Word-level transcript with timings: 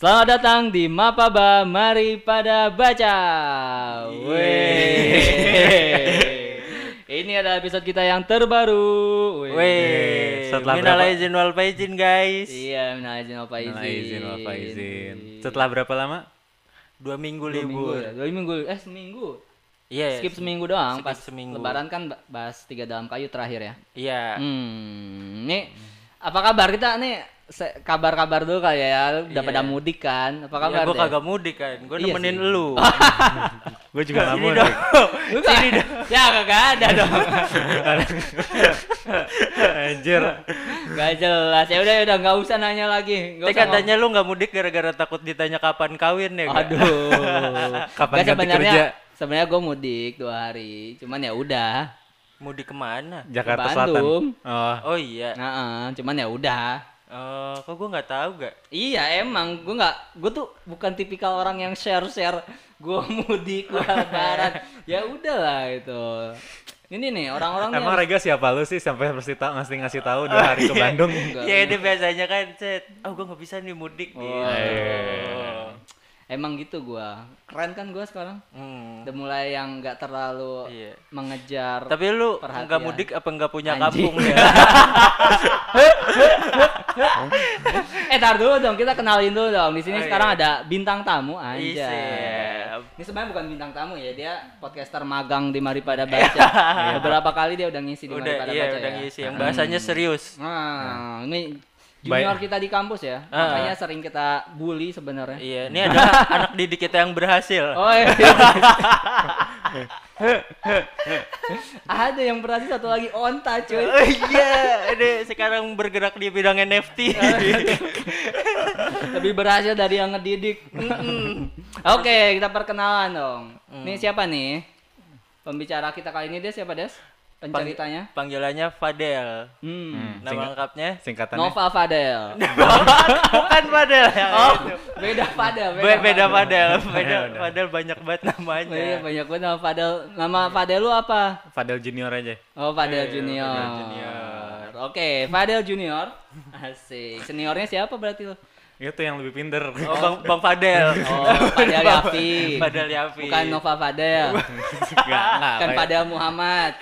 Selamat 0.00 0.40
datang 0.40 0.72
di 0.72 0.88
Mapaba, 0.88 1.60
mari 1.68 2.16
pada 2.16 2.72
baca. 2.72 3.16
Weh. 4.24 5.12
Ini 7.04 7.44
adalah 7.44 7.60
episode 7.60 7.84
kita 7.84 8.00
yang 8.00 8.24
terbaru. 8.24 9.44
Weh. 9.44 9.52
Weh, 9.52 10.48
setelah 10.48 10.80
minal 10.80 10.96
berapa- 10.96 11.12
izin 11.12 11.32
wal 11.36 11.52
faizin 11.52 11.92
guys. 11.92 12.48
Iya, 12.48 12.96
minal 12.96 13.20
izin 13.20 13.36
wal 13.36 13.50
faizin. 13.52 13.76
Minal 13.76 13.92
izin 13.92 14.20
wal 14.24 14.40
faizin. 14.40 15.16
Setelah 15.44 15.66
berapa 15.68 15.92
lama? 15.92 16.18
Dua 16.96 17.20
minggu 17.20 17.44
Dua 17.44 17.60
minggu 17.60 17.68
libur. 17.68 18.00
ya? 18.00 18.10
Dua 18.16 18.24
minggu, 18.24 18.54
eh 18.64 18.78
seminggu. 18.80 19.36
Iya. 19.92 20.16
Skip 20.16 20.32
seminggu 20.32 20.64
doang, 20.64 21.04
skip 21.04 21.12
pas 21.12 21.18
seminggu. 21.20 21.60
lebaran 21.60 21.92
kan 21.92 22.08
ba- 22.08 22.24
bahas 22.24 22.64
tiga 22.64 22.88
dalam 22.88 23.04
kayu 23.04 23.28
terakhir 23.28 23.60
ya. 23.60 23.74
Iya. 23.92 24.22
Hmm, 24.40 25.44
nih 25.44 25.68
apa 26.16 26.38
kabar 26.40 26.72
kita 26.72 26.96
nih? 26.96 27.20
Se- 27.50 27.82
Kabar-kabar 27.82 28.42
dulu 28.42 28.58
kali 28.58 28.78
ya, 28.80 29.26
udah 29.26 29.34
Iya. 29.36 29.42
pada 29.44 29.60
mudik 29.60 29.98
kan? 29.98 30.46
Apa 30.46 30.56
Ya, 30.56 30.62
kabar? 30.64 30.82
gua 30.82 30.94
deh? 30.94 31.00
kagak 31.02 31.22
mudik 31.22 31.56
kan. 31.56 31.76
Gua 31.84 31.96
Iya 31.98 32.06
nemenin 32.08 32.36
sih. 32.36 32.46
lu. 32.48 32.68
Gue 33.92 34.04
juga 34.06 34.20
nggak 34.22 34.36
Sini 34.36 34.46
mau. 34.46 34.54
dong. 34.54 34.72
Lu 35.28 35.40
kagak- 35.42 35.88
ya 36.06 36.22
kagak 36.32 36.62
ada 36.70 36.86
dong. 36.94 37.10
Anjir. 39.82 40.22
Gak 40.90 41.12
jelas. 41.16 41.66
Ya 41.66 41.78
udah 41.80 41.92
ya 41.92 42.02
udah 42.04 42.16
nggak 42.18 42.36
usah 42.38 42.56
nanya 42.56 42.86
lagi. 42.86 43.40
Tapi 43.40 43.50
katanya 43.52 43.94
lu 43.94 44.06
nggak 44.08 44.22
mudik 44.24 44.50
gara-gara 44.50 44.90
takut 44.92 45.20
ditanya 45.20 45.58
kapan 45.58 45.94
kawin 45.96 46.32
ya. 46.36 46.46
Aduh. 46.48 47.10
Kapan 47.98 48.14
Nggak, 48.16 48.26
ganti 48.26 48.42
sebenarnya 48.46 48.72
kerja? 48.72 48.84
sebenarnya 49.12 49.46
gue 49.46 49.60
mudik 49.60 50.12
dua 50.16 50.34
hari. 50.46 50.74
Cuman 50.96 51.20
ya 51.20 51.32
udah. 51.32 51.74
Mudik 52.38 52.66
ke 52.66 52.74
mana? 52.74 53.20
Jakarta 53.26 53.68
Bandung. 53.76 54.32
Selatan. 54.32 54.48
Oh, 54.48 54.74
Oh 54.86 54.96
iya. 54.96 55.34
Nah, 55.34 55.92
cuman 55.92 56.14
ya 56.16 56.26
udah. 56.26 56.80
Oh, 57.10 57.58
kok 57.66 57.74
gua 57.74 57.88
nggak 57.90 58.06
tahu 58.06 58.30
gak? 58.38 58.54
Iya 58.70 59.18
emang 59.18 59.66
gue 59.66 59.74
nggak 59.74 59.96
gue 60.14 60.30
tuh 60.30 60.46
bukan 60.62 60.94
tipikal 60.94 61.34
orang 61.34 61.58
yang 61.58 61.74
share 61.74 62.06
share 62.06 62.38
gue 62.78 62.98
mudik 63.18 63.66
gue 63.66 63.82
lebaran 63.82 64.62
ya 64.86 65.02
udahlah 65.04 65.74
itu 65.74 66.02
ini 66.90 67.06
nih 67.10 67.30
orang-orang 67.30 67.70
emang 67.70 67.94
yang 67.94 67.98
Rega 68.02 68.18
siapa 68.18 68.50
lu 68.50 68.66
sih 68.66 68.82
sampai 68.82 69.14
harus 69.14 69.22
dita- 69.22 69.54
ngasih 69.54 69.78
ngasih 69.78 70.02
tahu 70.02 70.26
dua 70.26 70.42
hari 70.42 70.66
ke 70.66 70.74
Bandung? 70.74 71.06
Enggak. 71.06 71.46
Ya 71.46 71.56
ini 71.62 71.76
biasanya 71.78 72.26
kan, 72.26 72.50
set. 72.58 72.82
Oh, 73.06 73.14
gua 73.14 73.30
nggak 73.30 73.38
bisa 73.38 73.62
nih 73.62 73.78
mudik 73.78 74.10
nih. 74.10 74.26
Oh. 74.26 74.42
Iya. 74.42 75.59
Emang 76.30 76.54
gitu 76.54 76.78
gue 76.80 77.08
keren 77.44 77.74
kan 77.74 77.90
gue 77.90 78.04
sekarang 78.04 78.38
Hmm. 78.50 79.02
udah 79.02 79.10
mulai 79.12 79.50
yang 79.50 79.82
nggak 79.82 79.98
terlalu 79.98 80.70
Iya. 80.70 80.92
mengejar 81.10 81.80
Tapi 81.84 82.06
lu 82.08 82.38
nggak 82.38 82.80
mudik 82.80 83.10
apa 83.10 83.26
nggak 83.28 83.50
punya 83.50 83.74
Anjing. 83.74 84.06
kampung 84.06 84.14
ya? 84.16 84.36
eh 88.08 88.18
tar 88.18 88.34
dulu 88.36 88.58
dong 88.58 88.74
kita 88.74 88.92
kenalin 88.92 89.30
dulu 89.30 89.48
dong 89.48 89.72
di 89.72 89.82
sini 89.82 89.98
Oh, 89.98 90.02
sekarang 90.02 90.28
iya. 90.30 90.36
ada 90.36 90.50
bintang 90.64 91.02
tamu 91.02 91.34
aja 91.36 91.58
Iya. 91.60 91.90
ini 92.94 93.02
sebenarnya 93.02 93.30
bukan 93.30 93.44
bintang 93.48 93.70
tamu 93.72 93.94
ya 93.94 94.12
dia 94.12 94.32
podcaster 94.58 95.02
magang 95.02 95.50
di 95.50 95.58
Mari 95.58 95.80
Pada 95.80 96.04
Baca 96.04 96.40
beberapa 96.96 97.30
kali 97.32 97.54
dia 97.54 97.66
udah 97.66 97.80
ngisi 97.80 98.04
di 98.04 98.14
Mari 98.14 98.32
Pada 98.36 98.50
iya 98.50 98.64
Baca 98.64 98.76
udah 98.76 98.86
ya. 98.88 98.98
ngisi 99.00 99.20
yang 99.20 99.34
bahasanya 99.34 99.78
serius. 99.78 100.36
Nah, 100.36 101.22
ini 101.24 101.58
junior 102.00 102.36
kita 102.40 102.56
di 102.56 102.68
kampus 102.72 103.04
ya. 103.04 103.28
Ah. 103.28 103.60
Makanya 103.60 103.74
sering 103.76 104.00
kita 104.00 104.48
bully 104.56 104.92
sebenarnya. 104.92 105.38
Iya, 105.38 105.62
ini 105.68 105.80
adalah 105.84 106.12
anak 106.36 106.52
didik 106.56 106.80
kita 106.80 107.04
yang 107.04 107.12
berhasil. 107.12 107.64
Oh 107.76 107.92
iya. 107.92 108.08
Ada 111.88 112.20
yang 112.20 112.44
berarti 112.44 112.68
satu 112.68 112.88
lagi 112.88 113.08
onta 113.12 113.64
cuy. 113.64 113.84
Oh 113.84 114.04
iya, 114.04 114.92
ini 114.92 115.24
sekarang 115.24 115.64
bergerak 115.76 116.16
di 116.20 116.28
bidang 116.28 116.60
NFT. 116.60 117.16
Lebih 119.16 119.32
berhasil 119.32 119.72
dari 119.72 119.96
yang 119.96 120.12
ngedidik. 120.12 120.60
Oke, 121.84 122.36
kita 122.36 122.52
perkenalan 122.52 123.10
dong. 123.16 123.42
Mm. 123.72 123.84
Nih 123.88 123.96
siapa 123.96 124.28
nih? 124.28 124.60
Pembicara 125.40 125.88
kita 125.96 126.12
kali 126.12 126.28
ini 126.28 126.36
Des 126.44 126.52
siapa 126.52 126.76
Des? 126.76 126.92
Penceritanya? 127.40 128.04
Panggilannya 128.12 128.68
Fadel. 128.70 129.48
Hmm. 129.64 129.96
Hmm, 129.96 130.14
Nama 130.20 130.28
singkat- 130.28 130.44
singkatnya? 130.44 130.88
singkatannya. 131.00 131.40
Nova 131.40 131.64
Fadel. 131.66 132.20
Bukan 133.32 133.64
Fadel 133.66 134.06
yang 134.12 134.30
Oh, 134.30 134.52
itu. 134.52 134.74
beda 134.94 135.24
Fadel. 135.32 135.70
Be- 135.74 136.00
Beda 136.00 136.24
Fadel. 136.28 136.68
Beda 136.92 137.16
Ya. 137.26 137.38
Fadel 137.40 137.66
banyak 137.66 137.98
banget 137.98 138.22
namanya. 138.28 138.76
Iya, 138.76 138.96
banyak 139.00 139.24
banget 139.24 139.42
nama 139.42 139.58
Fadel. 139.58 139.90
Nama 140.12 140.40
Fadel 140.50 140.78
lu 140.78 140.90
apa? 140.90 141.22
Fadel 141.50 141.80
Junior 141.80 142.12
aja. 142.12 142.34
Oh, 142.52 142.70
Fadel 142.70 143.08
Iya, 143.08 143.10
Junior. 143.10 143.48
Fadel 143.50 143.72
Junior. 143.80 144.68
Oke, 144.82 145.08
Fadel 145.26 145.60
Junior. 145.62 146.06
Asik. 146.52 147.24
Seniornya 147.24 147.64
siapa 147.64 147.96
berarti 147.96 148.22
lu? 148.22 148.36
Itu 148.80 148.96
yang 148.96 149.20
lebih 149.20 149.36
pinter. 149.36 149.60
Oh, 149.84 149.92
Bang 149.94 150.14
Bang 150.24 150.40
Fadel. 150.40 150.88
Oh, 151.12 151.28
Fadel 151.52 151.84
Yafi. 151.84 152.56
Fadel 152.56 152.88
Yafi. 152.88 153.28
Bukan 153.28 153.44
Nova 153.46 153.72
Fadel. 153.76 154.32
Enggak, 155.04 155.24
enggak. 155.36 155.56
kan 155.60 155.68
Fadel 155.76 156.02
Muhammad. 156.08 156.72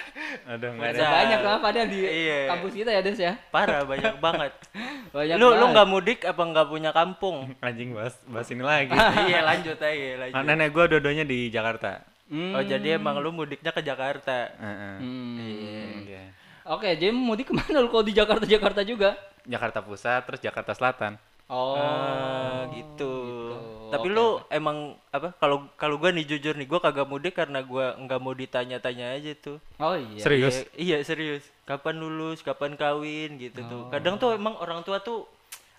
Aduh, 0.46 0.70
enggak 0.72 0.94
Ada 0.94 1.04
banyak 1.10 1.40
lah 1.42 1.56
Fadel 1.58 1.86
di 1.90 1.98
Iya. 1.98 2.40
kampus 2.48 2.72
kita 2.72 2.90
ya, 2.94 3.00
Des 3.02 3.18
ya. 3.18 3.32
Parah 3.50 3.82
banyak 3.82 4.14
banget. 4.24 4.52
Banyak 5.10 5.34
lu 5.34 5.42
lu 5.42 5.50
banget. 5.50 5.68
nggak 5.74 5.88
mudik 5.88 6.20
apa 6.22 6.38
nggak 6.40 6.66
punya 6.68 6.90
kampung? 6.92 7.36
Anjing 7.58 7.90
bahas 7.90 8.14
bahas 8.24 8.46
ini 8.46 8.62
lagi. 8.62 8.94
iya 9.26 9.40
lanjut 9.42 9.74
aja 9.76 9.90
lanjut. 10.22 10.34
Nah, 10.38 10.42
nenek 10.46 10.70
gua 10.70 10.84
dua-duanya 10.86 11.26
di 11.26 11.50
Jakarta. 11.50 11.98
Hmm. 12.30 12.54
Oh 12.54 12.62
jadi 12.62 12.94
emang 12.94 13.18
lu 13.18 13.34
mudiknya 13.34 13.74
ke 13.74 13.82
Jakarta. 13.82 14.54
Heeh. 14.54 14.94
Hmm. 15.02 16.06
Iya. 16.06 16.24
Oke, 16.68 16.94
jadi 16.94 17.10
mudik 17.10 17.50
ke 17.50 17.54
mana 17.56 17.82
lu 17.82 17.88
kalau 17.88 18.06
di 18.06 18.14
Jakarta 18.14 18.46
Jakarta 18.46 18.86
juga? 18.86 19.18
Jakarta 19.42 19.82
Pusat 19.82 20.20
terus 20.22 20.40
Jakarta 20.40 20.70
Selatan. 20.70 21.18
Oh, 21.48 21.80
Ah, 21.80 22.68
gitu. 22.76 23.12
Tapi 23.88 24.12
Oke, 24.12 24.16
lu 24.20 24.36
emang 24.52 25.00
apa? 25.08 25.32
Kalau 25.40 25.64
kalau 25.80 25.96
gua 25.96 26.12
nih 26.12 26.28
jujur 26.28 26.52
nih, 26.52 26.68
gua 26.68 26.76
kagak 26.76 27.08
mudik 27.08 27.32
karena 27.40 27.64
gua 27.64 27.96
nggak 27.96 28.20
mau 28.20 28.36
ditanya-tanya 28.36 29.16
aja 29.16 29.32
tuh. 29.32 29.56
Oh 29.80 29.96
iya. 29.96 30.20
Serius? 30.20 30.68
Iya, 30.76 30.76
iya 30.76 30.96
serius. 31.00 31.48
Kapan 31.64 31.96
lulus? 31.96 32.44
Kapan 32.44 32.76
kawin? 32.76 33.40
Gitu 33.40 33.64
tuh. 33.64 33.88
Kadang 33.88 34.20
tuh 34.20 34.36
emang 34.36 34.60
orang 34.60 34.84
tua 34.84 35.00
tuh 35.00 35.24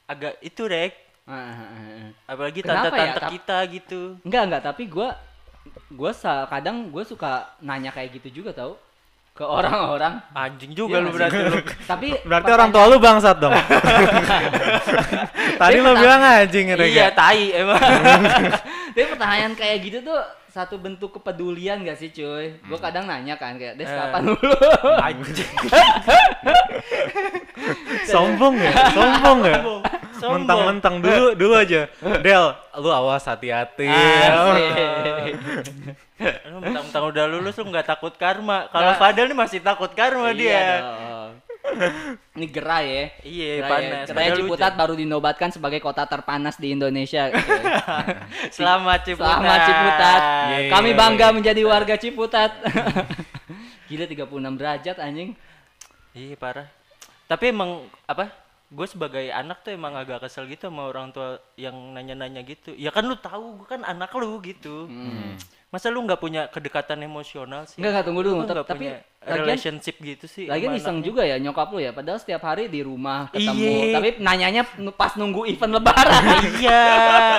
agak 0.09 0.41
itu 0.41 0.65
rek. 0.65 0.97
Ah, 1.29 1.53
ah. 1.53 2.09
Apalagi 2.25 2.65
ya? 2.65 2.73
tante-tante 2.73 3.21
Tap- 3.21 3.33
kita 3.37 3.57
gitu. 3.69 4.01
Enggak, 4.25 4.43
enggak, 4.49 4.63
tapi 4.73 4.83
gua 4.89 5.13
gua 5.93 6.09
kadang 6.49 6.89
gue 6.89 7.03
suka 7.05 7.53
nanya 7.61 7.93
kayak 7.93 8.17
gitu 8.17 8.41
juga 8.41 8.57
tau 8.57 8.73
ke 9.39 9.47
orang-orang. 9.47 10.19
Anjing 10.35 10.75
juga 10.75 10.99
Iya 10.99 11.07
lu 11.07 11.09
berarti 11.15 11.39
lu. 11.47 11.55
Tapi 11.87 12.07
Berarti 12.27 12.49
orang 12.51 12.69
tua 12.75 12.83
lu 12.91 12.99
bangsat 12.99 13.39
dong. 13.39 13.55
Tadi 15.59 15.79
pertama- 15.79 15.95
bilang 15.95 16.19
anjing 16.19 16.67
Rega. 16.75 16.91
Iya, 16.91 17.07
tai 17.15 17.55
emang. 17.55 17.79
Tapi 18.91 19.05
pertanyaan 19.15 19.55
kayak 19.55 19.77
gitu 19.79 20.03
tuh 20.03 20.19
satu 20.49 20.75
bentuk 20.75 21.13
kepedulian 21.13 21.81
gak 21.81 21.95
sih 21.95 22.09
cuy? 22.09 22.57
Gue 22.59 22.79
kadang 22.79 23.05
nanya 23.05 23.33
kan 23.33 23.55
kayak, 23.55 23.73
Des 23.73 23.85
Eh. 23.85 23.93
kapan? 23.93 24.21
Anjing. 24.99 25.53
Sombong 28.05 28.55
ya, 28.57 28.71
sombong 28.91 29.39
ya. 29.45 29.57
Sombong. 30.15 30.41
Mentang-mentang 30.41 30.95
dulu 30.99 31.25
dulu 31.33 31.53
aja. 31.55 31.85
Del, 32.19 32.45
lu 32.75 32.89
awas 32.89 33.23
hati-hati. 33.23 33.87
Asik. 33.87 35.35
Lu 36.49 36.57
mentang-mentang 36.59 37.03
udah 37.05 37.25
lulus 37.27 37.55
lu 37.55 37.69
nggak 37.69 37.87
takut 37.87 38.13
karma. 38.15 38.67
Kalau 38.67 38.97
Fadel 38.97 39.29
nih 39.29 39.37
masih 39.37 39.59
takut 39.61 39.91
karma 39.93 40.31
Iya 40.31 40.35
dia. 40.35 40.63
dong. 40.81 41.31
Ini 42.35 42.47
gerai 42.49 42.85
ya. 42.87 43.05
Iya, 43.23 43.51
panas. 43.67 43.81
ya. 43.81 43.99
Gerai 44.09 44.15
Padahal 44.15 44.37
Ciputat 44.39 44.73
baru 44.75 44.93
dinobatkan 44.95 45.49
sebagai 45.51 45.79
kota 45.83 46.03
terpanas 46.07 46.55
di 46.57 46.73
Indonesia. 46.73 47.29
cuy. 47.33 47.61
Selamat 48.51 48.99
Ciputat. 49.05 49.37
Selamat 49.39 49.59
Ciputat. 49.67 50.21
Yeay. 50.23 50.69
Kami 50.71 50.89
bangga 50.95 51.27
menjadi 51.35 51.61
warga 51.67 51.95
Ciputat. 51.99 52.51
Gila 53.89 54.05
36 54.05 54.59
derajat 54.59 54.97
anjing. 55.01 55.33
Iya 56.13 56.35
parah. 56.37 56.67
Tapi 57.29 57.53
emang 57.53 57.85
apa? 58.05 58.29
Gue 58.69 58.85
sebagai 58.85 59.33
anak 59.33 59.65
tuh 59.65 59.73
emang 59.73 59.97
agak 59.97 60.21
kesel 60.21 60.45
gitu 60.45 60.69
sama 60.69 60.85
orang 60.85 61.09
tua 61.09 61.41
yang 61.57 61.73
nanya-nanya 61.73 62.45
gitu. 62.45 62.77
Ya 62.77 62.93
kan 62.93 63.09
lu 63.09 63.17
tahu 63.17 63.61
gue 63.61 63.67
kan 63.67 63.81
anak 63.81 64.13
lu 64.13 64.37
gitu. 64.45 64.85
Masa 65.69 65.93
lu 65.93 66.01
nggak 66.01 66.17
punya 66.17 66.49
kedekatan 66.49 66.97
emosional 67.05 67.69
sih? 67.69 67.77
Enggak, 67.77 67.91
enggak 67.93 68.05
tunggu 68.09 68.21
dulu. 68.25 68.41
Lu 68.41 68.41
Tapi, 68.41 68.57
nggak 68.57 68.65
tapi 68.65 68.79
punya 68.81 68.95
lagian, 69.21 69.37
relationship 69.45 69.95
gitu 70.01 70.25
sih. 70.25 70.49
lagian 70.49 70.73
sama 70.73 70.81
iseng 70.81 70.97
juga 71.05 71.21
ya 71.21 71.37
nyokap 71.37 71.69
lu 71.69 71.77
ya. 71.77 71.93
Padahal 71.93 72.17
setiap 72.17 72.41
hari 72.41 72.73
di 72.73 72.81
rumah 72.81 73.29
ketemu. 73.29 73.53
Iya. 73.69 73.93
Tapi 73.93 74.07
nanyanya 74.17 74.63
pas 74.97 75.13
nunggu 75.13 75.45
event 75.45 75.77
lebaran. 75.77 76.23
Iya. 76.57 76.81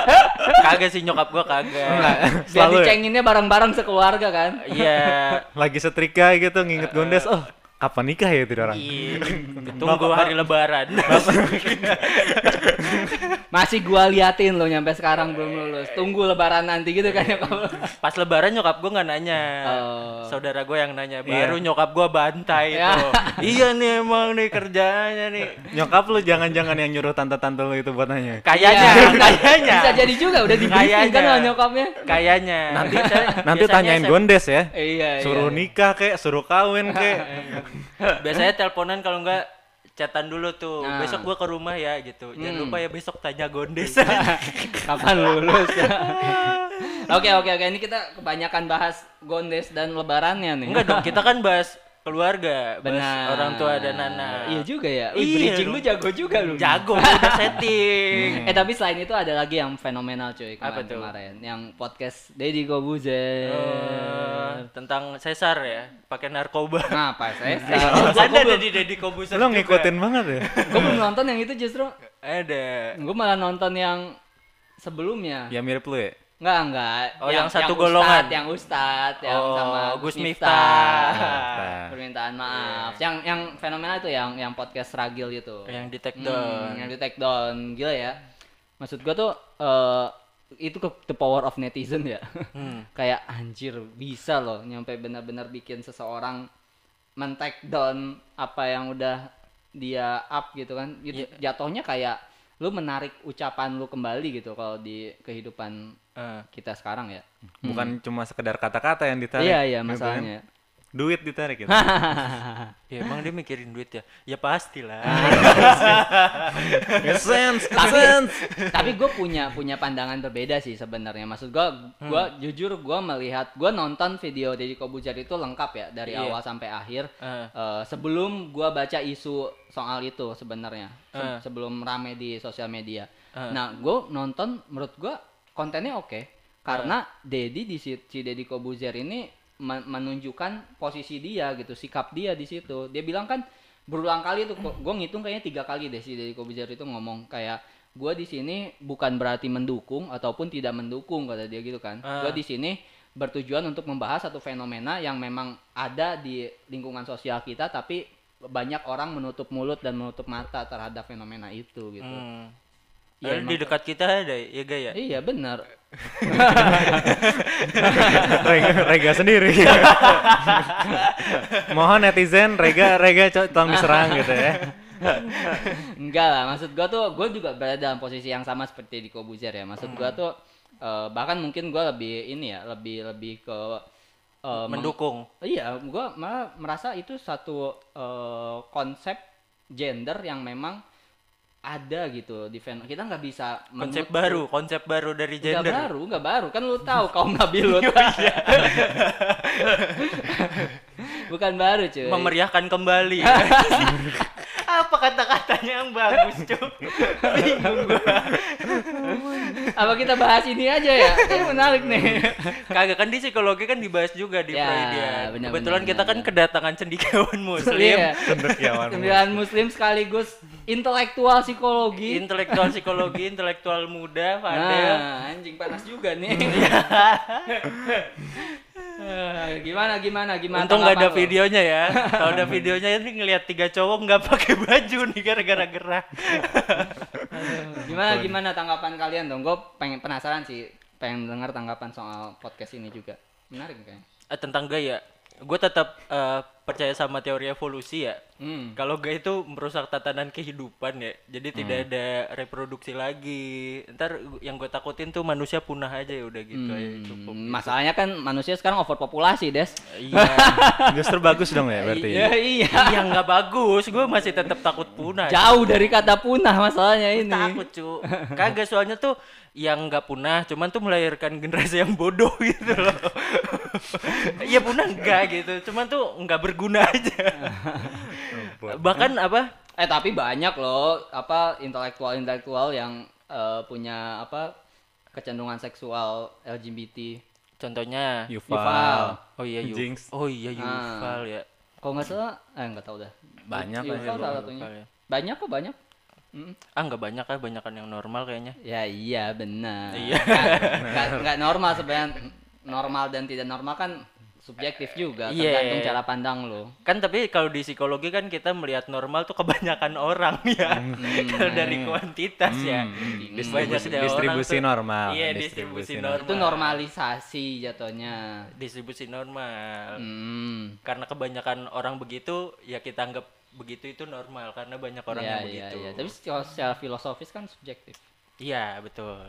kagak 0.70 0.94
sih 0.94 1.02
nyokap 1.02 1.34
gua 1.34 1.42
kagak. 1.42 1.90
Biar 1.90 2.46
Selalu 2.46 2.74
ya? 2.78 2.82
dicenginnya 2.86 3.22
bareng-bareng 3.26 3.72
sekeluarga 3.74 4.28
kan. 4.30 4.50
Iya. 4.70 5.02
Lagi 5.60 5.78
setrika 5.82 6.30
gitu 6.38 6.62
nginget 6.62 6.94
gondes. 6.94 7.26
Oh, 7.26 7.42
kapan 7.80 8.04
nikah 8.12 8.28
ya 8.28 8.44
itu 8.44 8.52
orang? 8.60 8.76
Iya. 8.76 9.16
Tunggu 9.80 10.06
hari 10.12 10.36
lebaran. 10.36 10.86
Masih 13.54 13.80
gua 13.80 14.06
liatin 14.06 14.60
lo 14.60 14.68
nyampe 14.68 14.92
sekarang 14.92 15.32
belum 15.32 15.50
lulus. 15.56 15.88
Tunggu 15.96 16.28
lebaran 16.28 16.68
nanti 16.68 16.92
gitu 16.92 17.08
kan 17.08 17.24
ya 17.24 17.40
kalau. 17.40 17.64
Pas 17.98 18.14
lebaran 18.20 18.52
nyokap 18.52 18.84
gue 18.84 18.90
nggak 18.92 19.08
nanya. 19.08 19.40
Oh. 19.64 20.22
Saudara 20.28 20.68
gue 20.68 20.76
yang 20.76 20.92
nanya. 20.92 21.24
Iya. 21.24 21.48
Baru 21.48 21.56
nyokap 21.56 21.90
gue 21.96 22.06
bantai 22.12 22.76
Ya. 22.76 23.00
tuh. 23.00 23.10
iya 23.40 23.72
nih 23.72 24.04
emang 24.04 24.36
nih 24.36 24.48
kerjaannya 24.52 25.26
nih. 25.32 25.46
Nyokap 25.80 26.04
lu 26.12 26.20
jangan-jangan 26.20 26.76
yang 26.76 26.90
nyuruh 26.92 27.16
tante-tante 27.16 27.64
lu 27.64 27.74
itu 27.80 27.90
buat 27.96 28.12
nanya. 28.12 28.44
Kayaknya, 28.44 28.90
Iya. 28.92 29.08
kayaknya. 29.16 29.76
Bisa 29.80 29.90
jadi 29.96 30.14
juga 30.20 30.38
udah 30.44 30.56
di 30.60 30.66
briefing 30.68 31.10
kan 31.10 31.22
sama 31.24 31.40
nyokapnya. 31.42 31.86
Kayaknya. 32.04 32.60
Nanti 32.76 32.96
Nanti 33.40 33.64
tanyain 33.66 34.04
gondes 34.04 34.44
ya. 34.46 34.68
Iya, 34.76 35.24
Suruh 35.24 35.48
iya. 35.48 35.56
nikah 35.56 35.92
kek, 35.96 36.20
suruh 36.20 36.44
kawin 36.44 36.92
kek. 36.92 37.18
Biasanya 38.24 38.52
teleponan 38.54 39.00
kalau 39.00 39.20
enggak 39.20 39.44
chatan 39.92 40.26
dulu 40.26 40.52
tuh. 40.52 40.82
Nah. 40.82 41.00
Besok 41.00 41.20
gua 41.22 41.36
ke 41.36 41.46
rumah 41.46 41.74
ya 41.74 42.00
gitu. 42.00 42.32
Jangan 42.32 42.54
Hmm. 42.56 42.62
lupa 42.64 42.76
ya 42.78 42.88
besok 42.88 43.20
tanya 43.20 43.46
gondes. 43.46 43.96
Kapan 44.86 45.16
lulus? 45.18 45.68
Oke 47.10 47.26
oke 47.28 47.50
oke 47.50 47.64
ini 47.66 47.76
kita 47.76 48.14
kebanyakan 48.14 48.70
bahas 48.70 49.02
gondes 49.20 49.74
dan 49.74 49.90
lebarannya 49.90 50.54
nih. 50.56 50.68
Enggak 50.70 50.84
dong, 50.86 51.02
kita 51.02 51.20
kan 51.20 51.42
bahas 51.42 51.74
keluarga, 52.00 52.80
Benar. 52.80 53.30
orang 53.30 53.52
tua 53.54 53.76
dan 53.76 53.92
anak. 53.94 54.48
Iya 54.48 54.60
juga 54.62 54.88
ya. 54.88 55.08
Wih, 55.12 55.20
Iya 55.20 55.34
bridging 55.52 55.68
lu 55.68 55.78
jago 55.78 56.08
juga 56.10 56.38
lu. 56.40 56.54
Jago, 56.56 56.96
udah 56.98 57.32
setting. 57.36 58.44
Eh 58.44 58.52
tapi 58.52 58.72
selain 58.72 58.98
itu 58.98 59.12
ada 59.12 59.32
lagi 59.34 59.56
yang 59.56 59.74
fenomenal 59.74 60.32
cuy 60.32 60.54
Apa 60.54 60.80
kemarin, 60.80 60.84
tuh? 60.84 60.96
kemarin 60.96 61.32
yang 61.40 61.60
podcast 61.74 62.32
Deddy 62.32 62.64
Kobuzer. 62.64 63.52
Eh, 63.52 64.52
tentang 64.70 65.16
Cesar 65.16 65.60
ya, 65.60 65.82
pakai 66.06 66.28
narkoba. 66.28 66.80
Nah, 66.90 67.14
pas 67.14 67.32
saya 67.32 67.60
Ada 68.16 68.38
ada 68.42 68.56
di 68.56 68.68
Deddy 68.68 68.96
Kobuser 68.96 69.36
Lu 69.36 69.46
juga. 69.46 69.56
ngikutin 69.56 69.96
banget 69.96 70.24
ya. 70.26 70.40
gue 70.66 70.80
belum 70.80 70.98
nonton 70.98 71.24
yang 71.26 71.38
itu 71.38 71.52
justru. 71.54 71.84
Ada. 72.18 72.96
Gue 72.96 73.14
malah 73.14 73.36
nonton 73.36 73.72
yang 73.72 74.16
sebelumnya. 74.76 75.48
Ya 75.48 75.60
mirip 75.60 75.84
lu 75.84 75.96
ya. 75.96 76.12
Enggak, 76.40 76.58
enggak. 76.64 77.04
Oh, 77.20 77.28
yang 77.28 77.46
satu 77.46 77.76
Ustadz, 77.76 77.82
golongan. 77.84 78.24
yang 78.26 78.46
Ustad, 78.48 79.14
yang 79.20 79.36
Oh, 79.38 79.52
sama 79.52 79.80
Gus 80.00 80.16
Miftah. 80.16 81.12
Miftah. 81.12 81.88
Permintaan 81.92 82.34
maaf. 82.34 82.92
Yang 82.96 83.14
yang 83.22 83.40
fenomenal 83.54 84.00
itu 84.00 84.08
yang 84.08 84.30
yang 84.34 84.52
podcast 84.52 84.96
Ragil 84.96 85.28
itu. 85.34 85.56
Yang 85.66 85.84
di 85.90 85.98
take 85.98 86.16
Hmm, 86.16 86.24
down. 86.24 86.70
yang 86.74 86.88
di 86.88 86.96
take 86.96 87.16
down. 87.16 87.76
Gila 87.76 87.92
ya. 87.92 88.12
Maksud 88.76 88.98
gua 89.00 89.12
tuh 89.12 89.30
eh 89.58 90.06
itu 90.58 90.76
ke 90.76 90.88
the 91.04 91.14
power 91.14 91.44
of 91.44 91.54
netizen 91.54 92.08
ya. 92.08 92.24
Hmm. 92.50 92.88
Kayak 92.98 93.20
anjir 93.28 93.76
bisa 93.92 94.40
loh 94.40 94.64
nyampe 94.64 94.96
benar-benar 94.96 95.46
bikin 95.46 95.78
seseorang 95.78 96.48
men-take 97.12 97.60
down 97.62 98.16
apa 98.34 98.64
yang 98.64 98.88
udah 98.88 99.28
dia 99.70 100.24
up 100.26 100.56
gitu 100.56 100.72
kan. 100.72 100.96
Itu 101.00 101.20
Iya. 101.20 101.52
jatuhnya 101.52 101.84
kayak 101.84 102.16
lu 102.60 102.68
menarik 102.68 103.16
ucapan 103.24 103.80
lu 103.80 103.88
kembali 103.88 104.40
gitu 104.40 104.52
kalau 104.52 104.76
di 104.76 105.16
kehidupan 105.24 105.96
Eh, 106.20 106.40
kita 106.50 106.74
sekarang 106.76 107.14
ya. 107.14 107.22
Bukan 107.64 108.02
cuma 108.04 108.26
sekedar 108.26 108.58
kata-kata 108.60 109.08
yang 109.08 109.22
ditarik. 109.22 109.46
Iya 109.46 109.60
iya 109.64 109.80
masalahnya. 109.80 110.44
Duit 110.90 111.22
ditarik 111.22 111.54
gitu. 111.56 111.70
ya 112.90 112.98
emang 112.98 113.20
dia 113.20 113.30
mikirin 113.30 113.70
duit 113.70 113.86
ya? 113.88 114.02
Ya 114.26 114.34
pastilah. 114.34 114.98
Sense, 117.16 117.66
tapi 117.68 117.94
sense. 117.94 118.34
tapi 118.68 118.90
gue 118.94 119.06
punya 119.10 119.50
punya 119.50 119.76
pandangan 119.76 120.18
berbeda 120.20 120.58
sih 120.58 120.74
sebenarnya 120.74 121.24
maksud 121.24 121.50
gue 121.50 121.66
gua 122.02 122.22
Hmm. 122.26 122.38
jujur 122.40 122.74
gue 122.76 122.98
melihat 123.00 123.54
gue 123.54 123.70
nonton 123.70 124.18
video 124.18 124.52
Deddy 124.52 124.74
Kobuzer 124.74 125.14
itu 125.14 125.32
lengkap 125.32 125.70
ya 125.72 125.86
dari 125.90 126.12
Iya. 126.12 126.26
awal 126.26 126.40
sampai 126.40 126.68
akhir 126.68 127.04
Eh, 127.16 127.46
Eh, 127.50 127.82
sebelum 127.84 128.50
gue 128.50 128.66
baca 128.66 128.98
isu 128.98 129.36
soal 129.68 130.02
itu 130.02 130.34
sebenarnya 130.34 130.90
Se- 131.06 131.18
Eh. 131.18 131.38
sebelum 131.40 131.80
rame 131.80 132.14
di 132.14 132.36
sosial 132.36 132.66
media 132.66 133.06
Eh. 133.30 133.50
nah 133.50 133.70
gue 133.72 133.96
nonton 134.08 134.58
menurut 134.66 134.94
gue 134.96 135.14
kontennya 135.52 135.94
oke 135.94 136.20
karena 136.60 137.00
Eh. 137.00 137.06
Dedi 137.24 137.62
di 137.64 137.76
si 137.76 137.94
Deddy 137.96 138.42
Kobuzer 138.42 138.92
ini 138.94 139.28
menunjukkan 139.60 140.80
posisi 140.80 141.20
dia 141.20 141.52
gitu 141.54 141.76
sikap 141.76 142.10
dia 142.10 142.32
di 142.32 142.48
situ 142.48 142.88
dia 142.88 143.04
bilang 143.04 143.28
kan 143.28 143.44
berulang 143.84 144.24
kali 144.24 144.46
tuh 144.46 144.56
gue 144.56 144.94
ngitung 144.96 145.20
kayaknya 145.20 145.42
tiga 145.44 145.62
kali 145.62 145.86
deh 145.86 146.00
si 146.00 146.16
Deddy 146.16 146.32
Kobuzer 146.32 146.66
itu 146.66 146.82
ngomong 146.82 147.28
kayak 147.28 147.60
gue 147.90 148.12
di 148.14 148.24
sini 148.24 148.70
bukan 148.78 149.18
berarti 149.18 149.50
mendukung 149.50 150.08
ataupun 150.08 150.46
tidak 150.46 150.72
mendukung 150.72 151.26
kata 151.26 151.44
dia 151.44 151.58
gitu 151.58 151.76
kan 151.76 151.98
Ah. 152.00 152.22
gue 152.24 152.32
di 152.32 152.44
sini 152.46 152.78
bertujuan 153.10 153.66
untuk 153.66 153.90
membahas 153.90 154.30
satu 154.30 154.38
fenomena 154.38 155.02
yang 155.02 155.18
memang 155.18 155.58
ada 155.74 156.14
di 156.14 156.46
lingkungan 156.70 157.02
sosial 157.02 157.42
kita 157.42 157.66
tapi 157.66 158.06
banyak 158.40 158.86
orang 158.86 159.12
menutup 159.12 159.50
mulut 159.50 159.82
dan 159.82 159.98
menutup 159.98 160.24
mata 160.24 160.62
terhadap 160.64 161.04
fenomena 161.04 161.50
itu 161.50 161.90
gitu 161.92 162.06
hmm. 162.06 162.46
Iya, 163.20 163.36
Padahal 163.36 163.52
di 163.52 163.56
dekat 163.60 163.82
kita 163.84 164.04
ada 164.24 164.32
ya 164.32 164.62
gaya. 164.64 164.90
iya 164.96 165.18
benar 165.20 165.60
Rega, 168.46 168.74
Rega 168.86 169.12
sendiri. 169.12 169.52
Mohon 171.74 172.06
netizen, 172.06 172.54
Rega, 172.54 172.94
Rega 172.94 173.26
tolong 173.50 173.74
diserang 173.74 174.14
gitu 174.14 174.32
ya. 174.32 174.54
enggak 175.96 176.28
lah 176.28 176.44
maksud 176.44 176.76
gua 176.76 176.84
tuh 176.84 177.16
gue 177.16 177.40
juga 177.40 177.56
berada 177.56 177.80
dalam 177.80 177.96
posisi 177.96 178.28
yang 178.28 178.44
sama 178.44 178.68
seperti 178.68 179.00
di 179.00 179.08
Kobuzer 179.08 179.48
ya 179.48 179.64
maksud 179.64 179.96
gua 179.96 180.12
tuh 180.12 180.36
eh, 180.76 181.08
bahkan 181.08 181.40
mungkin 181.40 181.72
gua 181.72 181.88
lebih 181.88 182.28
ini 182.28 182.52
ya 182.52 182.68
lebih 182.68 183.08
lebih 183.08 183.40
ke 183.40 183.58
meng- 184.44 184.76
Mendukung. 184.76 185.24
Iya, 185.40 185.80
gua 185.88 186.12
malah 186.20 186.52
merasa 186.60 186.92
itu 186.92 187.16
satu 187.16 187.80
eh, 187.96 188.58
konsep 188.68 189.16
gender 189.72 190.20
yang 190.20 190.44
memang 190.44 190.84
ada 191.60 192.08
gitu 192.08 192.48
di 192.48 192.56
fen 192.56 192.80
kita 192.82 193.04
nggak 193.04 193.20
bisa 193.20 193.60
Konsep 193.68 194.08
mengut- 194.08 194.14
baru, 194.14 194.42
konsep 194.48 194.80
baru 194.82 195.12
dari 195.12 195.36
nggak 195.36 195.60
gender. 195.60 195.72
baru 195.74 196.00
nggak 196.08 196.24
baru 196.24 196.46
kan 196.48 196.62
lu 196.62 196.80
tahu 196.80 197.04
kaum 197.10 197.36
nabi 197.36 197.60
lu 197.60 197.76
bukan 201.30 201.52
baru 201.54 201.84
cuy 201.86 202.08
Memeriahkan 202.08 202.64
kembali. 202.66 203.20
Apa 204.70 204.96
kata-katanya 205.00 205.72
yang 205.76 205.90
bagus, 205.90 206.36
Cuk? 206.46 206.70
Bingung 207.36 207.78
gua. 207.84 208.16
apa 209.72 209.92
kita 209.94 210.14
bahas 210.14 210.44
ini 210.44 210.66
aja 210.66 210.92
ya 210.92 211.12
ini 211.26 211.44
menarik 211.44 211.82
nih 211.82 212.02
Kagak 212.66 212.96
kan 212.96 213.08
di 213.08 213.18
psikologi 213.18 213.64
kan 213.64 213.76
dibahas 213.76 214.12
juga 214.12 214.40
di 214.40 214.52
Ya, 214.52 214.62
Freudian. 214.62 215.24
benar, 215.32 215.48
Kebetulan 215.50 215.82
kita 215.84 216.02
kan 216.04 216.18
kedatangan 216.20 216.74
cendekiawan 216.76 217.38
muslim. 217.40 217.96
Iya. 217.98 218.14
Cendekiawan. 218.16 218.88
sembilan 218.90 219.28
muslim 219.32 219.66
sekaligus 219.68 220.38
intelektual 220.64 221.42
psikologi 221.42 222.14
Intelektual 222.16 222.70
psikologi, 222.70 223.22
intelektual 223.26 223.86
muda, 223.86 224.38
Fadel. 224.38 224.94
nah 224.94 225.30
anjing 225.30 225.56
panas 225.56 225.82
juga 225.82 226.14
nih 226.14 226.30
Iya. 226.36 226.78
gimana 229.60 229.96
gimana 229.98 230.32
gimana 230.36 230.62
Untung 230.68 230.80
nggak 230.84 230.96
ada 231.00 231.08
lo? 231.08 231.16
videonya 231.16 231.62
ya. 231.62 231.84
Kalau 232.12 232.30
ada 232.36 232.46
videonya 232.54 232.88
ini 233.00 233.10
ngelihat 233.16 233.48
tiga 233.48 233.66
cowok 233.72 233.98
nggak 234.06 234.22
pakai 234.28 234.54
baju 234.56 234.98
nih 235.10 235.22
gara-gara 235.24 235.66
gerah. 235.66 236.04
Gimana 237.88 238.12
gimana 238.20 238.48
tanggapan 238.52 238.94
kalian 239.00 239.26
dong? 239.26 239.40
Gue 239.42 239.56
pengen 239.80 239.98
penasaran 240.04 240.44
sih, 240.44 240.68
pengen 241.00 241.26
dengar 241.26 241.50
tanggapan 241.50 241.90
soal 241.90 242.36
podcast 242.38 242.76
ini 242.76 242.92
juga. 242.92 243.16
Menarik 243.50 243.80
kayaknya. 243.82 244.04
Eh, 244.30 244.38
tentang 244.38 244.70
gaya, 244.70 245.02
gue 245.40 245.58
tetap 245.58 245.96
eh, 246.06 246.40
percaya 246.60 246.92
sama 246.92 247.18
teori 247.18 247.48
evolusi 247.48 248.06
ya. 248.06 248.14
Hmm. 248.38 248.72
Kalau 248.72 248.96
gaya 248.96 249.18
itu 249.18 249.42
merusak 249.42 249.90
tatanan 249.90 250.30
kehidupan 250.30 250.96
ya, 250.96 251.12
jadi 251.26 251.48
tidak 251.50 251.76
Hmm. 251.76 251.86
ada 251.88 252.06
reproduksi 252.34 252.92
lagi. 252.94 253.44
Ntar 253.90 254.16
yang 254.38 254.54
gue 254.54 254.64
takutin 254.66 255.10
tuh 255.10 255.20
manusia 255.20 255.58
punah 255.58 255.90
aja 255.90 256.08
ya 256.08 256.24
udah 256.24 256.40
gitu 256.40 256.70
aja 256.70 256.88
cukup. 257.04 257.34
Hmm, 257.34 257.50
Masalahnya 257.50 257.92
kan 257.92 258.08
manusia 258.14 258.54
sekarang 258.54 258.80
overpopulasi, 258.80 259.50
Des. 259.50 259.74
Iya, 259.98 260.24
Justru 260.96 261.18
bagus 261.18 261.50
dong 261.50 261.68
ya 261.68 261.82
berarti. 261.82 262.08
Iya, 262.08 262.30
iya. 262.32 262.70
yang 262.94 263.10
nggak 263.10 263.26
bagus, 263.26 263.84
gue 263.86 264.04
masih 264.06 264.30
tetap 264.30 264.62
takut 264.62 264.86
punah. 264.88 265.26
Jauh 265.28 265.66
dari 265.66 265.90
kata 265.90 266.16
punah 266.16 266.54
masalahnya 266.54 267.12
ini. 267.12 267.28
takut 267.28 267.66
cu 267.66 267.88
kagak 268.32 268.64
soalnya 268.64 268.94
tuh 268.94 269.18
yang 269.50 269.90
nggak 269.90 270.06
punah 270.06 270.46
cuman 270.46 270.70
tuh 270.70 270.78
melahirkan 270.78 271.34
generasi 271.36 271.82
yang 271.82 271.92
bodoh 271.92 272.30
gitu 272.46 272.70
loh 272.70 272.94
iya 274.42 274.58
punah 274.58 274.86
enggak 274.86 275.22
gitu 275.30 275.70
cuman 275.70 275.86
tuh 275.86 276.02
nggak 276.18 276.40
berguna 276.40 276.82
aja 276.82 277.18
bahkan 278.76 279.16
apa 279.16 279.56
Eh 279.74 279.88
tapi 279.88 280.12
banyak 280.12 280.52
loh 280.54 281.08
apa 281.08 281.56
intelektual-intelektual 281.58 282.68
yang 282.68 283.00
eh, 283.26 283.60
punya 283.64 284.20
apa 284.20 284.52
kecenderungan 285.10 285.56
seksual 285.56 286.28
LGBT. 286.44 287.16
contohnya 287.56 288.28
Yuval. 288.28 288.60
Yuval. 288.60 289.02
oh 289.40 289.46
iya 289.46 289.60
Yu- 289.64 289.72
Jinx. 289.72 290.12
oh 290.12 290.28
iya 290.28 290.52
Yuval 290.52 291.24
ya 291.24 291.40
Kalau 291.80 291.96
nggak 291.96 292.06
salah, 292.06 292.36
eh 292.52 292.66
nggak 292.68 292.84
tahu 292.84 293.00
dah. 293.00 293.08
Banyak 293.42 293.82
Yuval 293.82 294.04
ya, 294.04 294.20
salah 294.20 294.36
satunya. 294.36 294.60
Yuval 294.60 294.72
ya. 294.74 294.84
Banyak 295.08 295.34
kok 295.34 295.48
banyak. 295.48 295.74
Mm. 296.30 296.52
ah 296.54 296.82
nggak 296.84 297.00
banyak 297.00 297.24
kan 297.26 297.36
banyakan 297.40 297.74
yang 297.74 297.88
normal 297.90 298.22
kayaknya 298.22 298.54
Ya 298.60 298.84
iya 298.84 299.32
benar. 299.32 299.96
Iya. 299.96 300.20
Nggak 301.18 301.38
normal 301.40 301.72
sebenarnya 301.72 302.20
normal 302.62 303.08
dan 303.08 303.24
tidak 303.24 303.44
normal 303.44 303.74
kan 303.74 303.92
subjektif 304.38 304.90
juga, 304.94 305.28
Iya. 305.28 305.52
tergantung 305.52 305.80
cara 305.84 306.00
pandang 306.02 306.38
lo. 306.42 306.72
kan 306.80 306.96
tapi 306.96 307.28
kalau 307.28 307.46
di 307.46 307.60
psikologi 307.60 308.08
kan 308.08 308.24
kita 308.26 308.50
melihat 308.50 308.88
normal 308.88 309.22
tuh 309.22 309.32
kebanyakan 309.34 309.94
orang 309.94 310.40
ya 310.50 310.80
Kalau 311.28 311.52
dari 311.52 311.84
kuantitas 311.84 312.56
ya 312.58 312.82
Hmm, 312.82 313.20
Banyak 313.20 313.36
distribusi, 313.36 313.86
dari 313.86 314.00
orang 314.00 314.08
distribusi 314.08 314.54
tuh- 314.54 314.64
normal. 314.64 315.08
iya 315.12 315.28
distribusi 315.30 315.92
normal 315.98 316.24
Itu 316.24 316.34
normalisasi 316.34 317.44
jatuhnya. 317.60 318.14
distribusi 318.54 319.04
normal 319.06 319.96
Hmm. 319.96 320.80
karena 320.80 321.04
kebanyakan 321.04 321.68
orang 321.68 321.96
begitu 321.96 322.56
ya 322.62 322.80
kita 322.80 323.04
anggap 323.04 323.28
begitu 323.52 323.88
itu 323.88 324.04
normal 324.04 324.50
karena 324.50 324.74
banyak 324.74 325.04
orang 325.04 325.20
Iya, 325.20 325.30
yang 325.30 325.36
iya, 325.36 325.46
begitu 325.68 325.76
iya. 325.76 325.90
Tapi 325.92 326.08
secara, 326.08 326.42
secara 326.44 326.74
filosofis 326.74 327.28
kan 327.28 327.44
subjektif. 327.44 327.94
iya 328.38 328.80
betul 328.80 329.20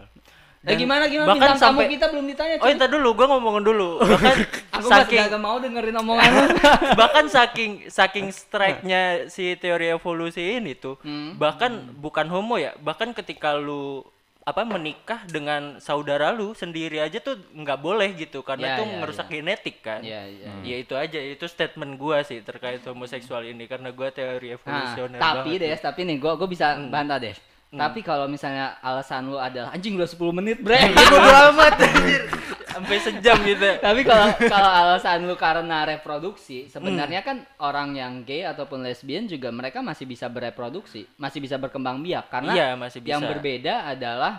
Nah, 0.61 0.71
Dan 0.71 0.77
gimana 0.77 1.03
gimana 1.07 1.25
bahkan 1.27 1.41
bintang 1.47 1.57
tamu 1.59 1.73
sampai- 1.75 1.89
kita 1.89 2.05
belum 2.07 2.25
ditanya. 2.27 2.53
oh 2.55 2.61
cuy. 2.61 2.71
itu 2.71 2.85
dulu 2.87 3.09
gua 3.11 3.27
ngomongin 3.27 3.63
dulu 3.65 3.89
bahkan 3.97 4.37
Aku 4.77 4.87
saking 4.87 5.19
gak 5.25 5.41
mau 5.41 5.57
dengerin 5.57 5.95
omongan 5.95 6.29
lu. 6.29 6.45
bahkan 7.01 7.25
saking 7.27 7.71
saking 7.87 8.27
strike-nya 8.29 9.01
si 9.25 9.53
teori 9.55 9.89
evolusi 9.89 10.37
ini 10.55 10.73
tuh 10.75 11.01
Hmm. 11.01 11.33
bahkan 11.35 11.71
bukan 11.95 12.27
homo 12.27 12.55
ya 12.55 12.77
bahkan 12.77 13.09
ketika 13.11 13.57
lu 13.57 14.05
apa 14.39 14.61
menikah 14.63 15.25
dengan 15.25 15.77
saudara 15.79 16.29
lu 16.29 16.53
sendiri 16.53 16.97
aja 16.99 17.17
tuh 17.17 17.41
nggak 17.51 17.77
boleh 17.79 18.13
gitu 18.15 18.41
karena 18.41 18.61
Ya, 18.63 18.73
itu 18.75 18.83
ya, 18.83 18.93
ngerusak 18.95 19.27
genetik 19.27 19.77
kan 19.79 20.01
Iya, 20.01 20.21
iya. 20.27 20.49
ya 20.63 20.75
itu 20.77 20.93
aja 20.93 21.19
itu 21.19 21.45
statement 21.47 21.93
gua 21.95 22.21
sih 22.21 22.37
terkait 22.39 22.81
homoseksual 22.81 23.45
ini 23.45 23.65
karena 23.65 23.89
gua 23.89 24.09
teori 24.09 24.49
Nah, 24.49 24.55
evolusioner 24.55 25.17
tapi 25.17 25.57
banget. 25.57 25.61
deh, 25.63 25.79
tapi 25.79 25.99
nih 26.03 26.17
gua 26.17 26.33
gua 26.35 26.45
bisa 26.45 26.73
Hmm. 26.75 26.89
bantah 26.89 27.17
deh. 27.17 27.33
Tapi 27.71 27.99
kalau 28.01 28.27
misalnya 28.27 28.75
alasan 28.79 29.25
lu 29.25 29.39
adalah 29.39 29.71
anjing 29.71 29.95
udah 29.95 30.05
10 30.05 30.19
menit, 30.33 30.59
bre. 30.59 30.91
bodo 30.91 31.17
amat 31.49 31.79
anjir 31.79 32.21
sampai 32.67 32.97
sejam 32.97 33.35
gitu 33.41 33.67
Tapi 33.77 34.01
kalau 34.01 34.27
kalau 34.41 34.67
alasan 34.69 35.23
lu 35.23 35.35
karena 35.35 35.83
reproduksi, 35.85 36.67
sebenarnya 36.67 37.19
Hmm. 37.19 37.27
kan 37.29 37.37
orang 37.61 37.89
yang 37.93 38.13
gay 38.21 38.43
ataupun 38.43 38.79
lesbian 38.81 39.23
juga 39.25 39.49
mereka 39.49 39.79
masih 39.79 40.03
bisa 40.03 40.27
bereproduksi, 40.27 41.07
masih 41.15 41.39
bisa 41.39 41.55
berkembang 41.55 41.99
biak 41.99 42.27
karena 42.27 42.51
Iya, 42.51 42.67
masih 42.75 42.99
yang 43.01 43.19
bisa. 43.19 43.29
berbeda 43.29 43.73
adalah 43.87 44.33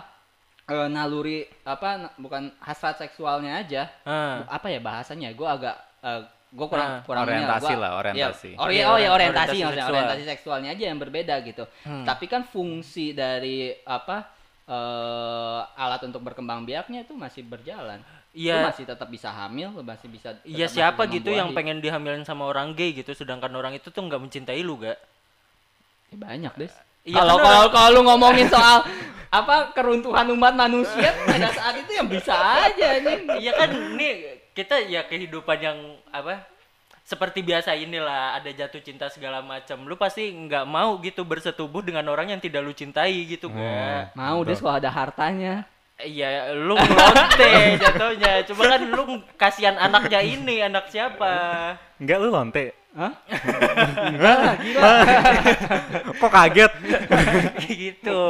eh, 0.63 0.87
naluri 0.87 1.43
apa 1.63 2.15
bukan 2.15 2.53
hasrat 2.57 2.95
seksualnya 2.97 3.59
aja. 3.59 3.89
Bu- 4.01 4.47
Apa 4.47 4.67
ya 4.67 4.79
bahasanya? 4.79 5.33
Gua 5.33 5.53
agak 5.53 5.75
eh, 6.01 6.21
gua 6.53 6.67
kurang 6.67 6.85
Ah, 6.87 6.99
kurang 7.01 7.23
orientasi 7.25 7.65
Gua- 7.67 7.81
lah, 7.81 7.91
orientasi. 7.97 8.49
Iya, 8.49 8.57
oh, 8.57 8.67
Iya, 8.67 8.77
iya, 8.77 8.85
oh 8.85 8.95
ya 8.95 9.09
ori- 9.09 9.09
orientasi, 9.19 9.49
orientasi 9.49 9.57
maksudnya 9.57 9.73
seksual. 9.75 9.91
orientasi 9.91 10.23
seksualnya 10.27 10.69
aja 10.71 10.83
yang 10.85 10.99
berbeda 10.99 11.35
gitu. 11.41 11.63
Hmm. 11.81 12.05
Tapi 12.05 12.25
kan 12.25 12.41
fungsi 12.43 13.11
dari 13.11 13.57
apa 13.83 14.29
eh, 14.63 15.59
alat 15.75 16.01
untuk 16.03 16.21
berkembang 16.21 16.63
biaknya 16.63 17.03
itu 17.03 17.11
masih 17.13 17.43
berjalan. 17.43 17.99
Iya. 18.31 18.57
Lu 18.57 18.65
masih 18.65 18.85
tetap 18.85 19.05
bisa 19.07 19.27
hamil, 19.29 19.69
lu 19.71 19.83
masih 19.83 20.07
bisa 20.07 20.33
Iya 20.41 20.65
siapa 20.65 21.03
gitu 21.05 21.29
yang 21.29 21.51
membuahi. 21.51 21.57
pengen 21.59 21.77
dihamilin 21.79 22.23
sama 22.23 22.45
orang 22.45 22.71
gay 22.71 22.93
gitu 22.93 23.11
sedangkan 23.11 23.51
orang 23.51 23.73
itu 23.73 23.87
tuh 23.87 23.99
nggak 23.99 24.17
mencintai 24.19 24.61
lu 24.61 24.79
gak? 24.79 24.95
Ya, 26.09 26.17
banyak 26.17 26.53
deh. 26.55 26.71
Iya, 27.03 27.19
Kalau 27.19 27.35
kalau 27.37 27.67
kalau 27.69 27.89
lu 27.91 28.01
ngomongin 28.03 28.47
soal 28.47 28.87
apa 29.33 29.69
keruntuhan 29.71 30.29
umat 30.29 30.53
manusia 30.55 31.11
pada 31.21 31.49
saat 31.51 31.75
itu 31.75 31.91
yang 31.91 32.07
bisa 32.07 32.31
aja 32.31 32.87
nih. 32.97 33.17
Iya 33.39 33.51
kan 33.53 33.69
ini 33.69 34.07
kita 34.51 34.79
ya 34.81 35.03
kehidupan 35.03 35.57
yang 35.59 35.77
apa 36.13 36.45
seperti 37.03 37.43
biasa 37.43 37.75
inilah 37.75 38.39
ada 38.39 38.47
jatuh 38.47 38.79
cinta 38.79 39.11
segala 39.11 39.43
macam. 39.43 39.83
Lu 39.83 39.99
pasti 39.99 40.31
nggak 40.31 40.63
mau 40.63 40.95
gitu 41.03 41.27
bersetubuh 41.27 41.83
dengan 41.83 42.07
orang 42.07 42.31
yang 42.31 42.39
tidak 42.39 42.63
lu 42.63 42.71
cintai 42.71 43.27
gitu 43.27 43.51
gak? 43.51 44.15
Mau 44.15 44.39
deh 44.47 44.55
kalau 44.55 44.79
ada 44.79 44.87
hartanya. 44.87 45.67
Iya, 45.99 46.55
lu 46.55 46.73
ngelonte 46.73 47.53
jatuhnya. 47.83 48.31
Cuma 48.47 48.63
kan 48.71 48.81
lu 48.81 49.03
kasihan 49.35 49.75
anaknya 49.77 50.19
ini, 50.23 50.63
anak 50.63 50.89
siapa? 50.89 51.33
Enggak 51.99 52.17
lu 52.23 52.27
lonte. 52.31 52.65
Hah? 52.93 53.13
Enggak. 54.09 54.53
Kok 56.23 56.31
kaget? 56.31 56.71
gitu. 57.83 58.23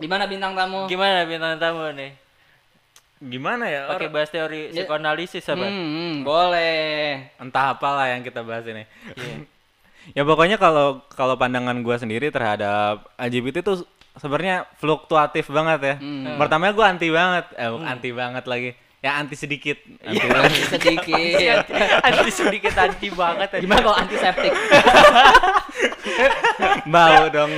Gimana 0.00 0.24
bintang 0.26 0.56
tamu? 0.56 0.88
Gimana 0.88 1.28
bintang 1.28 1.60
tamu 1.60 1.90
nih? 1.94 2.21
Gimana 3.22 3.64
ya? 3.66 3.86
Pakai 3.86 4.10
bahas 4.10 4.28
teori 4.28 4.68
Ya. 4.68 4.82
psikoanalisis 4.82 5.46
apa? 5.46 5.62
Hmm, 5.62 5.70
hmm, 5.70 6.14
boleh. 6.22 7.30
entah 7.38 7.70
apalah 7.70 8.10
yang 8.10 8.20
kita 8.20 8.42
bahas 8.42 8.66
ini. 8.66 8.82
Iya. 9.14 9.36
ya 10.18 10.22
pokoknya 10.26 10.58
kalau 10.58 11.00
kalau 11.08 11.38
pandangan 11.38 11.78
gua 11.80 11.94
sendiri 11.94 12.28
terhadap 12.28 13.06
LGBT 13.14 13.62
itu 13.62 13.86
sebenarnya 14.14 14.66
fluktuatif 14.76 15.46
banget 15.48 15.80
ya. 15.80 15.94
Hmm. 16.02 16.34
Pertamanya 16.34 16.74
gua 16.74 16.86
anti 16.90 17.08
banget, 17.08 17.46
eh 17.54 17.70
bukan 17.70 17.86
anti 17.86 18.10
banget 18.10 18.44
lagi. 18.44 18.70
Ya 18.98 19.18
anti 19.18 19.34
sedikit. 19.34 19.78
Anti 20.02 20.18
Iya. 20.18 20.30
banget. 20.30 20.50
Sedikit. 20.70 21.58
anti 22.06 22.30
sedikit 22.30 22.74
anti 22.74 23.08
banget 23.10 23.48
aja. 23.50 23.62
Gimana 23.62 23.80
kalau 23.82 23.98
antiseptik? 23.98 24.50
Bau 26.86 27.24
dong. 27.28 27.50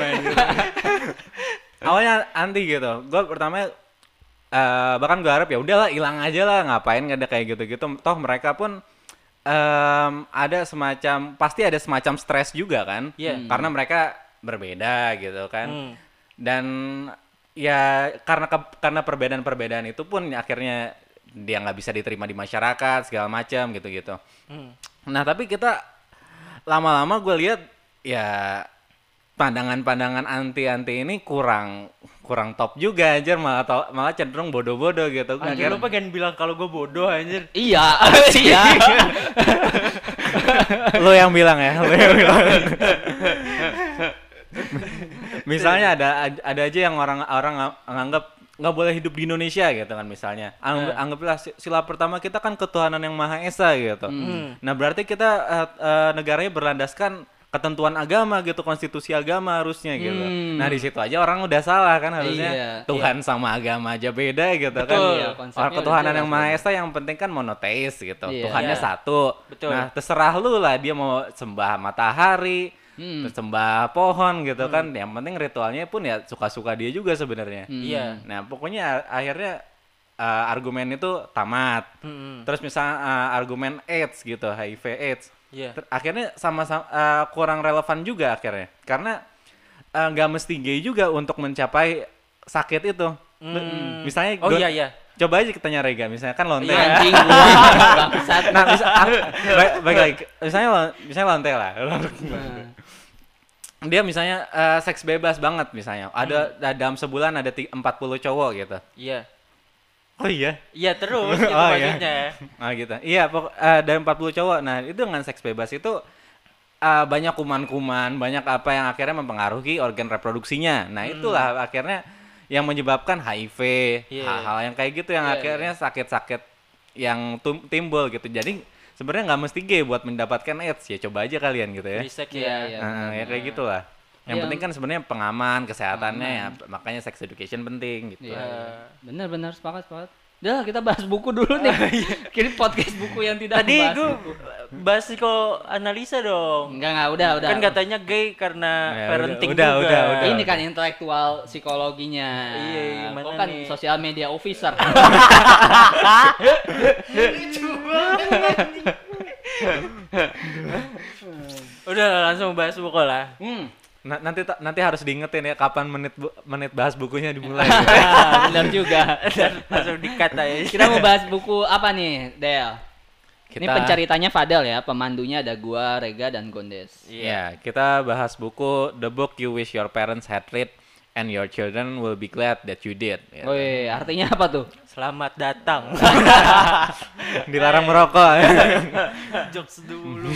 Awalnya 1.80 2.14
anti 2.32 2.60
gitu. 2.64 2.92
Gue 3.08 3.22
pertama 3.28 3.68
eh 4.54 4.94
bahkan 5.02 5.18
gue 5.18 5.32
harap 5.34 5.50
ya 5.50 5.58
udahlah 5.58 5.90
hilang 5.90 6.22
aja 6.22 6.46
lah 6.46 6.58
ngapain 6.62 7.02
nggak 7.02 7.18
ada 7.18 7.26
kayak 7.26 7.44
gitu-gitu. 7.58 7.86
Toh 7.98 8.16
mereka 8.22 8.54
pun 8.54 8.78
em, 9.42 10.12
ada 10.30 10.62
semacam 10.62 11.34
pasti 11.34 11.66
ada 11.66 11.74
semacam 11.82 12.14
stres 12.14 12.54
juga 12.54 12.86
kan. 12.86 13.10
Iya. 13.18 13.50
Karena 13.50 13.68
mereka 13.74 14.14
berbeda 14.38 15.18
gitu 15.18 15.50
kan. 15.50 15.66
Hmm. 15.66 15.92
Dan 16.38 16.64
ya 17.58 18.14
karena 18.22 18.46
ke- 18.46 18.78
karena 18.78 19.02
perbedaan-perbedaan 19.02 19.90
itu 19.90 20.06
pun 20.06 20.30
akhirnya 20.30 20.94
dia 21.34 21.58
nggak 21.58 21.74
bisa 21.74 21.90
diterima 21.90 22.30
di 22.30 22.34
masyarakat 22.38 23.10
segala 23.10 23.26
macam 23.26 23.74
gitu-gitu. 23.74 24.14
Hmm. 24.46 24.70
Nah 25.10 25.26
tapi 25.26 25.50
kita 25.50 25.82
lama-lama 26.62 27.18
gue 27.18 27.34
lihat 27.42 27.60
ya 28.06 28.62
pandangan-pandangan 29.34 30.30
anti-anti 30.30 31.02
ini 31.02 31.18
kurang 31.26 31.90
kurang 32.24 32.56
top 32.56 32.74
juga 32.74 33.14
anjir 33.14 33.36
malah 33.36 33.62
to- 33.62 33.92
malah 33.92 34.10
cenderung 34.10 34.48
bodoh-bodoh 34.48 35.06
gitu. 35.06 35.36
Anjir 35.36 35.68
lu 35.68 35.76
pengen 35.76 36.08
bilang 36.08 36.32
kalau 36.32 36.56
gue 36.56 36.64
bodoh 36.64 37.04
anjir. 37.06 37.44
iya, 37.52 38.00
iya. 38.34 38.62
lo 41.04 41.12
yang 41.12 41.28
bilang 41.30 41.60
ya, 41.60 41.78
lo 41.78 41.92
yang 41.92 42.12
bilang. 42.14 42.40
misalnya 45.44 45.94
ada 45.94 46.08
ada 46.34 46.60
aja 46.62 46.80
yang 46.80 46.96
orang 46.96 47.20
orang 47.22 47.54
nga- 47.54 47.76
nganggap 47.86 48.24
nggak 48.54 48.70
boleh 48.72 48.92
hidup 48.94 49.12
di 49.12 49.26
Indonesia 49.26 49.66
gitu 49.68 49.90
kan 49.90 50.06
misalnya. 50.06 50.54
Angg- 50.60 50.94
Anggaplah 50.94 51.36
si- 51.36 51.56
sila 51.58 51.82
pertama 51.82 52.22
kita 52.22 52.38
kan 52.38 52.54
ketuhanan 52.54 53.02
yang 53.02 53.12
maha 53.12 53.42
esa 53.42 53.74
gitu. 53.74 54.06
Nah 54.56 54.72
berarti 54.72 55.02
kita 55.02 55.28
eh, 55.44 55.68
eh, 55.76 56.10
negaranya 56.14 56.48
berlandaskan 56.48 57.26
ketentuan 57.54 57.94
agama 57.94 58.42
gitu, 58.42 58.66
konstitusi 58.66 59.14
agama 59.14 59.62
harusnya 59.62 59.94
gitu. 59.94 60.18
Hmm. 60.18 60.58
Nah 60.58 60.66
di 60.66 60.82
situ 60.82 60.98
aja 60.98 61.22
orang 61.22 61.46
udah 61.46 61.60
salah 61.62 61.94
kan 62.02 62.10
harusnya 62.10 62.50
Iya, 62.50 62.70
Tuhan 62.90 63.22
sama 63.22 63.54
agama 63.54 63.94
aja 63.94 64.10
beda 64.10 64.58
gitu 64.58 64.74
kan. 64.74 64.98
Iya, 64.98 65.38
konsepnya 65.38 65.62
Orang 65.62 65.72
udah 65.72 65.78
ketuhanan 65.86 66.14
yang 66.18 66.28
maha 66.28 66.48
esa 66.50 66.74
yang 66.74 66.90
penting 66.90 67.14
kan 67.14 67.30
monoteis 67.30 67.94
gitu. 67.94 68.26
Iya. 68.26 68.50
Tuhannya 68.50 68.74
Iya. 68.74 68.82
satu. 68.82 69.38
Betul. 69.46 69.70
Nah 69.70 69.86
terserah 69.94 70.34
lu 70.42 70.58
lah 70.58 70.74
dia 70.74 70.94
mau 70.98 71.22
sembah 71.30 71.78
matahari, 71.78 72.74
Hmm. 72.98 73.26
sembah 73.30 73.90
pohon 73.94 74.42
gitu 74.42 74.66
kan. 74.66 74.90
Yang 74.90 75.10
penting 75.14 75.34
ritualnya 75.38 75.86
pun 75.86 76.02
ya 76.02 76.26
suka-suka 76.26 76.74
dia 76.74 76.90
juga 76.90 77.14
sebenarnya. 77.14 77.70
Hmm. 77.70 77.82
Iya. 77.82 78.18
Nah 78.26 78.42
pokoknya 78.46 79.06
akhirnya 79.06 79.62
uh, 80.18 80.44
argumen 80.50 80.94
itu 80.94 81.10
tamat. 81.34 81.86
Hmm. 82.02 82.42
Terus 82.46 82.60
misalnya 82.62 82.94
uh, 82.98 83.28
argumen 83.38 83.82
AIDS 83.86 84.22
gitu, 84.22 84.46
HIV 84.46 84.84
AIDS. 84.98 85.26
Iya. 85.54 85.70
Ter- 85.70 85.86
akhirnya 85.86 86.34
sama-sama 86.34 86.82
uh, 86.90 87.24
kurang 87.30 87.62
relevan 87.62 88.02
juga 88.02 88.34
akhirnya. 88.34 88.66
Karena 88.82 89.22
uh, 89.94 90.08
nggak 90.10 90.28
mesti 90.34 90.54
gay 90.58 90.82
juga 90.82 91.08
untuk 91.08 91.38
mencapai 91.38 92.04
sakit 92.44 92.82
itu. 92.90 93.08
Hmm. 93.38 94.02
Misalnya 94.02 94.42
Oh 94.42 94.50
iya 94.50 94.68
iya. 94.68 94.88
Coba 95.14 95.38
aja 95.46 95.54
kita 95.54 95.70
nyari 95.70 95.94
Rega, 95.94 96.10
misalnya 96.10 96.34
kan 96.34 96.46
lonte. 96.50 96.74
Iya. 96.74 96.82
Anjing 96.98 97.14
bangsat. 97.14 98.44
Nah, 98.50 98.64
bisa, 98.66 98.84
ah, 98.90 99.06
baik, 99.46 99.72
baik 99.86 99.98
lagi. 100.02 100.14
Misalnya, 100.42 100.68
misalnya 101.06 101.28
lonte 101.30 101.50
lah. 101.54 101.70
Nah. 101.78 102.66
Dia 103.84 104.00
misalnya 104.02 104.48
eh, 104.50 104.78
seks 104.82 105.06
bebas 105.06 105.38
banget 105.38 105.70
misalnya. 105.70 106.10
Ada 106.10 106.58
da- 106.58 106.74
dalam 106.74 106.98
sebulan 106.98 107.30
ada 107.38 107.54
ti- 107.54 107.70
40 107.70 108.18
cowok 108.26 108.50
gitu. 108.58 108.78
Iya. 108.98 109.22
Oh 110.14 110.30
iya. 110.30 110.62
Iya 110.70 110.94
terus 110.94 111.34
gitu 111.42 111.50
Oh, 111.50 111.74
iya. 111.74 111.98
maksudnya. 111.98 112.16
Ah 112.56 112.70
gitu. 112.72 112.94
Iya, 113.02 113.22
pok 113.26 113.50
eh, 113.50 113.80
dari 113.82 113.98
40 113.98 114.30
cowok. 114.30 114.58
Nah, 114.62 114.76
itu 114.80 114.94
dengan 114.96 115.22
seks 115.22 115.42
bebas 115.42 115.70
itu 115.70 115.92
eh, 116.78 117.04
banyak 117.04 117.34
kuman-kuman, 117.34 118.14
banyak 118.14 118.44
apa 118.44 118.70
yang 118.70 118.86
akhirnya 118.86 119.16
mempengaruhi 119.18 119.82
organ 119.82 120.06
reproduksinya. 120.06 120.86
Nah, 120.86 121.04
itulah 121.08 121.58
akhirnya 121.58 122.06
yang 122.46 122.62
menyebabkan 122.62 123.18
HIV, 123.18 123.58
Iya. 124.06 124.22
hal-hal 124.22 124.58
yang 124.70 124.74
kayak 124.76 124.92
gitu 125.02 125.10
yang 125.16 125.26
Iya, 125.26 125.34
akhirnya 125.40 125.72
sakit-sakit 125.74 126.40
yang 126.94 127.40
tum- 127.42 127.64
timbul 127.66 128.06
gitu. 128.06 128.28
Jadi 128.28 128.60
sebenarnya 128.94 129.34
nggak 129.34 129.42
mesti 129.48 129.60
gay 129.64 129.82
buat 129.82 130.06
mendapatkan 130.06 130.54
AIDS 130.62 130.84
ya 130.86 130.98
coba 131.02 131.26
aja 131.26 131.42
kalian 131.42 131.74
gitu 131.74 131.88
ya. 131.88 132.02
Iya, 132.04 132.22
ya. 132.30 132.56
iya. 132.70 132.78
Nah, 132.78 133.10
ya 133.10 133.24
kayak 133.26 133.42
gitulah. 133.50 133.82
Yang 134.24 134.34
Iya. 134.34 134.42
penting 134.42 134.58
kan 134.58 134.70
sebenarnya 134.70 135.02
pengaman 135.02 135.60
kesehatannya 135.64 136.30
ya 136.30 136.46
makanya 136.66 137.00
sex 137.00 137.20
education 137.20 137.60
penting 137.62 138.12
gitu. 138.12 138.32
Iya. 138.32 138.88
Bener 139.00 139.28
bener 139.28 139.52
sepakat 139.52 139.84
sepakat. 139.84 140.08
Udah 140.36 140.60
kita 140.60 140.80
bahas 140.80 141.00
buku 141.02 141.28
dulu 141.30 141.56
nih. 141.56 141.72
Kini 142.34 142.52
podcast 142.52 142.92
buku 142.94 143.20
yang 143.22 143.36
tidak 143.36 143.64
Tadi 143.64 143.80
gue 143.80 144.08
buku. 144.14 144.32
bahas 144.78 145.04
psikoanalisa 145.04 146.20
dong. 146.20 146.76
Enggak 146.76 146.90
enggak 146.90 147.08
udah 147.10 147.28
udah. 147.36 147.48
Kan 147.48 147.60
katanya 147.62 147.96
gay 147.98 148.32
karena 148.34 148.72
Ya, 148.94 149.06
parenting 149.08 149.50
udah, 149.52 149.70
juga. 149.74 149.88
udah, 149.88 150.00
udah. 150.10 150.26
ini 150.28 150.42
kan 150.42 150.58
intelektual 150.58 151.28
psikologinya. 151.44 152.30
Iya, 152.60 152.82
gimana 153.08 153.24
Kok 153.24 153.32
kan 153.34 153.48
nih? 153.48 153.64
sosial 153.64 153.96
media 153.96 154.28
officer. 154.28 154.72
Udah 161.84 162.06
langsung 162.24 162.56
bahas 162.56 162.76
buku 162.76 162.96
lah. 162.98 163.36
hmm. 163.38 163.83
Na- 164.04 164.20
nanti 164.20 164.44
nanti 164.60 164.80
harus 164.84 165.00
diingetin 165.00 165.48
ya 165.48 165.56
kapan 165.56 165.88
menit 165.88 166.12
bu- 166.12 166.28
menit 166.44 166.76
bahas 166.76 166.92
bukunya 166.92 167.32
dimulai. 167.32 167.64
Benar 168.52 168.68
juga. 168.68 169.16
Langsung 169.72 169.96
dikat 169.96 170.36
aja. 170.36 170.60
Kita 170.76 170.92
mau 170.92 171.00
bahas 171.00 171.24
buku 171.24 171.64
apa 171.64 171.88
nih, 171.88 172.36
Del? 172.36 172.76
Ini 173.48 173.64
Kita- 173.64 173.76
penceritanya 173.80 174.28
Fadel 174.28 174.66
ya, 174.66 174.84
pemandunya 174.84 175.40
ada 175.40 175.56
gua, 175.56 176.02
Rega 176.02 176.28
dan 176.28 176.50
Gondes. 176.50 177.06
Iya, 177.06 177.54
kita 177.62 178.02
bahas 178.02 178.34
buku 178.34 178.90
The 178.98 179.06
Book 179.08 179.38
You 179.38 179.54
Wish 179.54 179.72
Your 179.72 179.86
Parents 179.86 180.26
Had 180.26 180.42
Read 180.50 180.74
and 181.14 181.30
Your 181.30 181.46
Children 181.46 182.02
Will 182.02 182.18
Be 182.18 182.26
Glad 182.26 182.66
That 182.66 182.82
You 182.82 182.98
Did. 182.98 183.22
gitu. 183.30 183.46
Woi, 183.46 183.86
artinya 183.86 184.26
apa 184.26 184.50
tuh? 184.50 184.66
Selamat 184.90 185.38
datang. 185.38 185.94
Dilarang 187.54 187.86
merokok. 187.86 188.32
Jokes 189.54 189.86
dulu 189.86 190.28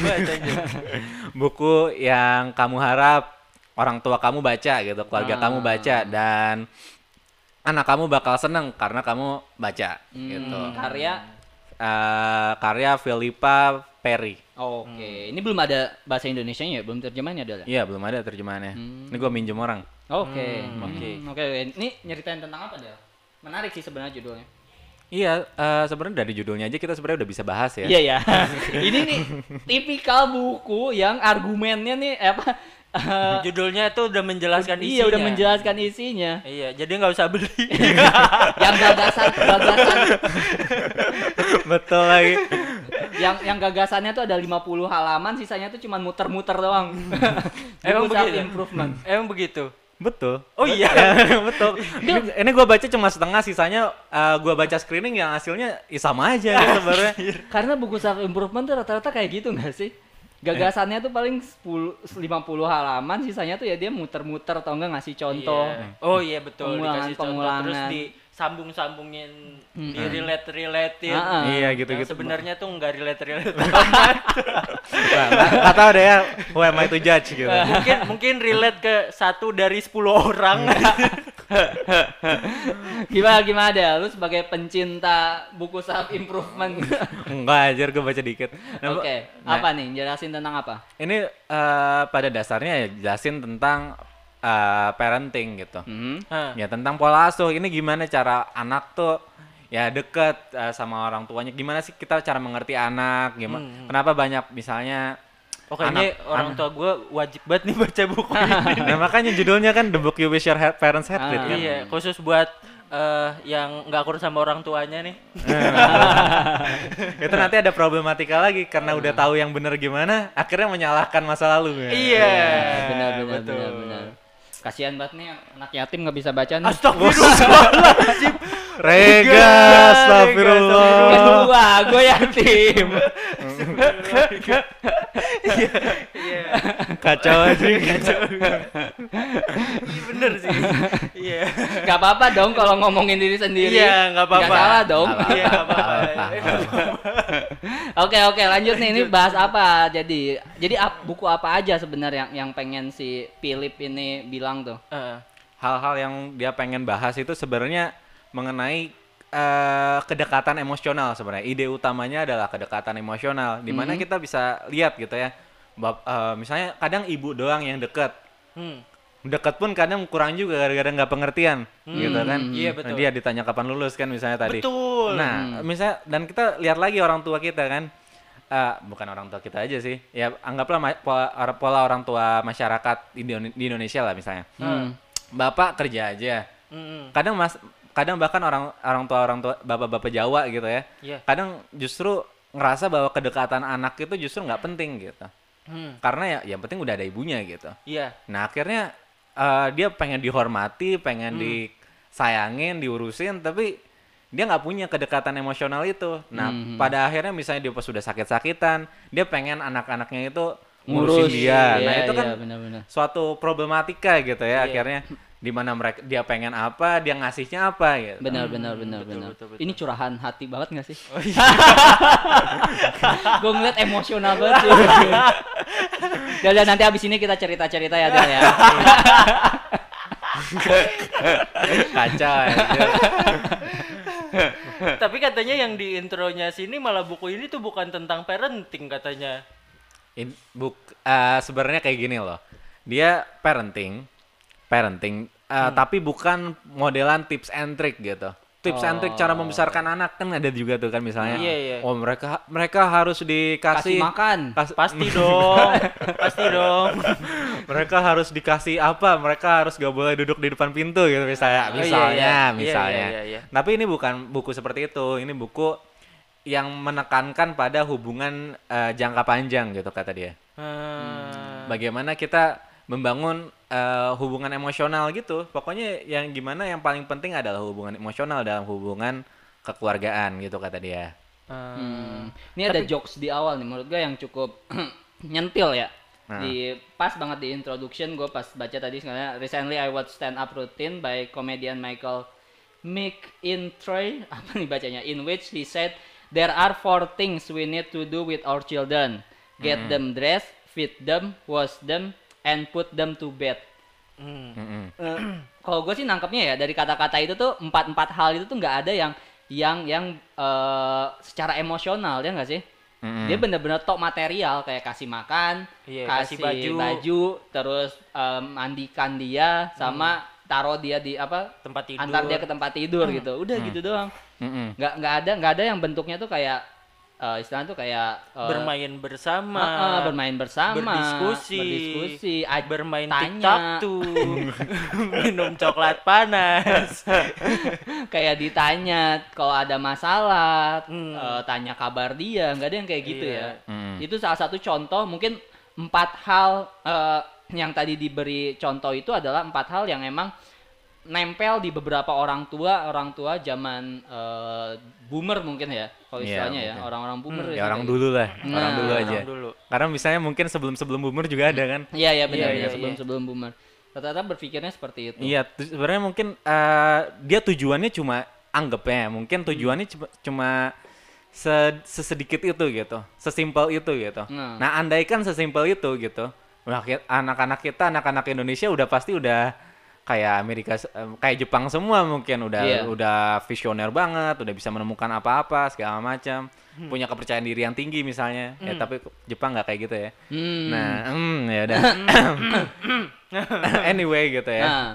buku 1.34 1.98
yang 1.98 2.54
kamu 2.54 2.78
harap 2.78 3.37
orang 3.78 4.02
tua 4.02 4.18
kamu 4.18 4.42
baca 4.42 4.74
gitu, 4.82 5.02
keluarga 5.06 5.34
Ah. 5.34 5.40
kamu 5.40 5.58
baca 5.62 5.96
dan 6.04 6.56
anak 7.62 7.84
kamu 7.86 8.04
bakal 8.08 8.34
seneng 8.34 8.74
karena 8.74 9.00
kamu 9.00 9.38
baca 9.54 9.90
gitu. 10.10 10.58
Hmm, 10.58 10.74
karya 10.74 11.38
Eh, 11.78 12.52
karya 12.58 12.98
Philippa 12.98 13.86
Perry. 14.02 14.34
Oke, 14.58 15.30
ini 15.30 15.38
belum 15.38 15.54
ada 15.62 15.94
bahasa 16.02 16.26
Indonesianya 16.26 16.82
ya, 16.82 16.82
belum 16.82 16.98
terjemahannya 16.98 17.46
ada. 17.46 17.62
Iya, 17.70 17.86
belum 17.86 18.02
ada 18.02 18.18
terjemahannya. 18.18 18.74
Ini 19.06 19.14
gue 19.14 19.30
minjem 19.30 19.54
orang. 19.54 19.86
Oke, 20.10 20.66
Hmm, 20.66 20.82
oke, 20.82 21.08
oke. 21.30 21.38
oke. 21.38 21.44
Ini 21.78 22.02
nyeritain 22.02 22.42
tentang 22.42 22.66
apa 22.66 22.82
Del? 22.82 22.98
Menarik 23.46 23.70
sih 23.70 23.78
sebenarnya 23.78 24.10
judulnya. 24.10 24.42
Iya, 25.06 25.46
eh, 25.46 25.84
sebenarnya 25.86 26.26
dari 26.26 26.32
judulnya 26.34 26.66
aja 26.66 26.76
kita 26.76 26.98
sebenarnya 26.98 27.22
udah 27.22 27.30
bisa 27.30 27.42
bahas 27.46 27.70
ya. 27.78 27.86
Iya 27.86 28.00
ya. 28.02 28.18
ini 28.90 28.98
nih 29.06 29.18
tipikal 29.62 30.28
buku 30.28 30.98
yang 30.98 31.22
argumennya 31.22 31.94
nih 31.94 32.12
eh, 32.18 32.30
apa? 32.34 32.58
Judulnya 33.46 33.90
tuh 33.92 34.10
udah 34.10 34.22
menjelaskan 34.22 34.78
isinya. 34.82 34.94
iya 34.94 35.02
udah 35.06 35.20
menjelaskan 35.20 35.74
isinya. 35.78 36.32
Iya, 36.42 36.68
jadi 36.74 36.92
nggak 36.98 37.12
usah 37.14 37.26
beli. 37.30 37.48
yang 38.64 38.74
gagasan 38.76 39.28
gagasan 39.34 39.98
Betul 41.64 42.04
lagi. 42.04 42.34
yang 43.18 43.34
yang 43.42 43.58
gagasannya 43.58 44.12
tuh 44.14 44.24
ada 44.28 44.36
50 44.38 44.48
halaman, 44.86 45.32
sisanya 45.36 45.68
tuh 45.68 45.80
cuma 45.82 45.98
muter-muter 45.98 46.54
doang. 46.54 46.94
Emang 47.86 48.06
Buku 48.06 48.14
self 48.14 48.26
begitu? 48.28 48.38
improvement. 48.44 48.92
Emang 49.04 49.26
begitu. 49.26 49.64
Betul. 49.98 50.46
Oh 50.54 50.62
iya. 50.62 50.86
betul. 51.42 51.74
Ini, 52.06 52.50
gue 52.54 52.66
baca 52.70 52.86
cuma 52.86 53.10
setengah, 53.10 53.42
sisanya 53.42 53.90
eh, 54.14 54.36
gua 54.38 54.54
baca 54.54 54.78
screening 54.78 55.18
yang 55.18 55.34
hasilnya 55.34 55.82
ya 55.90 55.98
sama 55.98 56.38
aja 56.38 56.54
gitu 56.54 56.72
sebenarnya. 56.78 57.12
Karena 57.50 57.74
buku 57.74 57.98
self 57.98 58.22
improvement 58.22 58.62
tuh 58.62 58.78
rata-rata 58.78 59.10
kayak 59.10 59.42
gitu 59.42 59.50
nggak 59.50 59.74
sih? 59.74 59.90
Gagasannya 60.38 61.00
tuh 61.00 61.10
paling 61.10 61.42
10 61.42 61.98
50 62.14 62.62
halaman, 62.64 63.18
sisanya 63.20 63.54
tuh 63.54 63.66
ya 63.66 63.74
dia 63.74 63.90
muter-muter 63.90 64.54
atau 64.54 64.70
enggak 64.70 64.90
ngasih 64.94 65.12
contoh. 65.12 65.66
Iya. 65.66 65.86
Oh 65.98 66.18
iya 66.18 66.38
betul. 66.38 66.78
Pengulangan- 66.78 67.02
Dikasih 67.02 67.14
contoh 67.18 67.34
terus 67.34 67.74
pengulangan. 67.74 67.90
disambung-sambungin, 67.90 69.30
di 69.74 70.02
relate 70.08 70.46
relatein. 70.48 71.12
Ah, 71.12 71.26
ah. 71.26 71.42
Iya 71.44 71.58
Yang 71.64 71.74
gitu-gitu. 71.80 72.08
sebenarnya 72.14 72.52
tuh 72.54 72.66
nggak 72.70 72.90
relate 72.94 73.22
relate. 73.24 73.56
Nggak 75.58 75.74
tahu 75.74 75.90
deh 75.92 76.04
ya, 76.04 76.16
who 76.50 76.60
am 76.60 76.76
I 76.76 76.86
to 76.86 76.98
judge 76.98 77.34
gitu. 77.34 77.50
mungkin 77.50 77.96
mungkin 78.06 78.34
relate 78.38 78.78
ke 78.78 78.94
satu 79.10 79.50
dari 79.50 79.78
10 79.78 79.90
orang. 80.06 80.58
Gimana 83.14 83.38
gimana 83.40 83.68
deh, 83.72 83.84
lu 84.04 84.08
sebagai 84.12 84.44
pencinta 84.52 85.48
buku 85.56 85.80
self 85.80 86.12
improvement. 86.12 86.76
Enggak 87.32 87.60
ajar 87.72 87.88
gue 87.88 88.02
baca 88.04 88.22
dikit. 88.22 88.50
Nah, 88.84 89.00
Oke, 89.00 89.16
nah, 89.42 89.56
apa 89.56 89.68
nih? 89.72 89.96
Jelasin 89.96 90.30
tentang 90.32 90.54
apa? 90.60 90.84
Ini 91.00 91.24
eh, 91.28 92.02
pada 92.08 92.28
dasarnya 92.28 92.74
ya 92.84 92.88
jelasin 93.00 93.40
tentang 93.40 93.96
eh, 94.44 94.90
parenting 95.00 95.48
gitu. 95.64 95.80
Hmm. 95.88 96.20
Hah. 96.28 96.52
Ya 96.52 96.68
tentang 96.68 97.00
pola 97.00 97.32
asuh. 97.32 97.48
Ini 97.48 97.66
gimana 97.72 98.04
cara 98.04 98.52
anak 98.52 98.92
tuh 98.92 99.16
ya 99.72 99.88
deket 99.88 100.52
eh, 100.52 100.72
sama 100.76 101.08
orang 101.08 101.24
tuanya. 101.24 101.52
Gimana 101.56 101.80
sih 101.80 101.96
kita 101.96 102.20
cara 102.20 102.36
mengerti 102.36 102.76
anak? 102.76 103.40
Gimana? 103.40 103.88
Kenapa 103.88 104.12
banyak 104.12 104.52
misalnya 104.52 105.16
Oh 105.68 105.76
kayaknya 105.76 106.16
Anak- 106.16 106.24
orang 106.24 106.48
tua 106.52 106.68
gue 106.70 106.90
wajib 107.10 107.42
banget 107.44 107.62
nih 107.68 107.76
baca 107.76 108.02
buku 108.08 108.32
ini. 108.32 108.52
Nah 108.88 108.96
makanya 108.98 109.30
judulnya 109.32 109.70
kan 109.70 109.88
The 109.88 110.00
Book 110.00 110.16
You 110.16 110.28
Wish 110.28 110.44
Your 110.44 110.56
Ha- 110.56 110.72
Parents 110.72 111.06
Had 111.06 111.20
Read 111.22 111.36
Ah. 111.36 111.46
kan? 111.46 111.56
Iya, 111.56 111.76
khusus 111.86 112.16
buat 112.18 112.48
eh, 112.88 113.28
yang 113.44 113.84
nggak 113.84 114.00
akur 114.00 114.16
sama 114.16 114.40
orang 114.40 114.64
tuanya 114.64 115.04
nih. 115.04 115.12
Itu 117.20 117.34
nanti 117.34 117.56
ada 117.56 117.68
problematika 117.68 118.40
lagi 118.40 118.64
karena 118.64 118.96
udah 118.96 119.12
tahu 119.12 119.36
yang 119.36 119.52
bener 119.52 119.76
gimana, 119.76 120.32
akhirnya 120.32 120.68
menyalahkan 120.68 121.20
masa 121.20 121.52
lalu. 121.52 121.76
ya. 121.78 121.90
Iya. 121.92 122.30
benar 122.88 123.10
benar 123.18 123.26
betul. 123.44 123.52
benar 123.54 123.72
benar. 123.76 124.04
Kasihan 124.58 124.98
banget 124.98 125.14
nih 125.14 125.26
anak 125.54 125.70
yatim 125.70 126.02
nggak 126.02 126.16
bisa 126.18 126.30
baca 126.34 126.54
nih. 126.58 126.68
Astagfirullahaladzim. 126.68 128.34
Rega, 128.78 129.50
astagfirullah. 129.90 131.10
Kedua, 131.10 131.66
gue 131.90 132.02
yatim. 132.06 132.86
Iya, 136.14 136.42
Kacau 137.02 137.38
aja. 137.42 137.66
iya 137.66 137.98
bener 140.14 140.32
sih. 140.38 140.54
Iya. 141.18 141.42
Gak 141.82 141.98
apa-apa 141.98 142.30
dong 142.30 142.54
kalau 142.54 142.78
ngomongin 142.78 143.18
diri 143.18 143.34
sendiri. 143.34 143.82
Iya, 143.82 144.14
nggak 144.14 144.26
apa-apa. 144.30 144.46
Nggak 144.46 144.58
salah 144.62 144.82
dong. 144.86 145.08
Nggak 145.10 145.30
Iya, 145.34 145.44
nggak 145.50 145.64
apa-apa. 145.66 146.24
Oke 147.98 148.18
oke 148.30 148.42
lanjut 148.46 148.78
nih 148.78 148.88
ini 148.94 149.02
bahas 149.10 149.34
apa 149.34 149.90
jadi 149.90 150.38
jadi 150.62 150.78
buku 151.02 151.26
apa 151.26 151.58
aja 151.58 151.74
sebenarnya 151.82 152.30
yang 152.30 152.32
yang 152.32 152.48
pengen 152.54 152.94
si 152.94 153.26
Philip 153.42 153.74
ini 153.82 154.22
bilang 154.24 154.47
tuh 154.62 154.78
Heeh. 154.88 155.18
Hal-hal 155.58 155.94
yang 155.98 156.14
dia 156.34 156.50
pengen 156.50 156.82
bahas 156.82 157.14
itu 157.14 157.34
sebenarnya 157.34 157.90
mengenai 158.30 158.94
eh, 159.28 159.98
kedekatan 160.06 160.56
emosional 160.56 161.12
sebenarnya. 161.12 161.44
Ide 161.44 161.66
utamanya 161.66 162.22
adalah 162.22 162.46
kedekatan 162.46 162.96
emosional, 162.96 163.60
di 163.60 163.74
mana 163.74 163.92
kita 163.94 164.16
bisa 164.16 164.64
lihat 164.68 164.96
gitu 164.96 165.12
ya. 165.12 165.34
Bap- 165.74 166.00
eh, 166.00 166.34
misalnya 166.34 166.72
kadang 166.76 167.04
ibu 167.04 167.34
doang 167.34 167.60
yang 167.60 167.76
deket, 167.76 168.14
Hmm. 168.54 168.80
deket 169.20 169.58
pun 169.58 169.70
kadang 169.70 170.06
kurang 170.06 170.32
juga 170.34 170.56
gara-gara 170.58 170.88
nggak 170.88 171.10
pengertian 171.10 171.66
gitu 171.84 172.16
kan 172.16 172.40
Iya, 172.48 172.70
Nah, 172.70 172.76
betul. 172.78 172.96
dia 172.96 173.08
ditanya 173.10 173.42
kapan 173.42 173.66
lulus 173.66 173.94
kan 173.94 174.06
misalnya 174.06 174.38
tadi 174.38 174.58
Betul. 174.58 175.14
nah 175.14 175.58
misalnya 175.60 175.98
dan 176.02 176.22
kita 176.22 176.56
lihat 176.56 176.74
lagi 176.74 176.98
orang 176.98 177.20
tua 177.20 177.38
kita 177.38 177.66
kan 177.66 177.90
Eh, 178.48 178.74
bukan 178.88 179.04
orang 179.04 179.28
tua 179.28 179.44
kita 179.44 179.60
aja 179.60 179.76
sih 179.76 180.00
ya 180.08 180.32
anggaplah 180.40 180.80
pola, 181.04 181.28
pola 181.52 181.84
orang 181.84 182.00
tua 182.00 182.40
masyarakat 182.40 183.12
di, 183.12 183.20
Indone- 183.20 183.52
di 183.52 183.64
Indonesia 183.68 184.00
lah 184.00 184.16
misalnya 184.16 184.48
Hmm. 184.56 184.96
bapak 185.28 185.76
kerja 185.76 186.16
aja 186.16 186.48
Mm-mm. 186.72 187.12
kadang 187.12 187.36
mas 187.36 187.60
kadang 187.92 188.16
bahkan 188.16 188.40
orang 188.40 188.72
orang 188.80 189.04
tua 189.04 189.20
orang 189.20 189.38
tua 189.38 189.54
bapak-bapak 189.60 190.08
Jawa 190.08 190.48
gitu 190.48 190.64
ya 190.64 190.80
Iya. 191.04 191.18
kadang 191.22 191.60
justru 191.70 192.24
ngerasa 192.50 192.88
bahwa 192.88 193.12
kedekatan 193.12 193.60
anak 193.60 194.00
itu 194.00 194.16
justru 194.18 194.40
nggak 194.42 194.64
penting 194.64 194.96
gitu 194.96 195.28
Hmm. 195.68 196.00
karena 196.00 196.40
ya 196.40 196.56
yang 196.56 196.64
penting 196.64 196.80
udah 196.80 196.96
ada 196.96 197.04
ibunya 197.04 197.44
gitu 197.44 197.68
Iya. 197.84 198.16
Nah 198.32 198.48
akhirnya 198.48 198.96
eh, 199.36 199.68
dia 199.76 199.92
pengen 199.92 200.18
dihormati, 200.18 200.96
pengen 200.96 201.36
disayangin, 201.36 202.80
diurusin, 202.80 203.38
tapi 203.38 203.76
dia 204.28 204.44
nggak 204.44 204.60
punya 204.60 204.84
kedekatan 204.86 205.32
emosional 205.36 205.82
itu. 205.82 206.20
Nah 206.28 206.52
pada 206.76 207.04
akhirnya 207.04 207.32
misalnya 207.32 207.64
dia 207.64 207.72
pas 207.72 207.82
sudah 207.82 208.00
sakit-sakitan, 208.00 208.84
dia 209.08 209.24
pengen 209.24 209.58
anak-anaknya 209.58 210.28
itu 210.28 210.44
ngurusin 210.84 211.28
dia. 211.28 211.76
nah 211.80 211.92
Iya, 211.92 212.00
itu 212.02 212.12
kan 212.12 212.24
iya, 212.24 212.34
benar-benar. 212.36 212.80
suatu 212.88 213.36
problematika 213.36 214.16
gitu 214.20 214.40
ya 214.40 214.64
Iya. 214.64 214.64
akhirnya 214.64 215.00
di 215.38 215.54
mana 215.54 215.70
mereka 215.70 216.02
dia 216.02 216.18
pengen 216.24 216.50
apa, 216.50 216.98
dia 216.98 217.14
ngasihnya 217.14 217.70
apa 217.70 217.88
gitu. 218.00 218.18
benar 218.18 218.50
benar 218.50 218.74
benar 218.74 219.00
betul, 219.06 219.12
benar 219.14 219.28
betul, 219.36 219.46
betul. 219.54 219.62
ini 219.62 219.70
curahan 219.70 220.12
hati 220.18 220.44
banget 220.44 220.68
gak 220.74 220.86
sih 220.88 220.98
Oh, 221.12 221.20
iya. 221.22 221.38
gue 223.44 223.52
ngeliat 223.52 223.76
emosional 223.78 224.32
banget 224.34 224.56
sih 224.64 224.70
ya 226.42 226.48
udah 226.50 226.64
nanti 226.66 226.82
abis 226.82 227.02
ini 227.04 227.16
kita 227.16 227.36
cerita 227.36 227.64
cerita 227.68 227.94
ya 227.94 228.08
Del 228.10 228.28
ya 228.28 228.40
Kacau 231.92 232.38
ya. 232.46 232.54
Tapi 235.02 235.16
katanya 235.18 235.54
yang 235.54 235.74
di 235.74 235.96
intronya 235.96 236.52
sini 236.52 236.76
malah 236.76 237.02
buku 237.02 237.32
ini 237.32 237.48
tuh 237.48 237.58
bukan 237.58 237.88
tentang 237.88 238.22
parenting 238.22 238.86
katanya. 238.86 239.42
In, 240.18 240.34
buk, 240.50 240.74
eh, 241.00 241.38
sebenarnya 241.40 241.80
kayak 241.80 241.98
gini 241.98 242.18
loh. 242.18 242.38
Dia 242.82 243.22
parenting, 243.40 244.04
parenting, 244.66 245.28
eh, 245.46 245.70
tapi 245.72 245.98
bukan 245.98 246.52
modelan 246.72 247.24
tips 247.24 247.48
and 247.50 247.78
trick 247.78 247.98
gitu. 247.98 248.32
tips 248.58 248.82
and 248.82 248.98
trick 248.98 249.14
cara 249.14 249.38
membesarkan 249.38 249.94
anak 249.94 250.18
kan 250.18 250.28
ada 250.34 250.50
juga 250.50 250.76
tuh 250.76 250.90
kan 250.90 250.98
misalnya. 250.98 251.38
Iya, 251.38 251.54
iya. 251.56 251.76
Oh 251.86 251.94
mereka 251.94 252.42
mereka 252.50 252.90
harus 252.90 253.22
kasih 253.22 253.56
dikasih 253.56 253.96
makan 254.02 254.38
kas- 254.52 254.74
Pasti 254.74 255.06
dong. 255.16 255.70
Pasti 256.18 256.44
dong. 256.50 256.90
mereka 257.68 258.00
harus 258.00 258.32
dikasih 258.32 258.80
apa? 258.80 259.20
Mereka 259.20 259.48
harus 259.64 259.76
gak 259.76 259.92
boleh 259.92 260.16
duduk 260.16 260.40
di 260.40 260.48
depan 260.56 260.72
pintu 260.72 261.04
gitu 261.04 261.20
misalnya. 261.28 261.68
Oh, 261.68 261.76
Misalnya, 261.76 262.16
iya. 262.16 262.24
Iya, 262.24 262.56
misalnya. 262.56 262.96
iya, 262.96 263.08
iya, 263.12 263.22
iya. 263.28 263.40
Tapi 263.52 263.76
ini 263.76 263.84
bukan 263.84 264.32
buku 264.32 264.56
seperti 264.56 264.88
itu. 264.88 265.20
Ini 265.20 265.36
buku 265.36 265.76
yang 266.48 266.72
menekankan 266.72 267.52
pada 267.52 267.84
hubungan 267.84 268.56
eh, 268.72 268.90
jangka 268.96 269.22
panjang 269.28 269.76
gitu 269.76 269.92
kata 269.92 270.16
dia. 270.16 270.32
Hmm. 270.56 271.68
Bagaimana 271.68 272.16
kita 272.16 272.56
membangun 272.88 273.52
eh, 273.68 274.10
hubungan 274.16 274.48
emosional 274.48 275.12
gitu. 275.12 275.44
Pokoknya 275.52 276.00
yang 276.08 276.32
gimana 276.32 276.64
yang 276.64 276.80
paling 276.80 277.04
penting 277.04 277.36
adalah 277.36 277.60
hubungan 277.60 278.00
emosional 278.00 278.40
dalam 278.48 278.64
hubungan 278.64 279.20
kekeluargaan 279.60 280.40
gitu 280.40 280.56
kata 280.56 280.80
dia. 280.80 281.12
Hmm. 281.52 282.32
Ini 282.56 282.72
ada 282.72 282.80
jokes 282.80 283.20
di 283.20 283.28
awal 283.28 283.60
nih 283.60 283.66
menurut 283.68 283.86
gue 283.88 284.00
yang 284.00 284.16
cukup 284.16 284.56
nyentil 285.32 285.76
ya. 285.76 285.92
Nah. 286.28 286.44
Di 286.44 286.76
pas 287.00 287.16
banget 287.16 287.40
di 287.40 287.48
introduction 287.56 288.12
gue 288.12 288.28
pas 288.28 288.44
baca 288.44 288.76
tadi 288.76 289.00
sebenarnya 289.00 289.40
recently 289.40 289.80
I 289.80 289.88
watched 289.88 290.12
stand 290.12 290.36
up 290.36 290.52
routine 290.52 291.00
by 291.00 291.32
comedian 291.32 291.80
Michael 291.80 292.28
McIntyre 292.84 294.28
apa 294.36 294.50
nih 294.60 294.68
bacanya 294.68 295.00
in 295.00 295.24
which 295.24 295.48
he 295.48 295.64
said 295.64 295.96
there 296.28 296.52
are 296.52 296.76
four 296.76 297.08
things 297.16 297.48
we 297.48 297.64
need 297.64 297.88
to 297.88 298.04
do 298.04 298.22
with 298.22 298.44
our 298.44 298.60
children. 298.60 299.24
Get 299.58 299.90
them 299.90 300.14
dressed, 300.14 300.54
feed 300.70 300.94
them, 301.02 301.34
wash 301.50 301.74
them 301.82 302.14
and 302.46 302.70
put 302.70 302.94
them 302.94 303.18
to 303.18 303.34
bed. 303.34 303.58
Hmm. 304.14 304.54
Mm-mm. 304.54 304.84
Eh, 304.94 305.18
kalau 305.66 305.82
gue 305.82 305.94
sih 305.98 306.06
nangkepnya 306.06 306.42
ya 306.52 306.54
dari 306.54 306.74
kata-kata 306.74 307.18
itu 307.18 307.34
tuh 307.34 307.58
empat 307.58 307.90
empat 307.90 308.14
hal 308.14 308.38
itu 308.38 308.46
tuh 308.46 308.54
nggak 308.54 308.86
ada 308.86 308.92
yang 308.94 309.12
yang 309.50 309.78
yang 309.88 310.04
eh, 310.14 311.06
secara 311.26 311.58
emosional 311.58 312.22
ya 312.22 312.30
nggak 312.30 312.50
sih? 312.50 312.60
Mm-mm. 312.98 313.30
Dia 313.30 313.38
bener-bener 313.38 313.78
tok 313.86 313.98
material 313.98 314.66
kayak 314.66 314.82
kasih 314.82 315.06
makan, 315.06 315.62
Iya, 315.86 316.04
kasih, 316.10 316.34
kasih 316.34 316.42
baju. 316.42 316.72
baju, 316.82 317.22
terus 317.54 317.90
em, 318.10 318.44
mandikan 318.58 319.14
dia 319.14 319.70
sama 319.78 320.26
taruh 320.50 320.74
dia 320.82 320.98
di 320.98 321.14
apa? 321.14 321.52
Tempat 321.62 321.94
tidur. 321.94 322.02
Antar 322.02 322.22
dia 322.26 322.38
ke 322.42 322.48
tempat 322.50 322.70
tidur 322.74 323.06
gitu. 323.14 323.32
Udah 323.38 323.56
gitu 323.62 323.78
doang. 323.84 324.08
Mm-mm. 324.42 324.74
Nggak 324.74 324.92
nggak 324.98 325.14
ada 325.22 325.30
nggak 325.38 325.52
ada 325.54 325.62
yang 325.70 325.78
bentuknya 325.78 326.18
tuh 326.18 326.26
kayak 326.26 326.58
eh, 327.18 327.36
istilahnya 327.38 327.66
tuh 327.66 327.76
kayak 327.76 328.10
eh, 328.32 328.46
bermain 328.46 328.92
bersama. 328.96 329.58
eh, 329.58 329.74
eh, 329.74 330.00
bermain 330.04 330.34
bersama, 330.34 330.74
berdiskusi, 330.76 331.58
berdiskusi, 331.58 332.36
aj- 332.44 332.66
bermain 332.66 333.06
tanya. 333.06 333.26
tiktok 333.26 333.60
tuh 333.80 334.02
minum 335.18 335.50
coklat 335.54 336.02
panas 336.02 337.02
kayak 338.14 338.34
ditanya 338.36 339.02
kalau 339.32 339.52
ada 339.52 339.76
masalah, 339.76 340.82
Hmm. 340.84 341.12
eh, 341.12 341.40
tanya 341.44 341.74
kabar 341.74 342.14
dia, 342.14 342.54
nggak 342.54 342.66
ada 342.66 342.76
yang 342.76 342.88
kayak 342.88 343.04
gitu 343.04 343.26
Iya. 343.26 343.38
ya. 343.38 343.48
Mm. 343.66 343.94
Itu 344.00 344.14
salah 344.16 344.38
satu 344.38 344.56
contoh, 344.56 345.02
mungkin 345.04 345.36
empat 345.74 346.10
hal 346.22 346.50
eh, 346.82 347.20
yang 347.50 347.72
tadi 347.72 347.94
diberi 347.94 348.54
contoh 348.54 348.92
itu 348.92 349.08
adalah 349.08 349.40
empat 349.40 349.66
hal 349.68 349.84
yang 349.84 350.02
emang 350.02 350.28
nempel 351.08 351.64
di 351.64 351.72
beberapa 351.72 352.12
orang 352.12 352.44
tua, 352.46 352.84
orang 352.86 353.16
tua 353.16 353.40
zaman 353.40 354.04
eh, 354.04 354.70
boomer 355.08 355.40
mungkin 355.40 355.72
ya, 355.72 355.88
kalau 356.06 356.20
Iya, 356.20 356.28
istilahnya 356.28 356.60
ya, 356.60 356.72
mungkin. 356.76 356.84
orang-orang 356.84 357.18
boomer. 357.18 357.44
Ya 357.44 357.48
biasanya 357.48 357.64
orang 357.64 357.82
dulu 357.82 358.06
lah, 358.12 358.28
Nah, 358.44 358.54
orang 358.54 358.72
dulu 358.76 358.90
Orang 358.92 359.08
aja. 359.08 359.18
dulu 359.24 359.48
Karena 359.66 359.86
misalnya 359.88 360.20
mungkin 360.20 360.46
sebelum-sebelum 360.46 361.00
boomer 361.00 361.24
juga 361.24 361.44
ada 361.48 361.64
kan. 361.64 361.82
Iya 361.90 362.10
iya 362.12 362.26
benar 362.28 362.50
iya, 362.52 362.68
sebelum 362.68 362.92
iya. 362.92 362.98
sebelum 363.00 363.22
boomer. 363.24 363.52
Rata-rata 363.96 364.20
berpikirnya 364.22 364.68
seperti 364.68 365.00
itu. 365.10 365.18
Iya, 365.18 365.48
sebenarnya 365.56 366.02
mungkin 366.04 366.26
eh, 366.36 367.00
dia 367.24 367.40
tujuannya 367.40 367.88
cuma 367.88 368.28
anggapnya, 368.52 369.08
mungkin 369.08 369.48
tujuannya 369.48 369.86
cuma, 369.88 370.06
cuma 370.20 370.48
se- 371.32 371.80
sesedikit 371.88 372.40
itu 372.42 372.64
gitu, 372.68 372.98
sesimpel 373.16 373.72
itu 373.72 373.90
gitu. 373.96 374.22
Nah. 374.28 374.60
Nah, 374.60 374.70
andaikan 374.76 375.24
sesimpel 375.24 375.72
itu 375.72 375.88
gitu, 375.96 376.32
ki- 376.84 377.04
anak-anak 377.08 377.60
kita, 377.60 377.88
anak-anak 377.88 378.28
Indonesia 378.28 378.68
udah 378.68 378.84
pasti 378.84 379.16
udah 379.16 379.52
kayak 380.08 380.34
Amerika, 380.40 380.72
kayak 381.20 381.36
Jepang 381.36 381.68
semua 381.68 382.00
mungkin 382.00 382.48
udah 382.48 382.62
Iya. 382.64 382.80
udah 382.88 383.44
visioner 383.44 383.92
banget, 383.92 384.40
udah 384.40 384.54
bisa 384.56 384.72
menemukan 384.72 385.12
apa-apa 385.12 385.68
segala 385.68 386.00
macam, 386.00 386.48
punya 386.88 387.04
kepercayaan 387.04 387.44
diri 387.44 387.68
yang 387.68 387.76
tinggi 387.76 388.00
misalnya. 388.00 388.56
Ya 388.58 388.72
tapi 388.74 389.04
Jepang 389.28 389.52
nggak 389.52 389.68
kayak 389.68 389.80
gitu 389.84 389.96
ya. 390.00 390.10
Hmm. 390.32 390.64
Nah, 390.72 390.90
hmm, 391.12 391.38
ya 391.46 391.60
udah. 391.68 391.80
anyway 393.90 394.32
gitu 394.32 394.48
ya. 394.48 394.64
Nah, 394.64 394.90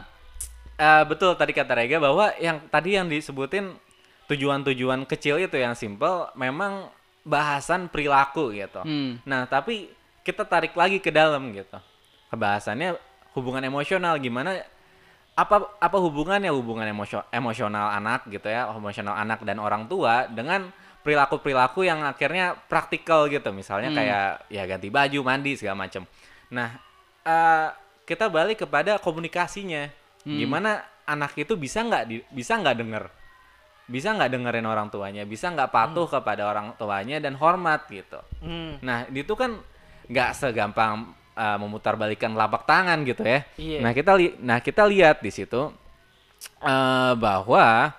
Eh, 0.73 1.04
betul 1.06 1.38
tadi 1.38 1.54
kata 1.54 1.78
Rega 1.78 2.02
bahwa 2.02 2.34
yang 2.41 2.58
tadi 2.65 2.97
yang 2.97 3.06
disebutin 3.06 3.78
tujuan-tujuan 4.26 5.06
kecil 5.06 5.38
itu 5.38 5.54
yang 5.54 5.78
simple 5.78 6.34
memang 6.34 6.89
bahasan 7.21 7.86
perilaku 7.88 8.49
gitu. 8.52 8.82
hmm. 8.82 9.21
Nah, 9.23 9.45
tapi 9.45 9.93
kita 10.26 10.41
tarik 10.43 10.73
lagi 10.73 10.97
ke 10.97 11.13
dalam 11.13 11.54
gitu. 11.54 11.78
Kebahasannya 12.34 12.97
hubungan 13.38 13.62
emosional 13.62 14.17
gimana 14.17 14.65
apa 15.34 15.82
apa 15.82 15.98
hubungannya 15.98 16.54
hubungan 16.54 16.86
emosio- 16.86 17.26
emosional 17.34 17.89
anak 17.89 18.30
gitu 18.30 18.46
ya, 18.46 18.69
emosional 18.69 19.17
anak 19.17 19.41
dan 19.41 19.58
orang 19.58 19.89
tua 19.89 20.30
dengan 20.30 20.69
perilaku-perilaku 21.04 21.84
yang 21.84 22.06
akhirnya 22.06 22.56
praktikal 22.69 23.26
gitu. 23.28 23.50
Misalnya 23.52 23.91
Hmm. 23.91 23.98
kayak 23.98 24.28
ya 24.48 24.63
ganti 24.69 24.88
baju, 24.93 25.19
mandi 25.26 25.58
segala 25.58 25.84
macam. 25.89 26.06
Nah, 26.54 26.69
eh, 27.26 27.67
kita 28.06 28.30
balik 28.30 28.63
kepada 28.63 29.02
komunikasinya. 29.02 29.89
Hmm. 30.24 30.38
Gimana 30.39 30.80
anak 31.04 31.36
itu 31.36 31.58
bisa 31.60 31.84
nggak 31.84 32.04
di- 32.08 32.26
bisa 32.32 32.56
nggak 32.56 32.78
denger? 32.80 33.04
Bisa 33.84 34.15
nggak 34.15 34.32
dengerin 34.32 34.63
orang 34.63 34.88
tuanya? 34.88 35.28
Bisa 35.28 35.52
nggak 35.52 35.74
patuh 35.74 36.08
kepada 36.08 36.48
orang 36.48 36.72
tuanya 36.80 37.19
dan 37.19 37.36
hormat 37.36 37.84
gitu. 37.91 38.22
Hmm. 38.39 38.80
Nah, 38.80 39.04
itu 39.12 39.34
kan 39.36 39.60
nggak 40.08 40.30
segampang 40.36 41.12
uh, 41.34 41.58
memutarbalikkan 41.58 42.32
telapak 42.32 42.63
tangan 42.63 43.02
gitu 43.04 43.22
ya. 43.22 43.41
Iya. 43.56 43.80
Nah, 43.82 43.91
kita 43.91 44.12
li- 44.13 44.36
nah 44.39 44.58
kita 44.58 44.84
lihat 44.84 45.19
di 45.19 45.30
situ 45.30 45.69
uh, 46.62 47.13
bahwa 47.15 47.91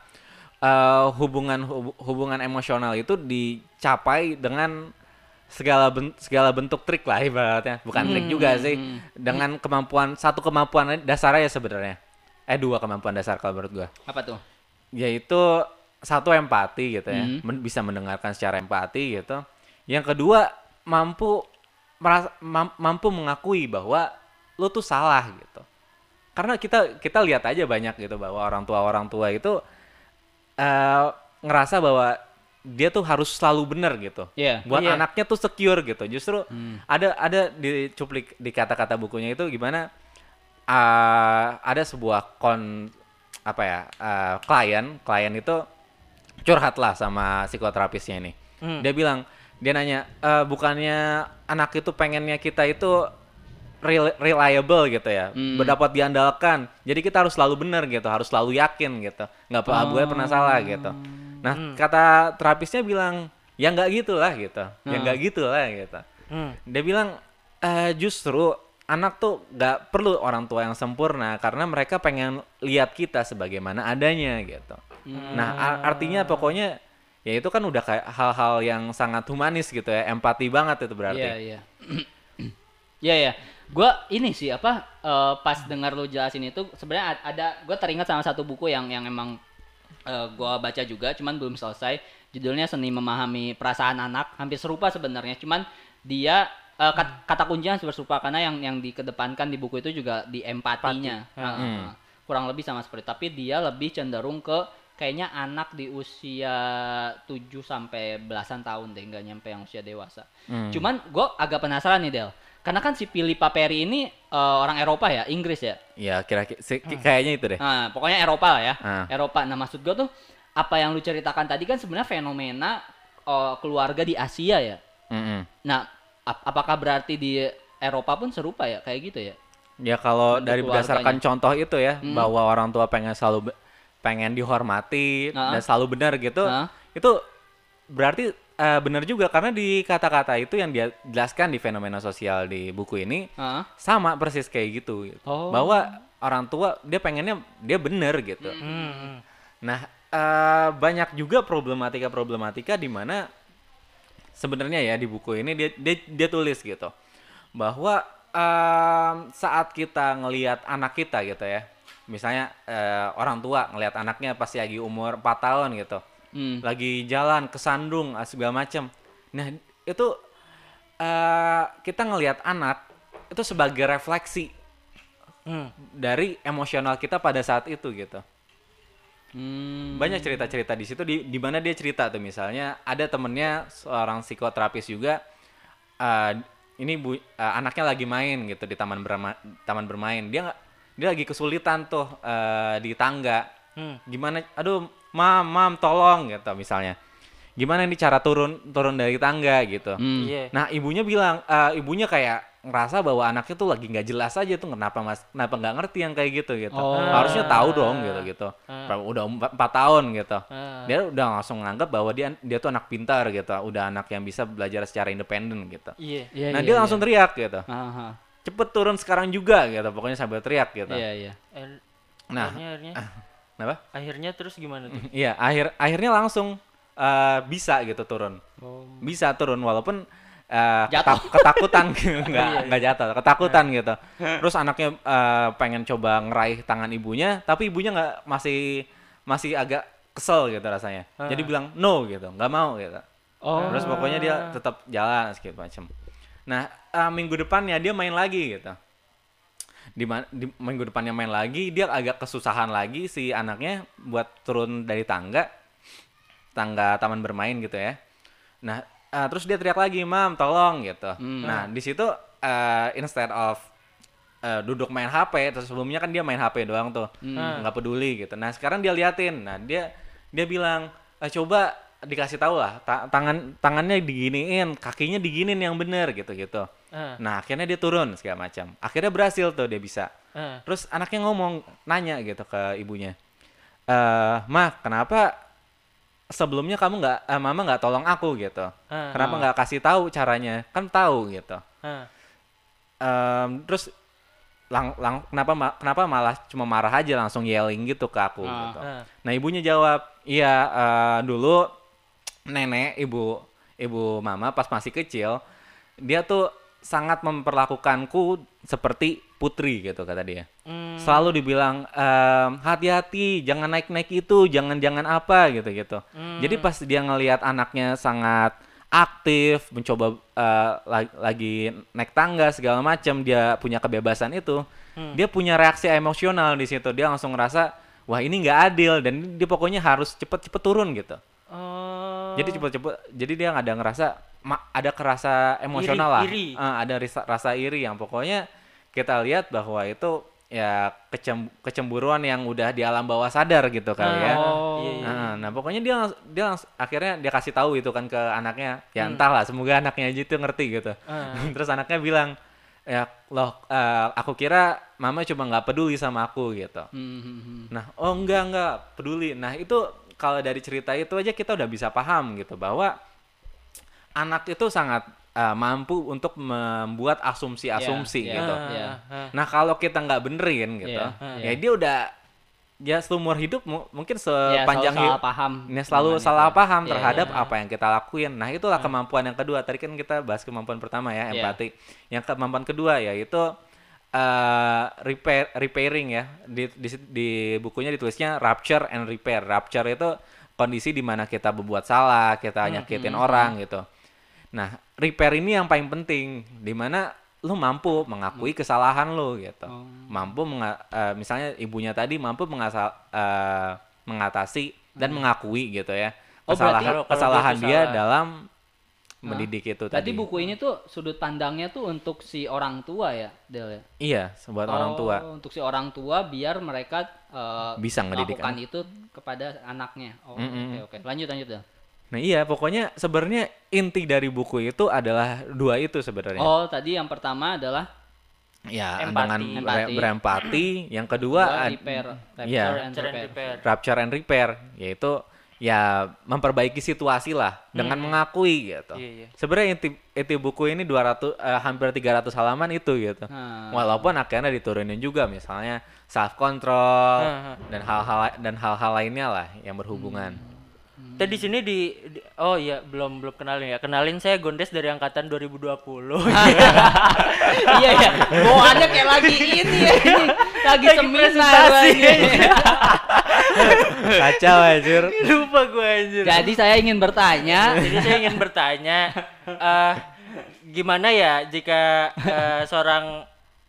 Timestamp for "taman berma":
188.74-189.34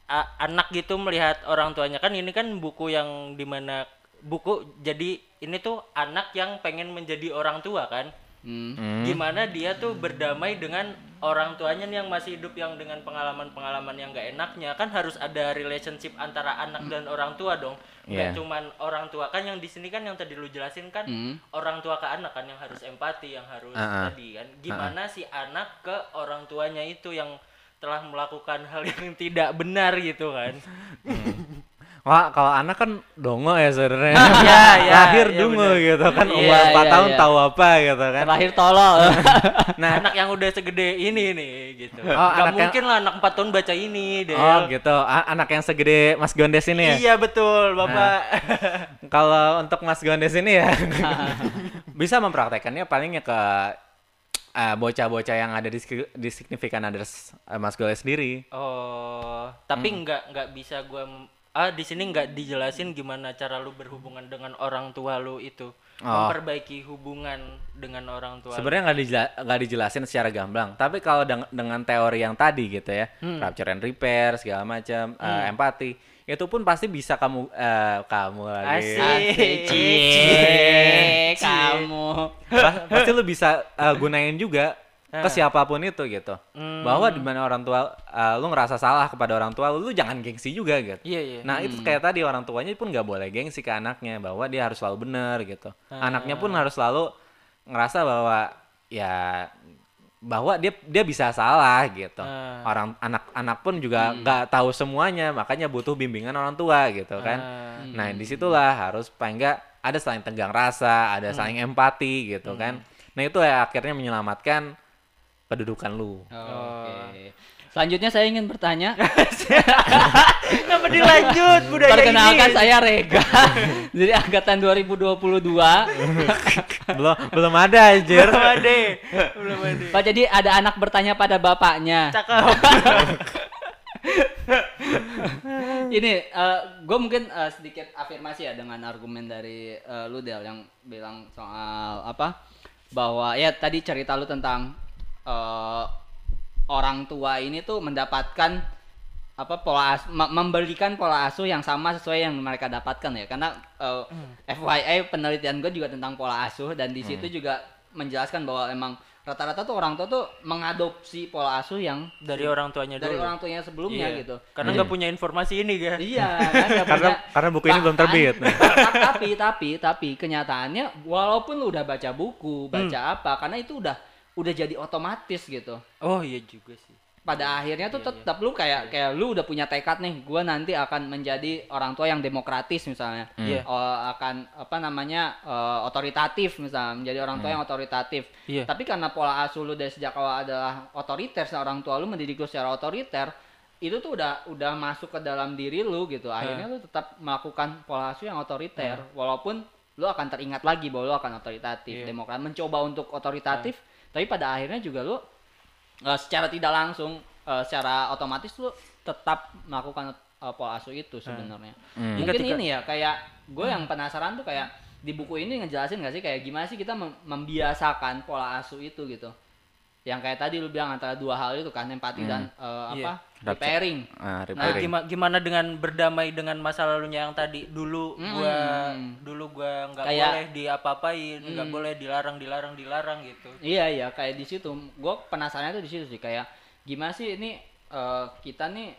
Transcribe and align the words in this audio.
a- 0.10 0.30
anak 0.42 0.74
gitu 0.74 0.98
melihat 0.98 1.38
orang 1.46 1.78
tuanya 1.78 2.02
kan 2.02 2.10
ini 2.14 2.34
kan 2.34 2.50
buku 2.58 2.90
yang 2.90 3.38
di 3.38 3.46
mana 3.46 3.86
buku 4.26 4.82
jadi 4.82 5.22
ini 5.44 5.58
tuh 5.60 5.84
anak 5.94 6.32
yang 6.38 6.60
pengen 6.64 6.92
menjadi 6.96 7.32
orang 7.36 7.60
tua 7.60 7.88
kan? 7.92 8.12
Hmm. 8.46 9.02
Gimana 9.02 9.50
dia 9.50 9.74
tuh 9.74 9.98
berdamai 9.98 10.62
dengan 10.62 10.94
orang 11.18 11.58
tuanya 11.58 11.90
nih 11.90 12.06
yang 12.06 12.10
masih 12.14 12.38
hidup 12.38 12.54
yang 12.54 12.78
dengan 12.78 13.02
pengalaman-pengalaman 13.02 13.98
yang 13.98 14.14
gak 14.14 14.38
enaknya 14.38 14.78
kan 14.78 14.94
harus 14.94 15.18
ada 15.18 15.58
relationship 15.58 16.14
antara 16.22 16.54
anak 16.62 16.86
dan 16.86 17.10
orang 17.10 17.34
tua 17.42 17.58
dong. 17.58 17.74
Nggak 18.06 18.38
cuman 18.38 18.70
orang 18.78 19.10
tua 19.10 19.34
kan 19.34 19.42
yang 19.42 19.58
di 19.58 19.66
sini 19.66 19.90
kan 19.90 20.06
yang 20.06 20.14
tadi 20.14 20.38
lu 20.38 20.46
jelasin 20.46 20.94
kan 20.94 21.10
Hmm. 21.10 21.42
orang 21.58 21.82
tua 21.82 21.98
ke 21.98 22.06
anak 22.06 22.38
kan 22.38 22.46
yang 22.46 22.62
harus 22.62 22.86
empati 22.86 23.34
yang 23.34 23.50
harus 23.50 23.74
Ah, 23.74 23.82
ah. 23.82 24.14
tadi 24.14 24.38
kan 24.38 24.46
gimana 24.62 25.10
si 25.10 25.26
anak 25.26 25.82
ke 25.82 25.98
orang 26.14 26.46
tuanya 26.46 26.86
itu 26.86 27.10
yang 27.18 27.42
telah 27.82 28.06
melakukan 28.06 28.62
hal 28.70 28.86
yang 28.86 29.10
tidak 29.18 29.58
benar 29.58 29.98
gitu 29.98 30.30
kan 30.30 30.54
Wah, 32.06 32.30
kalau 32.30 32.54
anak 32.54 32.78
kan 32.78 32.92
dongo 33.16 33.50
ya 33.52 33.68
sebenarnya. 33.68 34.14
Iya, 34.46 34.62
iya, 34.78 34.94
Lahir 34.94 35.28
iya, 35.28 35.40
dungo 35.42 35.58
bener. 35.66 35.82
gitu 35.84 36.06
kan 36.08 36.28
Iya, 36.28 36.38
umur 36.38 36.54
4 36.54 36.70
iya, 36.70 36.84
tahun 36.88 37.10
iya. 37.10 37.18
tahu 37.18 37.36
apa 37.42 37.70
gitu 37.82 38.06
kan. 38.08 38.24
terakhir 38.24 38.52
tolol. 38.54 38.96
Nah, 39.82 39.92
anak 39.98 40.14
yang 40.14 40.30
udah 40.30 40.50
segede 40.50 40.88
ini 40.96 41.24
nih 41.32 41.54
gitu 41.80 42.00
Oh, 42.00 42.14
nggak 42.14 42.30
anak 42.32 42.46
yang- 42.46 42.56
mungkin 42.62 42.84
lah 42.84 42.98
anak 43.00 43.14
4 43.20 43.36
tahun 43.36 43.50
baca 43.52 43.74
ini 43.76 44.08
deh 44.24 44.38
oh 44.38 44.60
gitu. 44.68 44.94
A- 44.96 45.28
anak 45.28 45.50
yang 45.50 45.64
segede 45.64 46.00
Mas 46.16 46.32
Gondes 46.32 46.66
ini 46.66 46.84
ya. 46.86 46.96
iya 46.96 47.14
betul 47.16 47.74
bapak 47.74 48.20
Kalau 49.08 49.60
untuk 49.60 49.82
Mas 49.82 50.00
Gondes 50.00 50.32
ini 50.32 50.52
ya 50.56 50.70
bisa 51.92 52.20
mempraktekannya 52.20 52.86
palingnya 52.86 53.20
ke 53.20 53.40
eh, 54.54 54.76
bocah-bocah 54.76 55.36
yang 55.36 55.52
ada 55.52 55.68
di, 55.68 55.80
di 56.14 56.30
significant 56.30 56.86
others 56.86 57.34
eh, 57.44 57.58
Mas 57.58 57.74
Gondes 57.74 58.00
sendiri. 58.00 58.46
oh 58.50 59.50
tapi 59.66 59.90
nggak 59.98 60.22
nggak 60.30 60.48
bisa 60.52 60.86
gua 60.86 61.04
m- 61.04 61.34
ah 61.56 61.72
di 61.72 61.82
sini 61.82 62.04
nggak 62.06 62.36
dijelasin 62.36 62.92
gimana 62.92 63.32
cara 63.32 63.58
lu 63.58 63.72
berhubungan 63.72 64.28
dengan 64.28 64.52
orang 64.58 64.92
tua 64.92 65.16
lu 65.18 65.40
itu 65.40 65.72
Oh. 65.96 66.28
memperbaiki 66.28 66.84
hubungan 66.84 67.40
dengan 67.72 68.04
orang 68.12 68.44
tua. 68.44 68.52
Sebenarnya 68.52 68.84
nggak 68.84 69.00
dijela- 69.00 69.34
nggak 69.40 69.60
dijelasin 69.64 70.04
secara 70.04 70.28
gamblang, 70.28 70.76
tapi 70.76 71.00
kalau 71.00 71.24
deng- 71.24 71.48
dengan 71.50 71.80
teori 71.82 72.20
yang 72.20 72.36
tadi 72.36 72.68
gitu 72.70 72.92
ya, 72.92 73.08
rapture 73.40 73.72
and 73.72 73.80
repair 73.80 74.36
segala 74.36 74.68
macam, 74.68 75.16
eh, 75.16 75.48
empati, 75.48 75.96
itu 76.22 76.44
pun 76.46 76.68
pasti 76.68 76.92
bisa 76.92 77.16
kamu 77.16 77.48
eh, 77.48 78.00
kamu 78.04 78.44
lagi. 78.44 78.76
Asik. 78.76 79.00
Asik, 79.00 79.60
cie, 79.72 81.36
kamu. 81.38 82.08
Pa- 82.50 82.86
pasti 82.88 83.10
lu 83.12 83.24
bisa 83.24 83.50
eh, 83.72 83.94
gunain 83.96 84.36
juga 84.36 84.76
ke 85.24 85.30
siapa 85.32 85.62
pun 85.64 85.80
itu 85.84 86.04
gitu. 86.10 86.36
Bahwa 86.84 87.08
di 87.14 87.22
mana 87.22 87.46
orang 87.46 87.62
tua 87.64 87.94
eh, 88.10 88.36
lu 88.42 88.50
ngerasa 88.52 88.76
salah 88.76 89.08
kepada 89.08 89.38
orang 89.38 89.54
tua 89.56 89.72
lu, 89.72 89.86
lu 89.88 89.92
jangan 89.94 90.20
gengsi 90.20 90.52
juga 90.52 90.82
gitu. 90.82 91.00
iya 91.06 91.22
iya 91.22 91.40
Nah 91.46 91.62
itu 91.62 91.80
kayak 91.86 92.02
tadi 92.04 92.26
orang 92.26 92.44
tuanya 92.44 92.74
pun 92.76 92.90
nggak 92.92 93.06
boleh 93.06 93.28
gengsi 93.32 93.64
ke 93.64 93.72
anaknya 93.72 94.18
bahwa 94.20 94.44
dia 94.50 94.66
harus 94.66 94.82
selalu 94.82 95.08
benar 95.08 95.38
gitu. 95.46 95.70
Anaknya 95.92 96.36
pun 96.36 96.52
harus 96.52 96.74
selalu 96.76 97.14
ngerasa 97.66 98.00
bahwa 98.06 98.40
ya 98.90 99.48
bahwa 100.26 100.58
dia 100.58 100.74
dia 100.90 101.04
bisa 101.06 101.30
salah 101.30 101.86
gitu. 101.94 102.26
Ah. 102.26 102.66
Orang 102.66 102.98
anak-anak 102.98 103.58
pun 103.62 103.78
juga 103.78 104.18
nggak 104.18 104.50
tahu 104.50 104.74
semuanya 104.74 105.30
makanya 105.30 105.70
butuh 105.70 105.94
bimbingan 105.94 106.34
orang 106.34 106.58
tua 106.58 106.90
gitu 106.90 107.22
kan. 107.22 107.38
Ah. 107.38 107.86
Nah 107.86 108.10
di 108.10 108.26
situlah 108.26 108.74
harus 108.74 109.14
paling 109.14 109.38
nggak 109.38 109.58
ada 109.86 110.00
saling 110.02 110.26
tegang 110.26 110.50
rasa, 110.50 111.14
ada 111.14 111.30
saling 111.30 111.62
empati 111.62 112.34
gitu 112.34 112.58
kan. 112.58 112.82
Nah 113.14 113.22
itu 113.22 113.38
ya 113.38 113.62
akhirnya 113.70 113.94
menyelamatkan 113.94 114.74
kedudukan 115.50 115.92
lu. 115.94 116.26
Oke. 116.30 117.34
Selanjutnya 117.76 118.08
saya 118.08 118.32
ingin 118.32 118.48
bertanya. 118.48 118.96
Kenapa 120.64 120.88
dilanjut 120.88 121.62
budaya 121.68 121.92
Perkenalkan 121.92 122.48
ini? 122.48 122.56
saya 122.56 122.76
Rega. 122.80 123.20
Jadi 124.00 124.12
angkatan 124.16 124.64
2022. 124.64 125.20
belum 126.96 127.16
belum 127.36 127.54
ada 127.54 127.80
anjir. 127.92 128.32
Belum 128.32 128.48
ada. 128.48 128.76
Belum 129.36 129.60
ada. 129.60 129.86
Pak 129.92 130.02
jadi 130.08 130.24
ada 130.32 130.52
anak 130.64 130.80
bertanya 130.80 131.20
pada 131.20 131.36
bapaknya. 131.36 132.16
Cakep. 132.16 132.44
Ini 135.92 136.32
gue 136.88 136.98
mungkin 137.02 137.28
eh, 137.28 137.52
sedikit 137.52 137.92
afirmasi 137.92 138.48
ya 138.48 138.54
dengan 138.56 138.88
argumen 138.88 139.28
dari 139.28 139.76
eh, 139.76 140.06
lu 140.08 140.24
Del 140.24 140.48
yang 140.48 140.64
bilang 140.88 141.28
soal 141.36 142.08
apa 142.08 142.40
bahwa 142.96 143.36
ya 143.36 143.52
tadi 143.52 143.84
cerita 143.84 144.16
lu 144.16 144.24
tentang 144.24 144.85
eh, 145.26 145.84
orang 146.68 147.06
tua 147.06 147.38
ini 147.38 147.62
tuh 147.62 147.78
mendapatkan 147.80 148.62
apa 149.36 149.56
pola 149.60 149.94
as- 149.94 150.08
me- 150.08 150.32
memberikan 150.32 150.96
pola 150.96 151.26
asuh 151.26 151.44
yang 151.44 151.60
sama 151.60 151.92
sesuai 151.94 152.24
yang 152.24 152.34
mereka 152.36 152.66
dapatkan 152.68 153.12
ya 153.12 153.26
karena 153.26 153.52
eh, 153.78 154.04
FYI 154.50 155.10
penelitian 155.10 155.60
gue 155.60 155.72
juga 155.72 155.88
tentang 155.88 156.16
pola 156.16 156.46
asuh 156.46 156.72
dan 156.72 156.90
di 156.90 157.04
situ 157.04 157.28
juga 157.30 157.60
menjelaskan 157.92 158.44
bahwa 158.44 158.64
emang 158.70 158.94
rata-rata 159.22 159.62
tuh 159.62 159.74
orang 159.74 159.94
tua 159.94 160.06
tuh 160.06 160.24
mengadopsi 160.42 161.28
pola 161.28 161.58
asuh 161.58 161.78
yang 161.78 162.06
Dari 162.20 162.46
orang 162.46 162.70
tuanya 162.70 162.96
dari 162.96 163.14
dulu. 163.14 163.26
orang 163.26 163.38
tuanya 163.38 163.60
sebelumnya 163.60 164.08
Iya. 164.08 164.20
gitu 164.22 164.36
Karena 164.54 164.70
nggak 164.72 164.86
punya 164.88 165.08
informasi 165.08 165.54
ini 165.60 165.76
kan. 165.80 165.98
Iya, 165.98 166.30
kan 166.30 166.70
Karena 166.86 166.86
punya- 167.10 167.20
karena 167.34 167.50
buku 167.50 167.66
ini 167.68 167.80
belum 167.82 167.98
terbit. 167.98 168.36
ta- 168.38 168.94
tapi 169.10 169.30
tapi 169.36 169.70
tapi 169.78 170.10
kenyataannya 170.14 171.04
walaupun 171.04 171.58
lu 171.58 171.68
udah 171.68 171.82
baca 171.84 172.10
buku, 172.12 172.70
baca 172.70 172.86
Hmm. 173.02 173.14
apa, 173.16 173.32
karena 173.38 173.58
itu 173.58 173.74
udah 173.76 173.98
udah 174.36 174.54
jadi 174.54 174.76
otomatis 174.76 175.48
gitu. 175.48 175.80
Oh 176.04 176.20
iya 176.20 176.40
juga 176.44 176.76
sih. 176.76 176.96
Pada 177.26 177.58
akhirnya 177.58 177.90
Iya, 177.90 177.96
tuh 177.98 178.06
tetap 178.06 178.38
lu 178.38 178.54
kayak 178.54 178.94
kayak 178.94 179.18
lu 179.18 179.34
udah 179.34 179.42
punya 179.42 179.66
tekad 179.66 179.98
nih, 179.98 180.22
gua 180.22 180.46
nanti 180.46 180.78
akan 180.78 181.10
menjadi 181.10 181.66
orang 181.74 181.98
tua 181.98 182.06
yang 182.06 182.22
demokratis 182.22 182.86
misalnya. 182.86 183.34
Hmm. 183.34 183.50
Iya. 183.50 183.66
Oh, 183.66 183.98
akan 184.14 184.46
apa 184.54 184.78
namanya 184.78 185.42
eh, 185.42 185.80
otoritatif 185.90 186.62
misalnya, 186.62 187.02
menjadi 187.02 187.26
orang 187.26 187.42
tua 187.42 187.50
yang 187.50 187.66
otoritatif. 187.66 188.30
Iya. 188.46 188.70
Tapi 188.70 188.86
karena 188.86 189.10
pola 189.10 189.42
asuh 189.42 189.66
lu 189.66 189.74
dari 189.74 189.90
sejak 189.90 190.14
awal 190.14 190.46
adalah 190.46 190.94
otoriter, 190.94 191.50
orang 191.58 191.82
tua 191.82 191.98
lu 191.98 192.06
mendidik 192.06 192.38
lu 192.38 192.46
secara 192.46 192.70
otoriter, 192.70 193.34
itu 193.82 193.98
tuh 193.98 194.14
udah 194.14 194.46
udah 194.46 194.78
masuk 194.78 195.10
ke 195.10 195.20
dalam 195.26 195.58
diri 195.58 195.82
lu 195.82 196.06
gitu. 196.06 196.30
Akhirnya 196.30 196.70
lu 196.70 196.78
tetap 196.78 197.18
melakukan 197.18 197.82
pola 197.90 198.14
asuh 198.14 198.30
yang 198.30 198.38
otoriter, 198.38 199.02
walaupun 199.18 199.66
lu 199.98 200.06
akan 200.06 200.28
teringat 200.30 200.62
lagi 200.62 200.94
bahwa 200.94 201.10
lu 201.10 201.16
akan 201.18 201.42
otoritatif, 201.42 202.04
Iya. 202.04 202.06
demokrat 202.06 202.38
mencoba 202.38 202.86
untuk 202.86 203.10
otoritatif, 203.10 203.80
tapi 204.16 204.32
pada 204.32 204.56
akhirnya 204.56 204.80
juga 204.80 205.04
lu 205.04 205.20
eh, 206.00 206.16
secara 206.16 206.48
tidak 206.48 206.72
langsung, 206.72 207.20
eh, 207.44 207.64
secara 207.68 208.16
otomatis 208.16 208.56
lu 208.56 208.72
tetap 209.04 209.52
melakukan 209.68 210.16
eh, 210.16 210.54
pola 210.56 210.80
asuh 210.80 210.96
itu 210.96 211.20
sebenarnya. 211.20 211.76
Hmm. 212.00 212.24
Mungkin 212.24 212.32
Ketika- 212.40 212.56
ini 212.56 212.66
ya 212.72 212.80
kayak 212.88 213.16
gue 213.52 213.68
yang 213.68 213.84
penasaran 213.86 214.40
tuh 214.40 214.48
kayak 214.48 214.72
di 215.04 215.12
buku 215.14 215.38
ini 215.38 215.62
ngejelasin 215.62 216.00
gak 216.02 216.16
sih 216.16 216.24
kayak 216.24 216.42
gimana 216.42 216.66
sih 216.66 216.80
kita 216.80 216.96
mem- 216.96 217.14
membiasakan 217.28 218.24
pola 218.24 218.58
asuh 218.58 218.80
itu 218.80 219.04
gitu. 219.06 219.30
Yang 220.06 220.22
kayak 220.22 220.38
tadi 220.38 220.62
lu 220.62 220.70
bilang 220.70 220.94
antara 220.94 221.14
dua 221.14 221.34
hal 221.34 221.58
itu 221.58 221.68
kan 221.68 221.90
empati 221.90 222.24
dan 222.24 222.46
eh, 222.56 223.02
Iya. 223.02 223.10
apa 223.10 223.14
repairing 223.44 224.06
Ah, 224.16 224.22
Nah, 224.22 224.42
repairing. 224.46 224.84
gimana 224.84 225.04
gimana 225.04 225.38
dengan 225.40 225.66
berdamai 225.76 226.30
dengan 226.30 226.58
masa 226.58 226.86
lalunya 226.86 227.26
yang 227.26 227.34
tadi 227.34 227.66
dulu 227.68 228.14
gua 228.16 228.94
Hmm. 228.94 229.18
dulu 229.20 229.50
gua 229.52 229.90
nggak 229.92 230.06
Kayak- 230.06 230.30
boleh 230.30 230.46
diapa-apain, 230.52 231.40
nggak 231.44 231.68
boleh 231.68 231.94
dilarang 231.96 232.38
dilarang 232.38 232.74
dilarang 232.74 233.20
gitu. 233.24 233.50
Iya 233.60 233.86
iya 233.88 234.08
kayak 234.10 234.34
di 234.36 234.46
situ. 234.46 234.70
Gue 234.96 235.14
penasarannya 235.28 235.74
tuh 235.74 235.84
di 235.84 235.90
situ 235.90 236.06
sih 236.08 236.18
kayak 236.18 236.46
gimana 236.84 237.10
sih 237.10 237.34
ini 237.34 237.58
eh, 237.88 238.26
kita 238.40 238.66
nih 238.68 238.94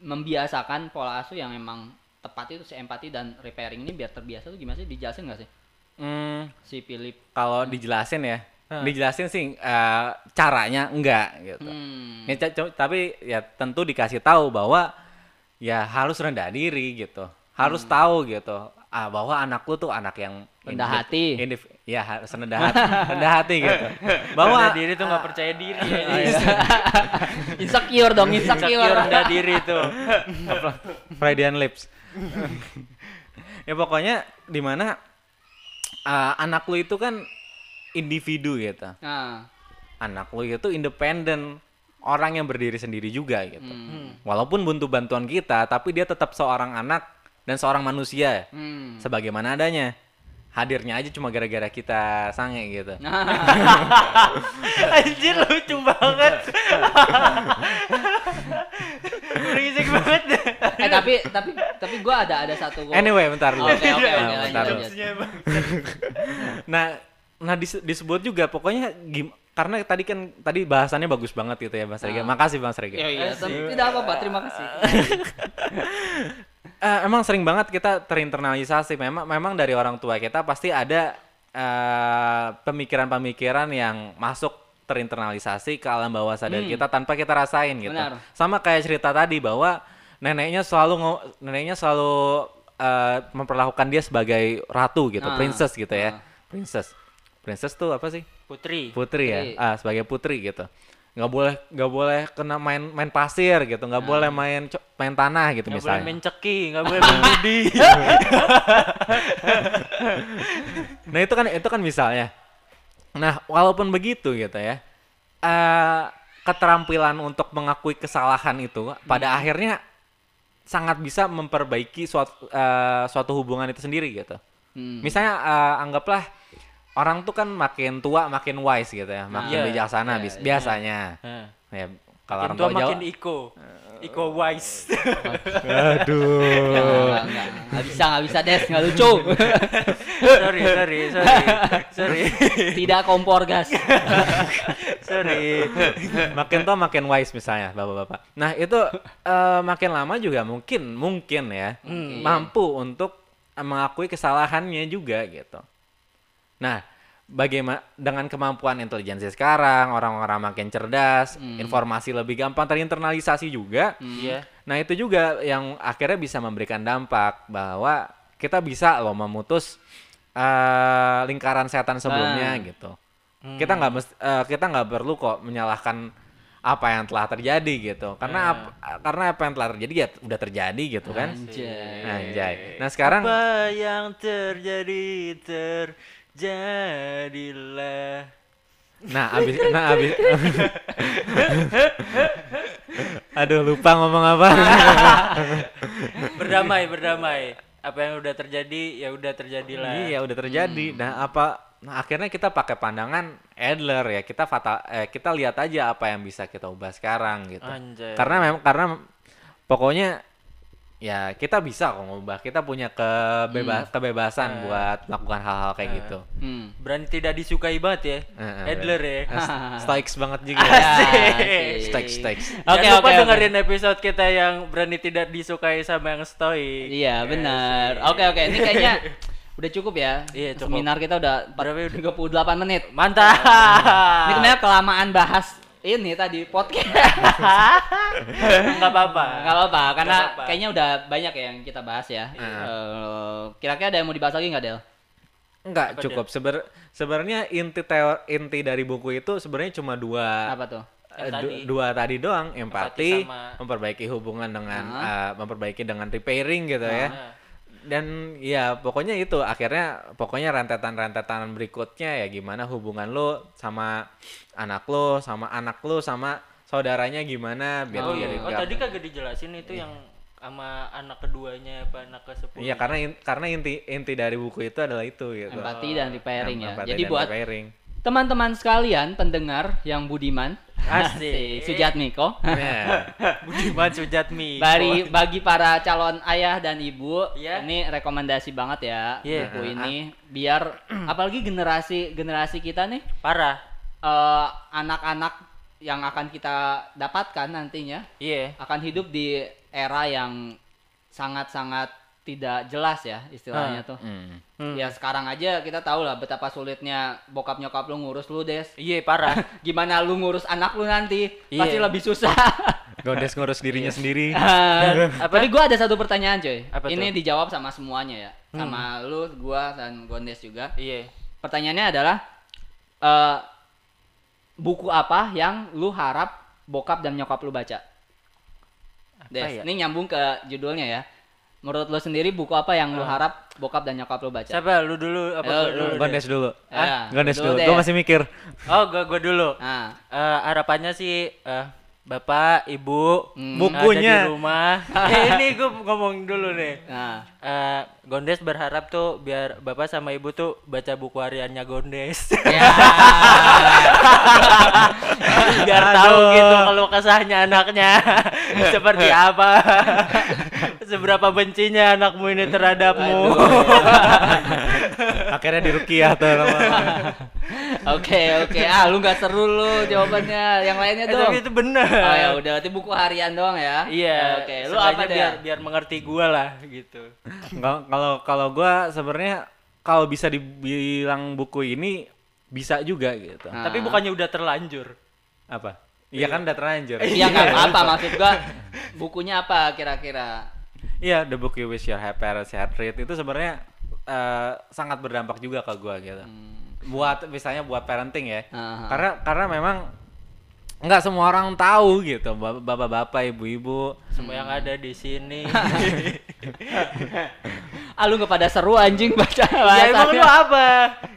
membiasakan 0.00 0.90
pola 0.90 1.18
asuh 1.18 1.34
yang 1.34 1.50
emang 1.52 1.90
tepat 2.18 2.50
itu 2.52 2.62
si 2.64 2.74
empati 2.74 3.08
dan 3.08 3.34
repairing 3.38 3.78
ini 3.80 3.92
biar 3.92 4.10
terbiasa 4.10 4.48
tuh 4.48 4.56
gimana 4.56 4.74
sih 4.74 4.86
dijelasin 4.86 5.22
nggak 5.24 5.38
sih 5.38 5.48
Hmm, 5.96 6.46
si 6.62 6.78
Philip? 6.80 7.18
kalau 7.32 7.62
dijelasin 7.64 8.22
ya, 8.22 8.38
dijelasin 8.68 9.26
sih 9.26 9.44
eh, 9.54 10.08
caranya 10.32 10.92
enggak 10.92 11.28
gitu. 11.40 11.68
Hmm. 11.68 12.28
Ya, 12.28 12.36
tapi 12.70 13.16
ya 13.20 13.40
tentu 13.40 13.80
dikasih 13.82 14.20
tahu 14.20 14.52
bahwa 14.52 14.92
ya 15.56 15.82
harus 15.82 16.20
rendah 16.20 16.52
diri 16.52 16.92
gitu. 16.94 17.24
Harus 17.56 17.82
tahu 17.82 18.28
gitu. 18.28 18.68
Ah 18.88 19.08
bahwa 19.08 19.36
anak 19.36 19.64
lu 19.64 19.76
tuh 19.76 19.92
anak 19.92 20.16
yang 20.16 20.48
Rendah 20.64 20.84
hati. 21.00 21.36
indif- 21.36 21.68
ya 21.84 22.00
harus 22.00 22.28
rendah 22.28 22.60
hati, 22.60 22.80
rendah 23.12 23.32
hati 23.40 23.54
gitu. 23.60 23.86
Bahwa 24.32 24.60
Bahwa 24.60 24.76
diri 24.76 24.92
tuh 24.94 25.04
nggak 25.08 25.24
percaya 25.24 25.52
diri. 25.52 25.80
insecure 27.64 28.12
dong 28.12 28.30
Insecure 28.32 28.68
insecure. 28.76 28.96
rendah 28.96 29.24
diri 29.28 29.56
tuh. 29.64 29.84
Freudian 31.16 31.56
lips. 31.56 31.88
ya 33.64 33.72
pokoknya 33.72 34.24
di 34.48 34.60
mana 34.60 34.96
ah, 36.04 36.32
anak 36.36 36.64
lu 36.64 36.80
itu 36.80 36.96
kan 36.96 37.20
individu 37.92 38.56
gitu. 38.56 38.88
Nah, 38.98 39.48
Anak 39.98 40.30
lu 40.30 40.42
itu 40.42 40.68
independen, 40.68 41.58
orang 42.00 42.34
yang 42.34 42.46
berdiri 42.46 42.76
sendiri 42.76 43.08
juga 43.08 43.42
gitu. 43.44 43.58
hmm. 43.60 44.22
Walaupun 44.22 44.62
butuh 44.62 44.86
bantuan 44.86 45.24
kita, 45.24 45.64
tapi 45.64 45.90
dia 45.90 46.04
tetap 46.04 46.32
seorang 46.32 46.72
anak 46.72 47.02
dan 47.42 47.56
seorang 47.56 47.80
manusia 47.80 48.46
Hmm. 48.48 48.96
sebagaimana 48.96 49.54
adanya. 49.54 49.98
Hadirnya 50.48 50.96
aja 50.96 51.06
cuma 51.08 51.28
gara-gara 51.28 51.68
kita 51.68 52.00
sange 52.32 52.62
gitu. 52.72 52.96
Nah, 52.98 53.20
Anjir 54.96 55.36
lucu 55.36 55.76
banget. 55.78 56.34
Berisik 59.28 59.86
banget 59.88 60.22
deh. 60.26 60.42
eh 60.78 60.88
tapi 60.88 61.12
tapi 61.28 61.50
tapi 61.54 61.94
gue 61.98 62.14
ada 62.16 62.34
ada 62.42 62.54
satu 62.54 62.84
gua- 62.84 62.96
Anyway, 62.96 63.28
bentar 63.28 63.52
dulu. 63.52 63.66
Oke 63.66 63.86
oke 63.88 64.10
Nah, 66.66 66.96
Nah, 67.38 67.52
nah 67.52 67.56
dis- 67.56 67.82
disebut 67.82 68.20
juga 68.20 68.46
pokoknya 68.46 68.90
gim 69.06 69.30
karena 69.54 69.82
tadi 69.82 70.06
kan 70.06 70.30
tadi 70.38 70.62
bahasannya 70.62 71.10
bagus 71.10 71.34
banget 71.34 71.58
gitu 71.66 71.74
ya 71.74 71.86
Mas 71.86 71.98
Rega. 72.02 72.22
Makasih 72.22 72.62
Bang 72.62 72.70
Rega. 72.74 72.94
Iya 72.94 73.08
iya 73.10 73.30
tapi 73.34 73.74
tidak 73.74 73.86
apa-apa 73.90 74.12
terima 74.22 74.38
kasih. 74.46 74.66
Eh, 76.78 77.00
emang 77.02 77.26
sering 77.26 77.42
banget 77.42 77.74
kita 77.74 77.98
terinternalisasi. 78.06 78.94
Memang 78.94 79.26
memang 79.26 79.58
dari 79.58 79.74
orang 79.74 79.98
tua 79.98 80.14
kita 80.22 80.46
pasti 80.46 80.70
ada 80.70 81.18
eh, 81.50 82.46
pemikiran-pemikiran 82.62 83.66
yang 83.74 84.14
masuk 84.14 84.54
terinternalisasi 84.86 85.82
ke 85.82 85.88
alam 85.90 86.14
bawah 86.14 86.38
sadar 86.38 86.62
kita 86.62 86.86
tanpa 86.86 87.18
kita 87.18 87.34
rasain 87.34 87.74
gitu. 87.82 87.90
Benar. 87.90 88.22
Sama 88.30 88.62
kayak 88.62 88.86
cerita 88.86 89.10
tadi 89.10 89.42
bahwa 89.42 89.82
neneknya 90.22 90.62
selalu 90.62 91.18
neneknya 91.42 91.74
selalu 91.74 92.46
eh, 92.78 93.26
memperlakukan 93.34 93.86
dia 93.90 94.02
sebagai 94.04 94.62
ratu 94.70 95.10
gitu, 95.10 95.26
Ah, 95.26 95.34
princess 95.34 95.74
gitu 95.74 95.90
ya. 95.90 96.14
ah. 96.14 96.22
Princess. 96.46 96.94
Princess 97.48 97.72
tuh 97.72 97.96
apa 97.96 98.12
sih? 98.12 98.20
Putri. 98.44 98.92
Putri 98.92 99.32
ya. 99.32 99.40
Putri. 99.40 99.56
Ah, 99.56 99.74
sebagai 99.80 100.04
putri 100.04 100.44
gitu. 100.44 100.68
nggak 101.18 101.30
boleh 101.34 101.54
nggak 101.74 101.90
boleh 101.90 102.20
kena 102.30 102.62
main 102.62 102.78
main 102.94 103.10
pasir 103.10 103.58
gitu 103.66 103.90
nggak 103.90 104.06
boleh 104.06 104.30
main 104.30 104.70
main 104.70 105.14
tanah 105.18 105.50
gitu 105.50 105.66
boleh 105.66 105.82
misalnya 105.82 106.04
main 106.06 106.20
ceki, 106.22 106.58
nggak 106.70 106.84
boleh 106.86 107.00
main 107.02 107.18
judi. 107.26 107.58
Nah 111.10 111.20
itu 111.24 111.34
kan 111.34 111.46
itu 111.50 111.66
kan 111.66 111.80
misalnya. 111.82 112.30
Nah 113.18 113.42
walaupun 113.50 113.90
begitu 113.90 114.30
gitu 114.36 114.58
ya, 114.60 114.78
eh 115.42 116.02
keterampilan 116.46 117.18
untuk 117.18 117.50
mengakui 117.50 117.98
kesalahan 117.98 118.54
itu 118.62 118.94
pada 119.04 119.34
akhirnya 119.34 119.82
sangat 120.62 121.00
bisa 121.02 121.26
memperbaiki 121.26 122.06
suatu 122.06 122.46
eh, 122.52 123.04
suatu 123.10 123.32
hubungan 123.34 123.66
itu 123.66 123.82
sendiri 123.82 124.12
gitu. 124.14 124.36
Hmm. 124.76 125.02
Misalnya 125.02 125.34
eh, 125.34 125.74
anggaplah 125.82 126.22
orang 126.98 127.22
tuh 127.22 127.30
kan 127.32 127.46
makin 127.46 128.02
tua 128.02 128.26
makin 128.26 128.58
wise 128.58 128.90
gitu 128.92 129.06
ya, 129.08 129.24
makin 129.26 129.54
Iya, 129.54 129.66
bijaksana 129.70 130.12
iya, 130.12 130.20
bis- 130.20 130.34
iya. 130.34 130.44
biasanya. 130.44 130.98
Nah, 131.22 131.46
Ya 131.70 131.86
kalau 132.24 132.40
makin 132.40 132.44
orang 132.44 132.56
tua 132.56 132.66
tua 132.66 132.74
Jawa. 132.74 132.80
makin 132.84 133.00
iko. 133.04 133.38
Iko 133.98 134.24
wise. 134.32 134.94
Aduh. 135.66 136.38
Enggak, 136.70 137.24
enggak, 137.24 137.46
enggak 137.66 137.82
bisa, 137.84 138.02
enggak 138.04 138.22
bisa 138.24 138.38
Des, 138.40 138.62
enggak 138.64 138.82
lucu. 138.84 139.10
sorry, 140.38 140.62
sorry, 140.64 141.00
sorry. 141.10 141.36
Sorry. 141.90 142.22
Tidak 142.74 143.00
kompor 143.02 143.42
gas. 143.42 143.74
sorry. 145.02 145.66
makin 146.32 146.62
tua 146.62 146.76
makin 146.76 147.04
wise 147.06 147.32
misalnya 147.32 147.72
bapak-bapak. 147.72 148.18
Nah 148.34 148.54
itu 148.54 148.78
eh, 149.24 149.60
makin 149.62 149.90
lama 149.90 150.14
juga 150.16 150.40
mungkin 150.42 150.94
mungkin 150.94 151.44
ya 151.50 151.74
Hmm. 151.82 152.22
mampu 152.22 152.62
untuk 152.76 153.18
mengakui 153.54 154.06
kesalahannya 154.06 154.86
juga 154.86 155.26
gitu. 155.26 155.58
Nah 156.58 156.82
bagaimana 157.24 157.84
dengan 157.92 158.24
kemampuan 158.24 158.78
intelijensi 158.78 159.28
sekarang 159.28 159.92
orang-orang 159.92 160.40
makin 160.42 160.68
cerdas, 160.68 161.36
Hmm. 161.36 161.58
informasi 161.58 162.10
lebih 162.10 162.34
gampang 162.36 162.64
terinternalisasi 162.64 163.48
juga. 163.48 163.94
Iya. 163.98 164.42
Nah 164.64 164.76
itu 164.76 164.94
juga 164.94 165.40
yang 165.40 165.76
akhirnya 165.78 166.16
bisa 166.16 166.38
memberikan 166.38 166.80
dampak 166.80 167.44
bahwa 167.46 168.08
kita 168.34 168.58
bisa 168.58 168.96
loh 168.98 169.12
memutus 169.12 169.76
eh, 170.32 171.20
lingkaran 171.26 171.66
setan 171.66 171.98
sebelumnya 171.98 172.54
Ah. 172.54 172.62
gitu. 172.62 172.90
Kita 173.58 173.72
nggak 173.72 173.92
eh, 174.18 174.44
kita 174.46 174.64
nggak 174.66 174.86
perlu 174.88 175.14
kok 175.14 175.42
menyalahkan 175.42 176.10
apa 176.58 176.86
yang 176.90 177.06
telah 177.06 177.26
terjadi 177.26 177.74
gitu. 177.88 178.14
Karena 178.16 178.40
ap- 178.52 178.70
karena 179.00 179.30
apa 179.30 179.42
yang 179.42 179.54
telah 179.54 179.68
terjadi 179.72 179.92
ya 179.94 180.08
udah 180.20 180.38
terjadi 180.38 180.84
gitu 180.92 181.10
kan. 181.10 181.28
Anjay. 181.32 182.02
Anjay. 182.04 182.54
Nah 182.76 182.88
sekarang 182.88 183.22
Apa 183.22 183.42
yang 183.72 184.04
terjadi 184.14 185.06
terjadilah. 186.38 188.30
nah 188.98 189.30
abis 189.34 189.58
nah 189.74 189.94
abis 189.94 190.14
Aduh 193.38 193.62
lupa 193.62 193.94
ngomong 193.94 194.24
apa. 194.34 194.50
Berdamai, 196.34 196.90
berdamai. 196.90 197.54
Apa 197.78 197.98
yang 198.02 198.18
udah 198.18 198.34
terjadi 198.34 198.98
ya 198.98 199.14
udah 199.14 199.30
terjadilah. 199.30 199.94
Iya 200.10 200.18
udah 200.26 200.34
terjadi. 200.34 200.98
Nah 200.98 201.22
apa? 201.22 201.78
Nah 201.86 202.02
akhirnya 202.02 202.26
kita 202.26 202.50
pakai 202.50 202.74
pandangan 202.74 203.38
Adler 203.54 204.02
ya. 204.18 204.26
Kita 204.26 204.50
fatal, 204.50 204.82
eh, 204.90 205.06
kita 205.06 205.30
lihat 205.30 205.54
aja 205.62 205.94
apa 205.94 206.10
yang 206.10 206.26
bisa 206.26 206.50
kita 206.50 206.66
ubah 206.66 206.90
sekarang 206.90 207.46
gitu. 207.54 207.70
Anjay. 207.70 208.18
Karena 208.18 208.36
memang 208.42 208.58
karena 208.66 208.98
pokoknya 209.70 210.18
ya 210.98 211.30
kita 211.38 211.62
bisa 211.62 211.94
kok 211.94 212.02
ngubah. 212.02 212.38
Kita 212.42 212.60
punya 212.66 212.90
kebeba 212.90 213.86
kebebasan 213.86 214.66
buat 214.66 215.06
melakukan 215.06 215.40
hal-hal 215.40 215.72
kayak 215.78 215.90
gitu. 216.02 216.18
Hmm. 216.42 216.74
berani 216.82 217.06
tidak 217.06 217.38
disukai 217.38 217.78
banget 217.78 218.02
ya. 218.02 218.18
Eh, 218.34 218.70
Adler 218.74 219.02
ya. 219.02 219.20
Stoics 219.86 220.14
banget 220.18 220.40
juga. 220.54 220.66
Asik. 220.66 221.86
Stoics, 221.88 222.12
stoics. 222.18 222.46
Oke, 222.66 222.82
Jangan 222.82 222.98
lupa 222.98 223.10
oke, 223.10 223.18
dengerin 223.22 223.54
episode 223.62 223.98
kita 224.02 224.26
yang 224.26 224.54
berani 224.68 224.98
tidak 224.98 225.30
disukai 225.30 225.80
sama 225.86 226.18
yang 226.18 226.22
stoik. 226.26 226.90
Iya, 226.90 227.22
benar. 227.30 228.02
Oke, 228.10 228.22
oke. 228.26 228.42
Ini 228.42 228.58
kayaknya 228.58 228.92
udah 229.58 229.70
cukup 229.70 229.94
ya. 229.94 230.26
Iya, 230.34 230.50
cukup. 230.58 230.82
Seminar 230.82 230.96
kita 230.98 231.14
udah 231.22 231.54
Berapa 231.54 231.78
ya? 231.78 231.88
38 231.94 232.62
menit. 232.66 232.82
Mantap. 232.90 233.38
Ini 234.30 234.32
kayaknya 234.42 234.58
kelamaan 234.58 235.08
bahas 235.14 235.67
ini 235.80 236.12
tadi 236.12 236.42
podcast. 236.44 236.90
Enggak 238.68 238.90
apa-apa. 238.90 239.24
Enggak 239.40 239.54
apa-apa 239.56 239.82
karena 239.94 240.10
Nggak 240.12 240.26
apa-apa. 240.28 240.42
kayaknya 240.44 240.68
udah 240.68 240.88
banyak 241.06 241.32
ya 241.32 241.44
yang 241.44 241.58
kita 241.62 241.80
bahas 241.80 242.06
ya. 242.08 242.24
Iya. 242.30 242.48
Eh, 242.60 243.42
kira-kira 243.58 243.88
ada 243.88 243.96
yang 243.96 244.06
mau 244.06 244.12
dibahas 244.12 244.34
lagi 244.34 244.48
nggak 244.48 244.64
Del? 244.64 244.78
Enggak 245.60 245.88
Apa 245.90 246.00
cukup. 246.00 246.26
Seber 246.26 246.54
sebenarnya 246.90 247.46
inti 247.48 247.82
teo- 247.82 248.22
inti 248.26 248.58
dari 248.60 248.82
buku 248.82 249.18
itu 249.18 249.36
sebenarnya 249.36 249.72
cuma 249.74 249.94
dua 249.94 250.50
Apa 250.50 250.64
tuh? 250.66 250.82
Eh, 251.10 251.28
tadi. 251.28 251.66
dua 251.66 251.90
tadi 251.90 252.16
doang 252.16 252.54
empati, 252.54 253.26
sama- 253.26 253.58
memperbaiki 253.58 254.06
hubungan 254.06 254.46
dengan 254.46 254.84
Ah. 254.88 255.02
eh, 255.02 255.30
memperbaiki 255.34 255.82
dengan 255.82 256.06
repairing 256.06 256.62
gitu 256.68 256.86
ya 256.86 257.08
Nah, 257.08 257.30
dan 257.84 258.04
ya 258.38 258.74
pokoknya 258.74 259.14
itu 259.14 259.38
akhirnya 259.38 259.86
pokoknya 260.14 260.50
rentetan-rentetan 260.50 261.52
berikutnya 261.52 262.22
ya 262.22 262.26
gimana 262.26 262.64
hubungan 262.64 263.06
lo 263.08 263.52
sama 263.54 264.08
anak 264.54 264.84
lo 264.86 265.20
sama 265.20 265.46
anak 265.48 265.78
lo 265.82 266.00
sama 266.00 266.40
saudaranya 266.64 267.22
gimana 267.22 267.84
biar 267.84 268.02
Oh, 268.02 268.12
iya. 268.12 268.28
oh 268.38 268.50
tadi 268.50 268.74
kagak 268.74 269.00
dijelasin 269.00 269.54
itu 269.54 269.72
yang 269.74 269.92
sama 270.38 270.86
anak 270.90 271.18
keduanya 271.18 271.82
apa 271.82 272.06
anak 272.06 272.22
ke 272.22 272.32
sepuluh. 272.32 272.62
Iya 272.62 272.74
karena 272.74 272.96
in- 273.00 273.18
karena 273.18 273.46
inti 273.50 273.82
inti 273.84 274.14
dari 274.14 274.38
buku 274.38 274.70
itu 274.70 274.78
adalah 274.78 275.02
itu 275.02 275.34
gitu 275.34 275.50
Empati 275.50 275.88
dan 275.92 276.14
repairing 276.14 276.58
ya. 276.62 276.72
Jadi 276.78 277.02
buat 277.06 277.26
repairing. 277.26 277.66
Teman-teman 278.00 278.54
sekalian 278.54 279.14
pendengar 279.14 279.82
yang 279.82 280.06
budiman 280.06 280.54
Asik. 280.78 281.62
Sujatmiko 281.66 282.38
Ya. 282.40 283.10
Budiman 283.46 283.90
Sujatmi. 283.90 284.62
Bari 284.62 285.10
bagi 285.10 285.42
para 285.42 285.82
calon 285.82 286.22
ayah 286.24 286.56
dan 286.58 286.78
ibu, 286.78 287.26
Iya. 287.34 287.66
ini 287.66 287.84
rekomendasi 287.84 288.54
banget 288.54 288.88
ya 288.88 289.18
Iya. 289.20 289.50
buku 289.50 289.60
ini 289.68 289.94
biar 290.30 290.62
apalagi 291.10 291.42
generasi 291.42 292.14
generasi 292.14 292.58
kita 292.58 292.86
nih 292.86 293.02
parah. 293.18 293.58
eh, 293.98 294.46
anak-anak 294.70 295.34
yang 295.82 295.98
akan 296.00 296.30
kita 296.30 296.86
dapatkan 296.94 297.50
nantinya 297.50 298.06
Iya. 298.18 298.54
akan 298.56 298.78
hidup 298.80 299.10
di 299.10 299.42
era 299.68 300.06
yang 300.06 300.54
sangat-sangat 301.10 301.90
tidak 302.28 302.68
jelas 302.68 303.00
ya 303.08 303.24
istilahnya 303.32 303.80
tuh. 303.88 303.96
Hmm. 304.04 304.36
Hmm. 304.60 304.76
Ya 304.76 304.92
sekarang 304.92 305.24
aja 305.24 305.64
kita 305.64 305.80
tahu 305.80 306.04
lah 306.04 306.20
betapa 306.20 306.52
sulitnya 306.52 307.16
bokap 307.32 307.56
nyokap 307.56 307.88
lu 307.88 307.96
ngurus 308.04 308.28
lu 308.28 308.44
des. 308.44 308.68
Iya 308.76 309.00
parah. 309.00 309.32
Gimana 309.66 310.04
lu 310.04 310.20
ngurus 310.20 310.44
anak 310.44 310.76
lu 310.76 310.84
nanti 310.84 311.32
Iya. 311.48 311.64
pasti 311.64 311.78
lebih 311.80 312.04
susah. 312.04 312.36
Gondes 313.06 313.32
ngurus 313.32 313.64
dirinya 313.64 313.88
sendiri. 313.88 314.36
Dan, 314.84 315.08
tapi 315.16 315.48
gua 315.48 315.64
ada 315.70 315.76
satu 315.80 315.96
pertanyaan 315.96 316.44
coy. 316.44 316.68
Apa 316.68 316.92
Ini 316.92 317.08
tuh? 317.08 317.16
dijawab 317.16 317.48
sama 317.48 317.72
semuanya 317.72 318.28
ya. 318.28 318.30
Sama 318.52 319.00
lu, 319.08 319.32
gua 319.40 319.72
dan 319.72 320.04
Gondes 320.04 320.44
juga. 320.44 320.76
Iya. 320.76 321.08
Pertanyaannya 321.40 321.84
adalah 321.88 322.16
eh 323.00 323.38
buku 324.58 324.90
apa 324.92 325.32
yang 325.32 325.70
lu 325.72 325.88
harap 325.94 326.44
bokap 326.68 327.00
dan 327.00 327.16
nyokap 327.16 327.40
lu 327.40 327.54
baca? 327.54 327.80
Des, 329.32 329.60
ya? 329.60 329.62
ini 329.64 329.80
nyambung 329.80 330.04
ke 330.10 330.44
judulnya 330.50 330.84
ya. 330.84 331.00
Menurut 331.58 331.86
lu 331.86 331.98
sendiri 331.98 332.30
buku 332.30 332.54
apa 332.54 332.70
yang 332.72 332.94
lu 332.94 333.02
harap 333.02 333.50
bokap 333.56 333.82
dan 333.82 333.98
nyokap 333.98 334.22
lu 334.22 334.30
baca? 334.30 334.46
Siapa 334.46 334.78
lu 334.80 334.94
dulu 334.94 335.34
apa 335.34 335.42
Eh, 335.44 335.50
gua 335.50 335.62
lu 335.64 335.74
dulu? 335.74 335.82
deh? 335.84 335.98
Gondes 335.98 336.24
dulu. 336.24 336.50
Ya, 336.68 337.10
Gondes 337.10 337.36
lu 337.36 337.46
dulu. 337.48 337.58
Gue 337.60 337.74
masih 337.76 337.92
mikir. 337.92 338.20
Oh, 338.64 338.82
gua 338.86 339.02
gua 339.04 339.18
dulu. 339.18 339.48
Nah, 339.56 339.90
Eh, 340.06 340.38
harapannya 340.44 340.92
sih 340.92 341.34
eh, 341.34 341.66
Bapak, 342.04 342.64
Ibu, 342.64 343.36
Hmm. 343.36 343.58
Bukunya. 343.58 344.24
ada 344.24 344.24
di 344.24 344.30
rumah. 344.30 344.80
eh, 345.12 345.24
ini 345.30 345.46
gue 345.52 345.68
ngomong 345.78 346.24
dulu 346.24 346.54
nih. 346.54 346.80
nah. 346.86 347.20
Eh, 347.38 347.80
Gondes 348.02 348.40
berharap 348.40 348.88
tuh 348.88 349.18
biar 349.18 349.58
Bapak 349.58 349.84
sama 349.86 350.10
Ibu 350.10 350.30
tuh 350.30 350.56
baca 350.64 350.94
buku 350.94 351.18
hariannya 351.18 351.60
Gondes. 351.64 352.32
Ya. 352.46 352.62
biar 355.60 355.84
tahu 355.92 356.16
gitu 356.32 356.54
kalau 356.64 356.84
kesahnya 356.88 357.44
anaknya 357.44 357.90
seperti 358.72 359.06
apa. 359.06 359.50
Seberapa 360.88 361.28
bencinya 361.28 361.92
anakmu 361.92 362.32
ini 362.32 362.48
terhadapmu. 362.48 363.36
Akhirnya 365.36 365.60
di 365.60 365.70
Rukiah 365.70 366.16
tuh. 366.16 366.28
Oke, 367.88 368.20
oke. 368.42 368.60
Ah, 368.64 368.88
lu 368.88 368.98
nggak 368.98 369.20
seru 369.20 369.44
lu 369.44 369.84
jawabannya. 369.84 370.64
Yang 370.64 370.78
lainnya 370.78 371.04
Eh, 371.04 371.12
dong. 371.12 371.22
tapi 371.28 371.36
itu 371.38 371.50
benar. 371.52 371.88
Oh 371.88 372.16
ya 372.16 372.28
udah, 372.34 372.50
berarti 372.56 372.70
buku 372.70 372.90
harian 372.90 373.32
doang 373.32 373.56
ya. 373.56 373.84
Iya. 373.86 374.20
Oke, 374.42 374.56
lu 374.66 374.76
apa 374.76 375.02
deh? 375.04 375.14
biar 375.14 375.32
biar 375.40 375.58
mengerti 375.60 375.96
gua 376.00 376.26
lah 376.26 376.48
gitu. 376.64 377.12
Kalau- 377.54 377.84
Kalau 377.84 378.12
kalau 378.24 378.46
gue 378.50 378.72
sebenarnya 378.90 379.36
kalau 379.80 380.04
bisa 380.04 380.28
dibilang 380.28 381.32
buku 381.34 381.64
ini 381.68 382.08
bisa 382.48 382.80
juga 382.80 383.12
gitu. 383.14 383.48
Nah. 383.48 383.64
Tapi 383.64 383.80
bukannya 383.80 384.08
udah 384.08 384.28
terlanjur. 384.28 384.96
Apa? 385.46 385.76
Iya 386.08 386.26
kan 386.26 386.40
udah 386.42 386.56
terlanjur. 386.56 386.98
Iya 387.00 387.28
nggak 387.28 387.46
apa-apa 387.52 387.80
maksud 387.86 388.12
gua. 388.16 388.32
Bukunya 388.96 389.40
apa 389.40 389.72
kira-kira? 389.72 390.48
Iya, 390.98 391.22
The 391.22 391.34
Book 391.34 391.54
You 391.54 391.66
Wish 391.66 391.86
Your 391.86 391.96
Happy 391.96 392.18
Parents 392.18 392.50
Had 392.50 392.74
Read 392.74 392.96
itu 392.96 393.12
sebenarnya 393.12 393.62
eh, 394.04 394.52
sangat 394.68 394.98
berdampak 394.98 395.38
juga 395.38 395.60
ke 395.60 395.72
gua 395.74 395.96
gitu. 395.98 396.22
Buat 396.84 397.26
misalnya 397.26 397.60
buat 397.60 397.84
parenting 397.84 398.26
ya. 398.26 398.42
Aha. 398.48 398.86
Karena 398.88 399.10
karena 399.22 399.44
memang 399.46 399.76
nggak 400.78 401.00
semua 401.00 401.26
orang 401.26 401.54
tahu 401.54 402.02
gitu, 402.02 402.34
bap- 402.34 402.62
bapak-bapak, 402.62 403.28
ibu-ibu. 403.28 403.98
Semua 404.08 404.34
yang 404.36 404.48
ada 404.48 404.74
di 404.74 404.90
sini. 404.90 405.42
Ah 407.94 408.06
lu 408.06 408.14
nggak 408.14 408.30
pada 408.30 408.46
seru 408.46 408.78
anjing 408.78 409.10
baca 409.12 409.42
ya 409.42 409.90
emang 409.90 410.10
lu 410.12 410.22
apa? 410.22 410.66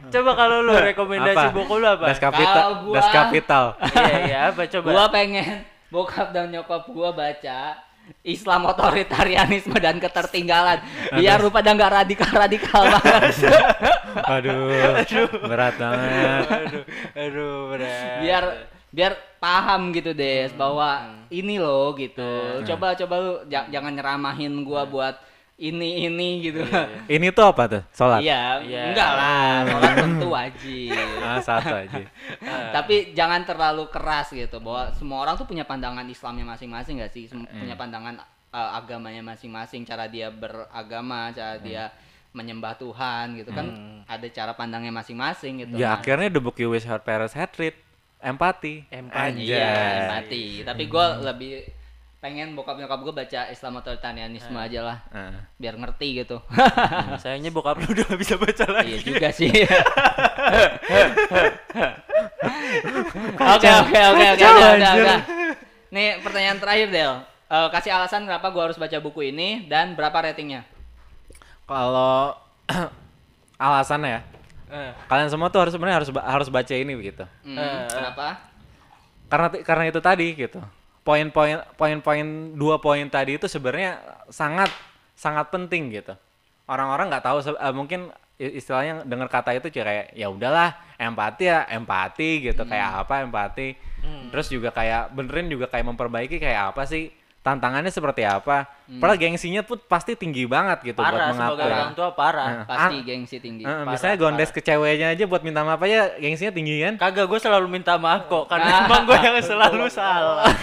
Coba 0.08 0.30
kalau 0.34 0.58
lu 0.60 0.74
rekomendasi 0.90 1.54
buku 1.54 1.74
lu 1.78 1.86
apa? 1.86 2.10
Das 2.10 2.18
Kapital. 2.18 2.68
Gua- 2.82 2.96
Das 2.98 3.08
Kapital. 3.08 3.64
Iya 3.94 4.16
iya 4.20 4.38
apa 4.50 4.66
coba? 4.68 4.88
Gua 4.88 5.04
pengen 5.08 5.62
bokap 5.88 6.34
dan 6.34 6.50
nyokap 6.50 6.82
gua 6.88 7.14
baca 7.14 7.78
Islam 8.22 8.68
otoritarianisme 8.68 9.74
dan 9.80 9.96
ketertinggalan. 9.96 10.78
Biar 11.16 11.40
lu 11.40 11.48
pada 11.48 11.72
nggak 11.72 11.92
radikal-radikal 12.04 12.82
banget. 13.00 13.34
Aduh, 14.28 14.68
berat 15.48 15.74
banget. 15.80 16.44
aduh, 16.46 16.84
aduh 17.16 17.54
berat. 17.72 18.18
biar 18.22 18.44
biar 18.92 19.12
paham 19.40 19.88
gitu 19.96 20.12
des 20.12 20.52
bahwa 20.52 21.08
ini 21.32 21.56
loh 21.56 21.96
gitu. 21.96 22.62
Coba 22.68 22.92
coba 22.94 23.14
lu 23.18 23.32
ja- 23.48 23.66
jangan 23.72 23.92
nyeramahin 23.96 24.62
gua 24.62 24.84
buat 24.84 25.16
ini 25.62 26.04
ini 26.04 26.28
gitu 26.42 26.66
Ini 27.14 27.30
tuh 27.30 27.46
apa 27.46 27.62
tuh? 27.66 27.82
Sholat. 27.88 28.18
iya 28.18 28.58
Iya. 28.58 28.82
enggak 28.90 29.10
lah 29.12 29.56
sholat 29.64 29.92
tentu 29.96 30.26
wajib 30.28 30.90
Ah, 31.22 31.38
satu 31.38 31.70
aja. 31.72 32.02
tapi 32.76 33.12
jangan 33.12 33.42
terlalu 33.42 33.86
keras 33.88 34.28
gitu 34.28 34.58
bahwa 34.58 34.90
semua 34.92 35.18
orang 35.20 35.34
tuh 35.34 35.44
punya 35.44 35.62
pandangan 35.62 36.02
Islamnya 36.04 36.42
masing-masing 36.48 36.98
gak 36.98 37.10
sih 37.10 37.24
Sem- 37.24 37.46
punya 37.46 37.74
pandangan 37.74 38.18
uh, 38.50 38.70
agamanya 38.74 39.22
masing-masing 39.22 39.82
cara 39.82 40.06
dia 40.06 40.28
beragama 40.28 41.30
cara 41.30 41.56
dia 41.58 41.94
menyembah 42.32 42.74
Tuhan 42.74 43.36
gitu 43.36 43.50
kan 43.50 43.66
ada 44.04 44.26
cara 44.26 44.52
pandangnya 44.52 44.90
masing-masing 44.90 45.62
gitu 45.62 45.76
Ya 45.76 45.88
Nah, 45.88 46.00
akhirnya 46.00 46.28
The 46.28 46.40
Book 46.40 46.56
You 46.56 46.68
Wish 46.68 46.84
Your 46.84 46.98
Parents 46.98 47.32
Had 47.32 47.52
Read. 47.54 47.76
Empati. 48.18 48.86
Empati. 48.88 49.42
iya 49.42 49.70
empati 50.06 50.44
tapi 50.62 50.86
gue 50.86 51.06
lebih 51.20 51.52
pengen 52.22 52.54
bokap 52.54 52.78
nyokap 52.78 53.02
gue 53.02 53.10
baca 53.12 53.40
Islam 53.50 53.82
otoritarianisme 53.82 54.54
aja 54.54 54.80
lah 54.80 54.98
Ah. 55.10 55.42
biar 55.58 55.74
ngerti 55.74 56.22
gitu. 56.22 56.38
Sayangnya 57.18 57.50
bokap 57.50 57.76
lu 57.76 57.90
udah 57.90 58.06
gak 58.06 58.20
bisa 58.20 58.38
baca 58.38 58.64
lagi. 58.72 58.94
iya 58.94 58.98
juga 59.02 59.28
sih. 59.28 59.50
Oke 63.32 63.68
oke 63.68 63.98
oke 63.98 64.26
oke 64.32 64.46
udah 64.78 65.20
nih 65.90 66.08
pertanyaan 66.22 66.58
terakhir 66.58 66.88
Del. 66.88 67.12
Eh, 67.46 67.68
kasih 67.68 67.92
alasan 67.92 68.24
kenapa 68.24 68.48
gue 68.48 68.62
harus 68.62 68.78
baca 68.78 68.96
buku 68.96 69.28
ini 69.28 69.68
dan 69.68 69.92
berapa 69.92 70.14
ratingnya? 70.14 70.64
Kalau 71.66 72.32
alasannya 73.60 74.08
ya, 74.08 74.20
Eh, 74.72 74.88
kalian 75.04 75.28
semua 75.28 75.52
tuh 75.52 75.60
harus 75.60 75.76
sebenarnya 75.76 76.00
harus 76.00 76.08
harus 76.08 76.48
baca 76.48 76.72
ini 76.72 76.96
begitu. 76.96 77.28
Hmm, 77.44 77.60
Eh, 77.60 77.84
kenapa? 77.92 78.40
Karena 79.28 79.46
karena 79.60 79.84
itu 79.84 80.00
tadi 80.00 80.26
gitu. 80.32 80.60
Poin-poin 81.02 81.58
poin-poin 81.74 82.26
dua 82.54 82.78
poin 82.78 83.02
tadi 83.10 83.34
itu 83.34 83.50
sebenarnya 83.50 83.98
sangat 84.30 84.70
sangat 85.18 85.50
penting 85.50 85.90
gitu. 85.90 86.14
Orang-orang 86.70 87.10
nggak 87.10 87.26
tahu 87.26 87.38
eh, 87.42 87.74
mungkin 87.74 88.14
istilahnya 88.38 89.06
dengar 89.06 89.30
kata 89.30 89.54
itu 89.54 89.70
kayak 89.70 90.14
ya 90.14 90.26
udahlah 90.30 90.74
empati 90.98 91.44
ya 91.46 91.66
empati 91.70 92.50
gitu 92.50 92.62
kayak 92.66 93.06
apa 93.06 93.26
empati. 93.26 93.74
Terus 94.30 94.46
juga 94.50 94.74
kayak 94.74 95.14
benerin 95.14 95.46
juga 95.50 95.66
kayak 95.70 95.86
memperbaiki 95.94 96.42
kayak 96.42 96.74
apa 96.74 96.82
sih 96.86 97.10
tantangannya 97.42 97.90
seperti 97.90 98.22
apa. 98.22 98.70
Padahal 98.92 99.16
gengsinya 99.16 99.60
tuh 99.60 99.74
pasti 99.76 100.14
tinggi 100.14 100.44
banget 100.44 100.78
gitu 100.84 100.96
buat 100.96 101.10
parah 101.10 101.32
sebagai 101.32 101.64
orang 101.66 101.92
tua 101.92 102.08
parah. 102.12 102.46
Nah. 102.54 102.64
pasti 102.64 102.96
An- 102.96 103.04
gengsi 103.04 103.36
tinggi 103.38 103.62
Eh, 103.62 103.66
Parah, 103.66 103.88
misalnya 103.88 104.16
gondes 104.16 104.50
ke 104.50 104.60
ceweknya 104.60 105.10
aja 105.10 105.24
buat 105.24 105.40
minta 105.40 105.60
maaf 105.60 105.80
aja 105.80 106.14
gengsinya 106.16 106.52
tinggi 106.52 106.78
kan? 106.78 106.94
Kagak 106.96 107.26
gue 107.26 107.38
selalu 107.38 107.66
minta 107.68 107.96
maaf 107.96 108.26
kok 108.26 108.46
karena 108.46 108.68
Ah. 108.68 108.84
emang 108.84 109.02
gue 109.04 109.16
yang 109.16 109.36
selalu 109.40 109.84
salah. 109.92 110.44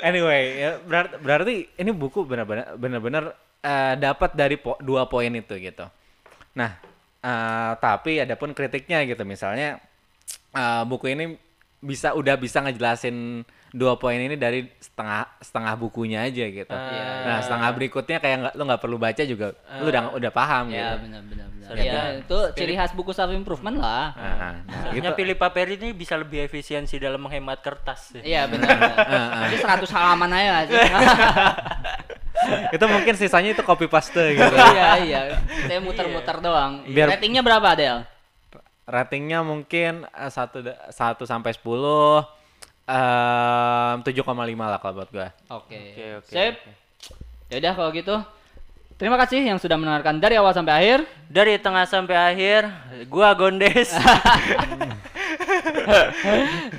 Anyway, 0.00 0.42
ya, 0.56 0.70
berarti, 0.80 1.14
berarti 1.18 1.54
ini 1.74 1.90
buku 1.90 2.22
benar-benar 2.22 2.78
benar-benar 2.78 3.24
eh, 3.58 3.94
dapat 3.96 4.30
dari 4.32 4.54
po- 4.54 4.78
dua 4.78 5.04
poin 5.04 5.28
itu 5.28 5.58
gitu. 5.58 5.84
Nah, 6.54 6.78
eh, 7.18 7.72
tapi 7.76 8.22
ada 8.22 8.34
pun 8.34 8.52
kritiknya 8.52 9.02
gitu. 9.04 9.22
Misalnya 9.24 9.82
eh, 10.50 10.82
buku 10.84 11.10
ini 11.10 11.24
bisa 11.78 12.10
udah 12.10 12.34
bisa 12.34 12.58
ngejelasin 12.58 13.46
dua 13.70 13.94
poin 13.94 14.16
ini 14.16 14.34
dari 14.34 14.66
setengah 14.76 15.30
setengah 15.38 15.74
bukunya 15.76 16.24
aja 16.24 16.44
gitu. 16.44 16.66
Iya. 16.68 17.04
Nah, 17.22 17.38
setengah 17.38 17.70
berikutnya 17.70 18.18
kayak 18.18 18.36
nggak 18.40 18.54
lu 18.56 18.62
nggak 18.64 18.82
perlu 18.82 18.96
baca 18.96 19.22
juga, 19.22 19.54
lu 19.78 19.86
udah 19.86 20.02
udah 20.12 20.30
paham 20.32 20.64
ya 20.68 20.96
gitu. 20.96 21.06
benar 21.06 21.22
benar 21.22 21.46
benar 21.46 21.66
Soalnya 21.68 21.84
ya 21.84 22.02
itu 22.16 22.38
ciri 22.56 22.74
khas 22.74 22.92
buku 22.92 23.12
self 23.12 23.28
improvement 23.30 23.76
lah 23.76 24.16
Nah, 24.16 24.34
nah, 24.34 24.52
nah, 24.64 24.90
gitu. 24.90 25.12
pilih 25.12 25.36
paper 25.36 25.68
ini 25.70 25.92
bisa 25.92 26.16
lebih 26.16 26.42
efisiensi 26.42 26.96
dalam 26.96 27.20
menghemat 27.20 27.60
kertas. 27.60 28.10
sih. 28.10 28.22
Iya 28.24 28.48
benar. 28.48 28.74
Jadi 29.46 29.56
100 29.60 29.94
halaman 29.94 30.30
aja 30.32 30.64
itu 32.72 32.84
mungkin 32.86 33.14
sisanya 33.14 33.52
itu 33.52 33.60
copy 33.60 33.86
paste 33.86 34.32
gitu. 34.32 34.54
iya 34.72 34.88
iya. 34.98 35.20
Saya 35.62 35.78
muter-muter 35.78 36.40
doang. 36.40 36.82
Biar- 36.86 37.12
Ratingnya 37.12 37.44
berapa 37.44 37.68
Del? 37.74 37.98
Ratingnya 38.88 39.44
mungkin 39.44 40.08
eh, 40.08 40.30
satu 40.32 40.64
satu 40.88 41.28
sampai 41.28 41.52
sepuluh 41.52 42.24
em, 42.88 44.00
7,5 44.00 44.24
lah 44.56 44.80
kalau 44.80 45.04
buat 45.04 45.12
gua. 45.12 45.28
Oke. 45.52 45.76
Oke, 45.76 46.04
oke, 46.24 46.32
Sip. 46.32 46.54
oke. 46.56 46.72
Ya 47.52 47.56
udah 47.60 47.72
kalau 47.76 47.92
gitu 47.92 48.16
Terima 48.98 49.14
kasih 49.14 49.46
yang 49.46 49.62
sudah 49.62 49.78
mendengarkan 49.78 50.18
dari 50.18 50.34
awal 50.34 50.50
sampai 50.50 50.74
akhir. 50.74 50.98
Dari 51.30 51.54
tengah 51.62 51.86
sampai 51.86 52.18
akhir, 52.18 52.66
gua 53.06 53.30
Gondes. 53.30 53.94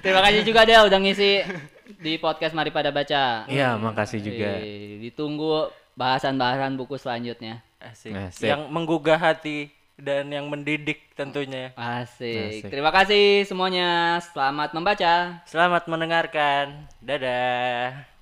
Terima 0.04 0.20
kasih 0.28 0.44
juga 0.44 0.68
deh 0.68 0.84
udah 0.84 1.00
ngisi 1.00 1.48
di 1.96 2.20
podcast 2.20 2.52
Mari 2.52 2.76
Pada 2.76 2.92
Baca. 2.92 3.48
Iya, 3.48 3.80
makasih 3.80 4.20
juga. 4.20 4.60
Eh, 4.60 5.00
ditunggu 5.00 5.72
bahasan-bahasan 5.96 6.76
buku 6.76 7.00
selanjutnya. 7.00 7.64
Asik. 7.80 8.12
Asik. 8.12 8.52
Yang 8.52 8.68
menggugah 8.68 9.16
hati 9.16 9.72
dan 10.00 10.32
yang 10.32 10.48
mendidik 10.48 11.12
tentunya. 11.14 11.76
Asik. 11.76 12.66
Asik. 12.66 12.72
Terima 12.72 12.92
kasih 12.92 13.44
semuanya. 13.46 14.20
Selamat 14.24 14.72
membaca. 14.72 15.44
Selamat 15.46 15.84
mendengarkan. 15.88 16.88
Dadah. 17.04 18.19